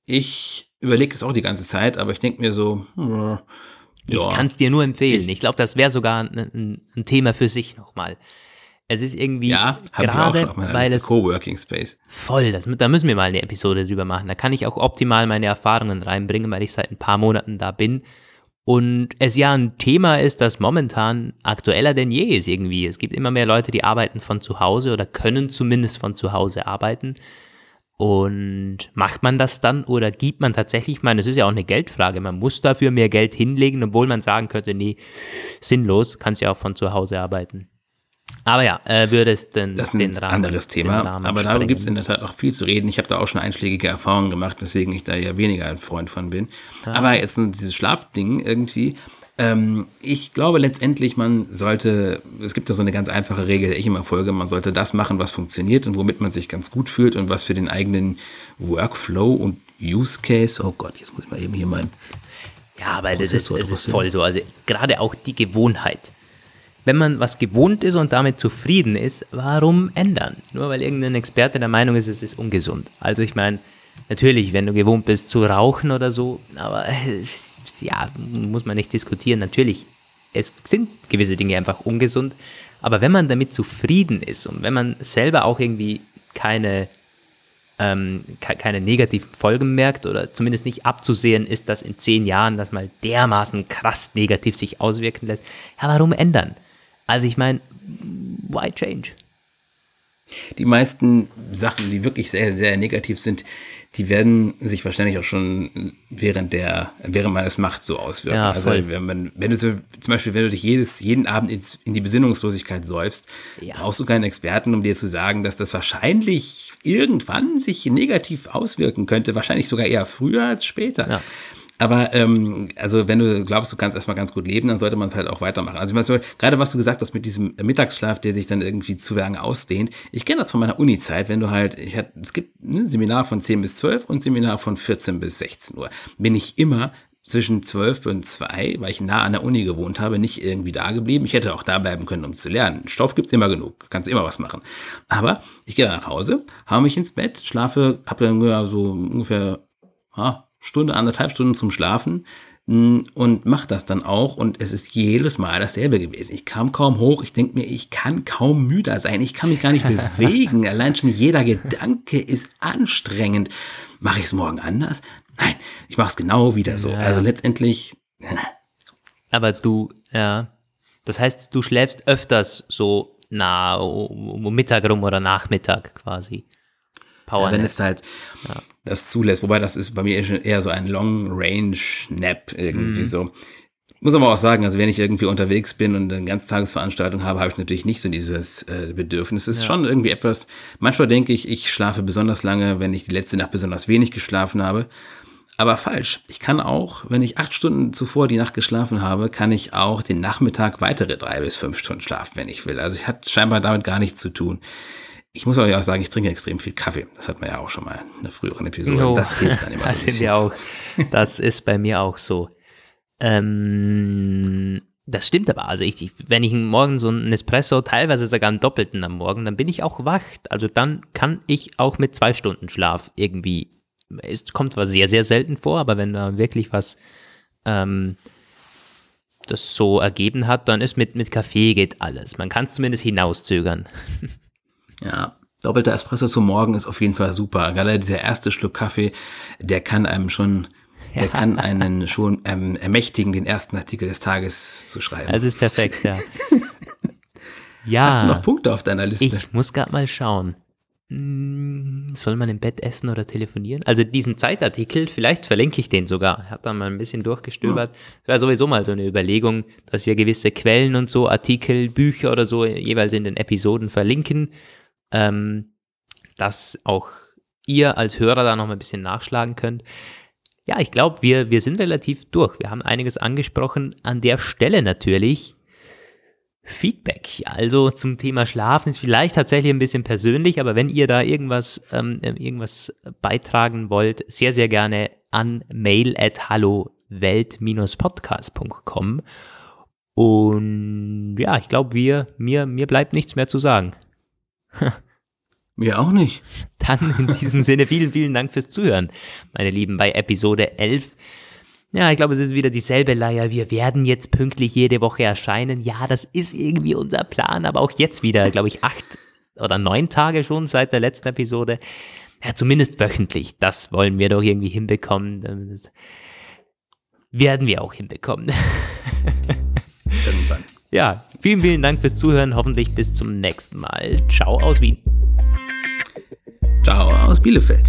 Ich 0.04 0.70
überlege 0.80 1.14
es 1.14 1.22
auch 1.22 1.32
die 1.32 1.42
ganze 1.42 1.64
Zeit, 1.64 1.96
aber 1.96 2.12
ich 2.12 2.20
denke 2.20 2.40
mir 2.42 2.52
so, 2.52 2.86
hm, 2.94 3.38
ja. 4.08 4.28
Ich 4.28 4.36
kann 4.36 4.46
es 4.46 4.56
dir 4.56 4.70
nur 4.70 4.84
empfehlen. 4.84 5.28
Ich 5.28 5.40
glaube, 5.40 5.56
das 5.56 5.76
wäre 5.76 5.90
sogar 5.90 6.30
ein, 6.30 6.80
ein, 6.94 7.04
Thema 7.04 7.34
für 7.34 7.48
sich 7.48 7.76
nochmal. 7.76 8.16
Es 8.88 9.02
ist 9.02 9.16
irgendwie 9.16 9.50
ja, 9.50 9.80
gerade, 9.96 10.48
weil 10.56 10.92
es 10.92 11.06
Coworking 11.06 11.56
Space. 11.56 11.98
Voll, 12.06 12.52
das, 12.52 12.66
da 12.66 12.88
müssen 12.88 13.08
wir 13.08 13.16
mal 13.16 13.22
eine 13.22 13.42
Episode 13.42 13.84
drüber 13.84 14.04
machen. 14.04 14.28
Da 14.28 14.36
kann 14.36 14.52
ich 14.52 14.64
auch 14.64 14.76
optimal 14.76 15.26
meine 15.26 15.46
Erfahrungen 15.46 16.02
reinbringen, 16.02 16.50
weil 16.50 16.62
ich 16.62 16.72
seit 16.72 16.90
ein 16.92 16.96
paar 16.96 17.18
Monaten 17.18 17.58
da 17.58 17.72
bin 17.72 18.02
und 18.68 19.10
es 19.20 19.36
ja 19.36 19.52
ein 19.52 19.78
Thema 19.78 20.16
ist, 20.16 20.40
das 20.40 20.58
momentan 20.58 21.34
aktueller 21.44 21.94
denn 21.94 22.10
je 22.10 22.36
ist 22.36 22.48
irgendwie. 22.48 22.84
Es 22.84 22.98
gibt 22.98 23.14
immer 23.14 23.30
mehr 23.30 23.46
Leute, 23.46 23.70
die 23.70 23.84
arbeiten 23.84 24.18
von 24.18 24.40
zu 24.40 24.58
Hause 24.58 24.92
oder 24.92 25.06
können 25.06 25.50
zumindest 25.50 25.98
von 25.98 26.16
zu 26.16 26.32
Hause 26.32 26.66
arbeiten. 26.66 27.14
Und 27.96 28.90
macht 28.92 29.22
man 29.22 29.38
das 29.38 29.60
dann 29.60 29.84
oder 29.84 30.10
gibt 30.10 30.40
man 30.40 30.52
tatsächlich, 30.52 30.96
ich 30.96 31.02
meine, 31.04 31.20
es 31.20 31.28
ist 31.28 31.36
ja 31.36 31.44
auch 31.44 31.50
eine 31.50 31.62
Geldfrage, 31.62 32.20
man 32.20 32.40
muss 32.40 32.60
dafür 32.60 32.90
mehr 32.90 33.08
Geld 33.08 33.36
hinlegen, 33.36 33.84
obwohl 33.84 34.08
man 34.08 34.20
sagen 34.20 34.48
könnte, 34.48 34.74
nee, 34.74 34.96
sinnlos, 35.60 36.18
kannst 36.18 36.42
ja 36.42 36.50
auch 36.50 36.56
von 36.56 36.74
zu 36.74 36.92
Hause 36.92 37.20
arbeiten. 37.20 37.68
Aber 38.44 38.62
ja, 38.62 38.80
äh, 38.84 39.10
würde 39.10 39.32
es 39.32 39.50
denn 39.50 39.74
das 39.74 39.88
ist 39.88 40.00
ein 40.00 40.16
Rahmen, 40.16 40.34
anderes 40.34 40.68
Thema. 40.68 41.20
Aber 41.24 41.42
da 41.42 41.58
gibt 41.58 41.80
es 41.80 41.86
in 41.86 41.96
der 41.96 42.04
Tat 42.04 42.22
auch 42.22 42.32
viel 42.32 42.52
zu 42.52 42.64
reden. 42.64 42.88
Ich 42.88 42.98
habe 42.98 43.08
da 43.08 43.18
auch 43.18 43.26
schon 43.26 43.40
einschlägige 43.40 43.88
Erfahrungen 43.88 44.30
gemacht, 44.30 44.58
weswegen 44.60 44.94
ich 44.94 45.02
da 45.02 45.16
ja 45.16 45.36
weniger 45.36 45.66
ein 45.66 45.78
Freund 45.78 46.10
von 46.10 46.30
bin. 46.30 46.48
Ja. 46.84 46.94
Aber 46.94 47.14
jetzt 47.14 47.36
dieses 47.36 47.74
Schlafding 47.74 48.40
irgendwie. 48.40 48.94
Ähm, 49.38 49.88
ich 50.00 50.32
glaube 50.32 50.58
letztendlich, 50.58 51.16
man 51.16 51.52
sollte, 51.52 52.22
es 52.40 52.54
gibt 52.54 52.70
da 52.70 52.74
so 52.74 52.82
eine 52.82 52.92
ganz 52.92 53.08
einfache 53.08 53.48
Regel, 53.48 53.72
die 53.72 53.76
ich 53.76 53.86
immer 53.86 54.02
folge, 54.02 54.32
man 54.32 54.46
sollte 54.46 54.72
das 54.72 54.94
machen, 54.94 55.18
was 55.18 55.30
funktioniert 55.30 55.86
und 55.86 55.96
womit 55.96 56.20
man 56.20 56.30
sich 56.30 56.48
ganz 56.48 56.70
gut 56.70 56.88
fühlt 56.88 57.16
und 57.16 57.28
was 57.28 57.42
für 57.42 57.52
den 57.52 57.68
eigenen 57.68 58.16
Workflow 58.58 59.34
und 59.34 59.60
Use 59.82 60.20
Case, 60.22 60.62
oh 60.64 60.72
Gott, 60.78 60.98
jetzt 60.98 61.12
muss 61.14 61.24
ich 61.24 61.30
mal 61.30 61.42
eben 61.42 61.52
hier 61.52 61.66
meinen. 61.66 61.90
Ja, 62.78 62.92
aber 62.98 63.12
das 63.12 63.32
ist, 63.32 63.50
das 63.50 63.70
ist 63.70 63.90
voll 63.90 64.10
so. 64.10 64.22
Also 64.22 64.40
gerade 64.66 65.00
auch 65.00 65.14
die 65.14 65.34
Gewohnheit 65.34 66.12
wenn 66.86 66.96
man 66.96 67.18
was 67.18 67.38
gewohnt 67.38 67.82
ist 67.82 67.96
und 67.96 68.12
damit 68.12 68.38
zufrieden 68.38 68.94
ist, 68.94 69.26
warum 69.32 69.90
ändern? 69.94 70.36
Nur 70.52 70.68
weil 70.68 70.82
irgendein 70.82 71.16
Experte 71.16 71.58
der 71.58 71.68
Meinung 71.68 71.96
ist, 71.96 72.06
es 72.06 72.22
ist 72.22 72.38
ungesund. 72.38 72.88
Also 73.00 73.22
ich 73.22 73.34
meine, 73.34 73.58
natürlich, 74.08 74.52
wenn 74.52 74.66
du 74.66 74.72
gewohnt 74.72 75.04
bist 75.04 75.28
zu 75.28 75.44
rauchen 75.44 75.90
oder 75.90 76.12
so, 76.12 76.40
aber 76.54 76.88
äh, 76.88 77.24
ja, 77.80 78.08
muss 78.16 78.66
man 78.66 78.76
nicht 78.76 78.92
diskutieren. 78.92 79.40
Natürlich, 79.40 79.84
es 80.32 80.52
sind 80.64 80.88
gewisse 81.08 81.36
Dinge 81.36 81.56
einfach 81.56 81.80
ungesund, 81.80 82.34
aber 82.80 83.00
wenn 83.00 83.10
man 83.10 83.26
damit 83.26 83.52
zufrieden 83.52 84.22
ist 84.22 84.46
und 84.46 84.62
wenn 84.62 84.72
man 84.72 84.94
selber 85.00 85.44
auch 85.44 85.58
irgendwie 85.58 86.02
keine 86.34 86.88
ähm, 87.78 88.24
keine 88.38 88.80
negativen 88.80 89.28
Folgen 89.36 89.74
merkt 89.74 90.06
oder 90.06 90.32
zumindest 90.32 90.64
nicht 90.64 90.86
abzusehen 90.86 91.46
ist, 91.46 91.68
dass 91.68 91.82
in 91.82 91.98
zehn 91.98 92.26
Jahren 92.26 92.56
das 92.56 92.72
mal 92.72 92.90
dermaßen 93.02 93.68
krass 93.68 94.12
negativ 94.14 94.56
sich 94.56 94.80
auswirken 94.80 95.26
lässt. 95.26 95.42
Ja, 95.82 95.88
warum 95.88 96.12
ändern? 96.12 96.54
Also 97.06 97.26
ich 97.26 97.36
meine, 97.36 97.60
why 98.48 98.70
change? 98.72 99.10
Die 100.58 100.64
meisten 100.64 101.28
Sachen, 101.52 101.90
die 101.90 102.02
wirklich 102.02 102.32
sehr, 102.32 102.52
sehr 102.52 102.76
negativ 102.76 103.20
sind, 103.20 103.44
die 103.94 104.08
werden 104.08 104.54
sich 104.58 104.84
wahrscheinlich 104.84 105.18
auch 105.18 105.22
schon 105.22 105.92
während 106.10 106.52
der, 106.52 106.92
während 107.02 107.32
man 107.32 107.44
es 107.44 107.58
macht, 107.58 107.84
so 107.84 107.98
auswirken. 107.98 108.36
Ja, 108.36 108.50
also 108.50 108.70
wenn 108.70 109.06
man, 109.06 109.32
wenn 109.36 109.52
du 109.52 109.56
zum 109.56 109.82
Beispiel, 110.08 110.34
wenn 110.34 110.42
du 110.42 110.50
dich 110.50 110.64
jedes, 110.64 110.98
jeden 110.98 111.28
Abend 111.28 111.50
ins, 111.52 111.78
in 111.84 111.94
die 111.94 112.00
Besinnungslosigkeit 112.00 112.84
säufst, 112.84 113.26
ja. 113.60 113.74
brauchst 113.76 114.00
du 114.00 114.04
keinen 114.04 114.24
Experten, 114.24 114.74
um 114.74 114.82
dir 114.82 114.96
zu 114.96 115.06
sagen, 115.06 115.44
dass 115.44 115.56
das 115.56 115.72
wahrscheinlich 115.72 116.72
irgendwann 116.82 117.60
sich 117.60 117.86
negativ 117.86 118.48
auswirken 118.48 119.06
könnte, 119.06 119.34
wahrscheinlich 119.36 119.68
sogar 119.68 119.86
eher 119.86 120.04
früher 120.04 120.44
als 120.44 120.64
später. 120.64 121.08
Ja. 121.08 121.22
Aber 121.78 122.14
ähm, 122.14 122.68
also 122.76 123.08
wenn 123.08 123.18
du 123.18 123.44
glaubst, 123.44 123.72
du 123.72 123.76
kannst 123.76 123.96
erstmal 123.96 124.16
ganz 124.16 124.32
gut 124.32 124.46
leben, 124.46 124.68
dann 124.68 124.78
sollte 124.78 124.96
man 124.96 125.08
es 125.08 125.14
halt 125.14 125.28
auch 125.28 125.40
weitermachen. 125.40 125.78
Also 125.78 125.94
ich 125.96 126.08
meine, 126.08 126.20
gerade 126.38 126.58
was 126.58 126.72
du 126.72 126.78
gesagt 126.78 127.00
hast 127.00 127.14
mit 127.14 127.26
diesem 127.26 127.54
Mittagsschlaf, 127.62 128.20
der 128.20 128.32
sich 128.32 128.46
dann 128.46 128.62
irgendwie 128.62 128.96
zu 128.96 129.14
lange 129.14 129.42
ausdehnt. 129.42 129.90
Ich 130.12 130.24
kenne 130.24 130.38
das 130.40 130.50
von 130.50 130.60
meiner 130.60 130.78
Uni-Zeit, 130.78 131.28
wenn 131.28 131.40
du 131.40 131.50
halt, 131.50 131.78
ich 131.78 131.96
hatte, 131.96 132.12
es 132.20 132.32
gibt 132.32 132.62
ein 132.62 132.86
Seminar 132.86 133.24
von 133.24 133.40
10 133.40 133.60
bis 133.60 133.76
12 133.76 134.06
und 134.06 134.22
Seminar 134.22 134.58
von 134.58 134.76
14 134.76 135.20
bis 135.20 135.38
16 135.38 135.76
Uhr. 135.76 135.90
Bin 136.18 136.34
ich 136.34 136.58
immer 136.58 136.92
zwischen 137.26 137.62
12 137.62 138.06
und 138.06 138.24
2, 138.24 138.76
weil 138.78 138.90
ich 138.90 139.00
nah 139.00 139.22
an 139.22 139.32
der 139.32 139.42
Uni 139.42 139.64
gewohnt 139.64 139.98
habe, 139.98 140.18
nicht 140.18 140.42
irgendwie 140.42 140.70
da 140.70 140.92
geblieben. 140.92 141.24
Ich 141.24 141.32
hätte 141.32 141.54
auch 141.54 141.64
da 141.64 141.80
bleiben 141.80 142.06
können, 142.06 142.24
um 142.24 142.34
zu 142.34 142.48
lernen. 142.48 142.86
Stoff 142.86 143.16
gibt's 143.16 143.32
immer 143.32 143.48
genug, 143.48 143.90
kannst 143.90 144.08
immer 144.08 144.22
was 144.22 144.38
machen. 144.38 144.62
Aber 145.08 145.40
ich 145.64 145.74
gehe 145.74 145.86
nach 145.86 146.06
Hause, 146.06 146.46
hau 146.70 146.80
mich 146.80 146.96
ins 146.96 147.12
Bett, 147.12 147.42
schlafe, 147.44 147.98
habe 148.06 148.24
dann 148.24 148.66
so 148.66 148.92
ungefähr 148.92 149.58
ah, 150.14 150.45
Stunde, 150.66 150.94
anderthalb 150.94 151.30
Stunden 151.30 151.54
zum 151.54 151.70
Schlafen 151.70 152.26
mm, 152.66 153.00
und 153.14 153.46
mache 153.46 153.68
das 153.68 153.84
dann 153.84 154.02
auch 154.02 154.36
und 154.36 154.60
es 154.60 154.72
ist 154.72 154.94
jedes 154.94 155.38
Mal 155.38 155.60
dasselbe 155.60 156.00
gewesen. 156.00 156.34
Ich 156.34 156.44
kam 156.44 156.72
kaum 156.72 156.98
hoch, 156.98 157.22
ich 157.22 157.32
denke 157.32 157.58
mir, 157.58 157.64
ich 157.64 157.90
kann 157.90 158.24
kaum 158.24 158.66
müder 158.66 158.98
sein, 158.98 159.20
ich 159.20 159.32
kann 159.32 159.48
mich 159.48 159.60
gar 159.60 159.72
nicht 159.72 159.86
bewegen, 160.16 160.66
allein 160.66 160.96
schon 160.96 161.10
jeder 161.10 161.44
Gedanke 161.44 162.18
ist 162.18 162.48
anstrengend. 162.58 163.48
Mache 164.00 164.18
ich 164.18 164.26
es 164.26 164.32
morgen 164.32 164.58
anders? 164.58 165.02
Nein, 165.38 165.54
ich 165.88 165.98
mache 165.98 166.08
es 166.08 166.16
genau 166.16 166.56
wieder 166.56 166.78
so. 166.78 166.90
Ja. 166.90 166.98
Also 166.98 167.20
letztendlich. 167.20 167.96
Aber 169.30 169.52
du, 169.52 169.90
ja, 170.10 170.52
das 171.04 171.20
heißt, 171.20 171.54
du 171.54 171.62
schläfst 171.62 172.08
öfters 172.08 172.64
so 172.68 173.18
nah 173.30 173.76
um 173.76 174.54
Mittag 174.54 174.88
rum 174.88 175.02
oder 175.04 175.20
Nachmittag 175.20 175.94
quasi. 175.94 176.46
Power 177.26 177.50
wenn 177.52 177.60
es 177.60 177.78
halt 177.80 178.02
ja. 178.48 178.54
das 178.84 179.10
zulässt. 179.10 179.42
Wobei 179.42 179.58
das 179.58 179.76
ist 179.76 179.94
bei 179.94 180.02
mir 180.02 180.44
eher 180.44 180.62
so 180.62 180.70
ein 180.70 180.86
Long-Range-Nap 180.86 182.54
irgendwie 182.56 183.00
mhm. 183.00 183.04
so. 183.04 183.30
Muss 184.00 184.14
aber 184.14 184.32
auch 184.32 184.36
sagen, 184.36 184.64
also 184.64 184.78
wenn 184.78 184.88
ich 184.88 184.98
irgendwie 184.98 185.24
unterwegs 185.24 185.74
bin 185.74 185.96
und 185.96 186.12
eine 186.12 186.24
Ganztagesveranstaltung 186.24 187.24
habe, 187.24 187.40
habe 187.40 187.50
ich 187.50 187.58
natürlich 187.58 187.84
nicht 187.84 188.02
so 188.02 188.08
dieses 188.08 188.62
äh, 188.64 188.92
Bedürfnis. 188.94 189.48
Es 189.48 189.56
ist 189.56 189.62
ja. 189.62 189.68
schon 189.68 189.84
irgendwie 189.84 190.10
etwas, 190.10 190.46
manchmal 190.78 191.08
denke 191.08 191.32
ich, 191.32 191.48
ich 191.48 191.72
schlafe 191.72 192.02
besonders 192.02 192.42
lange, 192.42 192.78
wenn 192.78 192.94
ich 192.94 193.04
die 193.04 193.14
letzte 193.14 193.36
Nacht 193.36 193.50
besonders 193.50 193.88
wenig 193.88 194.10
geschlafen 194.10 194.62
habe. 194.62 194.86
Aber 195.56 195.78
falsch. 195.78 196.20
Ich 196.28 196.38
kann 196.38 196.60
auch, 196.60 197.04
wenn 197.08 197.22
ich 197.22 197.38
acht 197.38 197.54
Stunden 197.54 197.94
zuvor 197.94 198.28
die 198.28 198.36
Nacht 198.36 198.52
geschlafen 198.52 199.00
habe, 199.00 199.30
kann 199.30 199.50
ich 199.50 199.72
auch 199.72 200.02
den 200.02 200.20
Nachmittag 200.20 200.82
weitere 200.82 201.16
drei 201.16 201.40
bis 201.40 201.56
fünf 201.56 201.78
Stunden 201.78 202.02
schlafen, 202.02 202.32
wenn 202.34 202.50
ich 202.50 202.66
will. 202.66 202.78
Also 202.78 202.96
ich 202.96 203.08
hat 203.08 203.28
scheinbar 203.30 203.62
damit 203.62 203.82
gar 203.82 203.98
nichts 203.98 204.20
zu 204.20 204.28
tun. 204.28 204.60
Ich 205.36 205.44
muss 205.44 205.58
aber 205.58 205.76
auch 205.76 205.82
sagen, 205.82 206.00
ich 206.00 206.08
trinke 206.08 206.30
extrem 206.30 206.58
viel 206.58 206.72
Kaffee. 206.72 207.06
Das 207.14 207.28
hat 207.28 207.42
man 207.42 207.50
ja 207.50 207.58
auch 207.58 207.68
schon 207.68 207.84
mal 207.84 208.00
in 208.14 208.20
einer 208.20 208.30
früheren 208.30 208.66
Episode. 208.66 209.06
Oh, 209.06 209.14
das 209.14 209.38
hilft 209.38 209.62
dann 209.62 209.72
immer 209.74 209.84
das 209.84 210.00
so 210.00 210.00
ein 210.00 210.06
bisschen. 210.06 210.30
Auch, 210.30 210.52
das 211.10 211.40
ist 211.40 211.66
bei 211.66 211.76
mir 211.76 212.00
auch 212.00 212.16
so. 212.16 212.48
Ähm, 213.20 214.80
das 215.04 215.26
stimmt 215.26 215.50
aber. 215.50 215.68
Also 215.68 215.84
ich, 215.84 216.12
wenn 216.26 216.42
ich 216.42 216.54
morgen 216.54 216.98
so 216.98 217.08
einen 217.08 217.30
Espresso, 217.34 217.82
teilweise 217.82 218.26
sogar 218.26 218.48
einen 218.48 218.60
doppelten 218.60 219.04
am 219.04 219.18
Morgen, 219.18 219.44
dann 219.44 219.58
bin 219.58 219.68
ich 219.68 219.82
auch 219.82 220.06
wach. 220.06 220.22
Also 220.48 220.68
dann 220.68 221.04
kann 221.12 221.42
ich 221.46 221.78
auch 221.78 221.98
mit 221.98 222.16
zwei 222.16 222.32
Stunden 222.32 222.70
Schlaf 222.70 223.10
irgendwie. 223.14 223.70
Es 224.22 224.54
kommt 224.54 224.72
zwar 224.72 224.86
sehr, 224.86 225.06
sehr 225.06 225.22
selten 225.22 225.58
vor, 225.58 225.80
aber 225.80 225.98
wenn 225.98 226.14
da 226.14 226.38
wirklich 226.38 226.72
was 226.72 226.96
ähm, 227.66 228.16
das 229.46 229.76
so 229.76 230.00
ergeben 230.00 230.46
hat, 230.46 230.66
dann 230.66 230.80
ist 230.80 230.96
mit, 230.96 231.14
mit 231.14 231.30
Kaffee 231.30 231.74
geht 231.74 232.00
alles. 232.00 232.38
Man 232.38 232.48
kann 232.48 232.64
es 232.64 232.72
zumindest 232.72 233.02
hinauszögern. 233.02 233.86
Ja, 235.02 235.36
doppelter 235.62 235.92
Espresso 235.92 236.28
zum 236.28 236.46
Morgen 236.46 236.74
ist 236.74 236.86
auf 236.86 237.00
jeden 237.00 237.14
Fall 237.14 237.32
super. 237.32 237.72
Gerade 237.72 237.98
dieser 237.98 238.20
erste 238.20 238.50
Schluck 238.50 238.74
Kaffee, 238.74 239.12
der 239.60 239.80
kann 239.80 240.06
einem 240.06 240.30
schon, 240.30 240.66
der 241.14 241.24
ja. 241.24 241.28
kann 241.28 241.58
einen 241.58 242.06
schon 242.08 242.42
ähm, 242.44 242.76
ermächtigen, 242.76 243.32
den 243.32 243.46
ersten 243.46 243.76
Artikel 243.76 244.08
des 244.08 244.20
Tages 244.20 244.90
zu 244.90 245.00
schreiben. 245.00 245.30
Das 245.30 245.42
ist 245.42 245.58
perfekt, 245.58 246.04
ja. 246.04 246.16
ja. 247.84 248.14
Hast 248.14 248.24
du 248.24 248.28
noch 248.28 248.42
Punkte 248.42 248.72
auf 248.72 248.82
deiner 248.82 249.06
Liste? 249.06 249.24
Ich 249.24 249.52
muss 249.52 249.72
gerade 249.72 249.92
mal 249.92 250.06
schauen. 250.06 250.56
Hm, 251.08 252.14
soll 252.16 252.34
man 252.34 252.48
im 252.48 252.58
Bett 252.58 252.82
essen 252.82 253.08
oder 253.08 253.28
telefonieren? 253.28 253.82
Also 253.86 254.02
diesen 254.02 254.38
Zeitartikel, 254.38 255.06
vielleicht 255.06 255.46
verlinke 255.46 255.80
ich 255.80 255.88
den 255.88 256.08
sogar. 256.08 256.42
Ich 256.44 256.50
habe 256.50 256.62
da 256.62 256.72
mal 256.72 256.90
ein 256.90 256.98
bisschen 256.98 257.22
durchgestöbert. 257.22 257.94
Es 258.22 258.28
war 258.28 258.40
sowieso 258.40 258.66
mal 258.66 258.84
so 258.84 258.90
eine 258.90 259.06
Überlegung, 259.06 259.64
dass 259.86 260.06
wir 260.06 260.16
gewisse 260.16 260.50
Quellen 260.50 260.96
und 260.96 261.08
so, 261.08 261.28
Artikel, 261.28 261.90
Bücher 261.90 262.32
oder 262.32 262.44
so 262.44 262.66
jeweils 262.66 263.12
in 263.12 263.22
den 263.22 263.36
Episoden 263.36 263.88
verlinken 263.88 264.50
ähm, 265.16 265.72
dass 266.36 266.78
auch 266.84 267.08
ihr 267.66 267.96
als 267.96 268.20
Hörer 268.20 268.44
da 268.44 268.54
noch 268.54 268.66
mal 268.66 268.74
ein 268.74 268.78
bisschen 268.78 269.00
nachschlagen 269.00 269.56
könnt. 269.56 269.82
Ja, 270.66 270.78
ich 270.78 270.90
glaube, 270.90 271.22
wir, 271.22 271.50
wir 271.50 271.62
sind 271.62 271.80
relativ 271.80 272.30
durch. 272.30 272.60
Wir 272.60 272.68
haben 272.70 272.82
einiges 272.82 273.16
angesprochen. 273.16 273.96
An 274.02 274.20
der 274.20 274.36
Stelle 274.36 274.82
natürlich 274.82 275.54
Feedback. 276.62 277.40
Also 277.46 277.90
zum 277.90 278.18
Thema 278.18 278.44
Schlafen 278.44 278.90
ist 278.90 278.98
vielleicht 278.98 279.36
tatsächlich 279.36 279.72
ein 279.72 279.78
bisschen 279.78 280.04
persönlich, 280.04 280.60
aber 280.60 280.74
wenn 280.74 280.90
ihr 280.90 281.06
da 281.06 281.22
irgendwas, 281.22 281.80
ähm, 281.92 282.20
irgendwas 282.22 282.94
beitragen 283.22 283.88
wollt, 283.88 284.30
sehr, 284.30 284.52
sehr 284.52 284.68
gerne 284.68 285.10
an 285.30 285.64
mail 285.72 286.14
at 286.18 286.50
hallowelt-podcast.com. 286.50 289.22
Und 290.14 291.36
ja, 291.38 291.56
ich 291.58 291.68
glaube, 291.68 291.94
wir, 291.94 292.26
mir, 292.36 292.66
mir 292.66 292.86
bleibt 292.86 293.12
nichts 293.12 293.36
mehr 293.36 293.46
zu 293.46 293.58
sagen. 293.58 293.92
Mir 295.76 295.98
auch 295.98 296.10
nicht. 296.10 296.42
Dann 296.78 297.14
in 297.18 297.26
diesem 297.38 297.62
Sinne 297.62 297.86
vielen, 297.86 298.12
vielen 298.12 298.32
Dank 298.32 298.52
fürs 298.52 298.70
Zuhören, 298.70 299.10
meine 299.56 299.70
Lieben, 299.70 299.98
bei 299.98 300.10
Episode 300.12 300.78
11. 300.78 301.14
Ja, 301.92 302.10
ich 302.10 302.16
glaube, 302.16 302.34
es 302.34 302.40
ist 302.40 302.54
wieder 302.54 302.70
dieselbe 302.70 303.14
Leier. 303.14 303.50
Wir 303.50 303.70
werden 303.70 304.04
jetzt 304.04 304.30
pünktlich 304.30 304.74
jede 304.74 305.00
Woche 305.00 305.22
erscheinen. 305.22 305.80
Ja, 305.80 306.06
das 306.06 306.24
ist 306.24 306.54
irgendwie 306.54 306.94
unser 306.94 307.24
Plan, 307.24 307.64
aber 307.64 307.80
auch 307.80 307.92
jetzt 307.92 308.22
wieder, 308.22 308.50
glaube 308.50 308.68
ich, 308.68 308.82
acht 308.84 309.18
oder 309.56 309.78
neun 309.78 310.08
Tage 310.08 310.44
schon 310.44 310.66
seit 310.66 310.92
der 310.92 311.00
letzten 311.00 311.28
Episode. 311.28 311.78
Ja, 312.44 312.54
zumindest 312.54 312.98
wöchentlich. 313.00 313.58
Das 313.58 313.92
wollen 313.92 314.18
wir 314.18 314.28
doch 314.28 314.42
irgendwie 314.42 314.68
hinbekommen. 314.68 315.70
Das 315.70 315.90
werden 317.30 317.66
wir 317.66 317.82
auch 317.82 317.94
hinbekommen. 317.94 318.52
Irgendwann. 320.26 320.64
Ja, 320.96 321.22
vielen, 321.42 321.60
vielen 321.60 321.82
Dank 321.82 321.98
fürs 321.98 322.16
Zuhören. 322.16 322.56
Hoffentlich 322.56 322.94
bis 322.94 323.12
zum 323.12 323.38
nächsten 323.38 323.80
Mal. 323.80 324.18
Ciao 324.30 324.58
aus 324.58 324.80
Wien. 324.80 324.96
Ciao 326.84 327.10
aus 327.10 327.38
Bielefeld. 327.38 327.86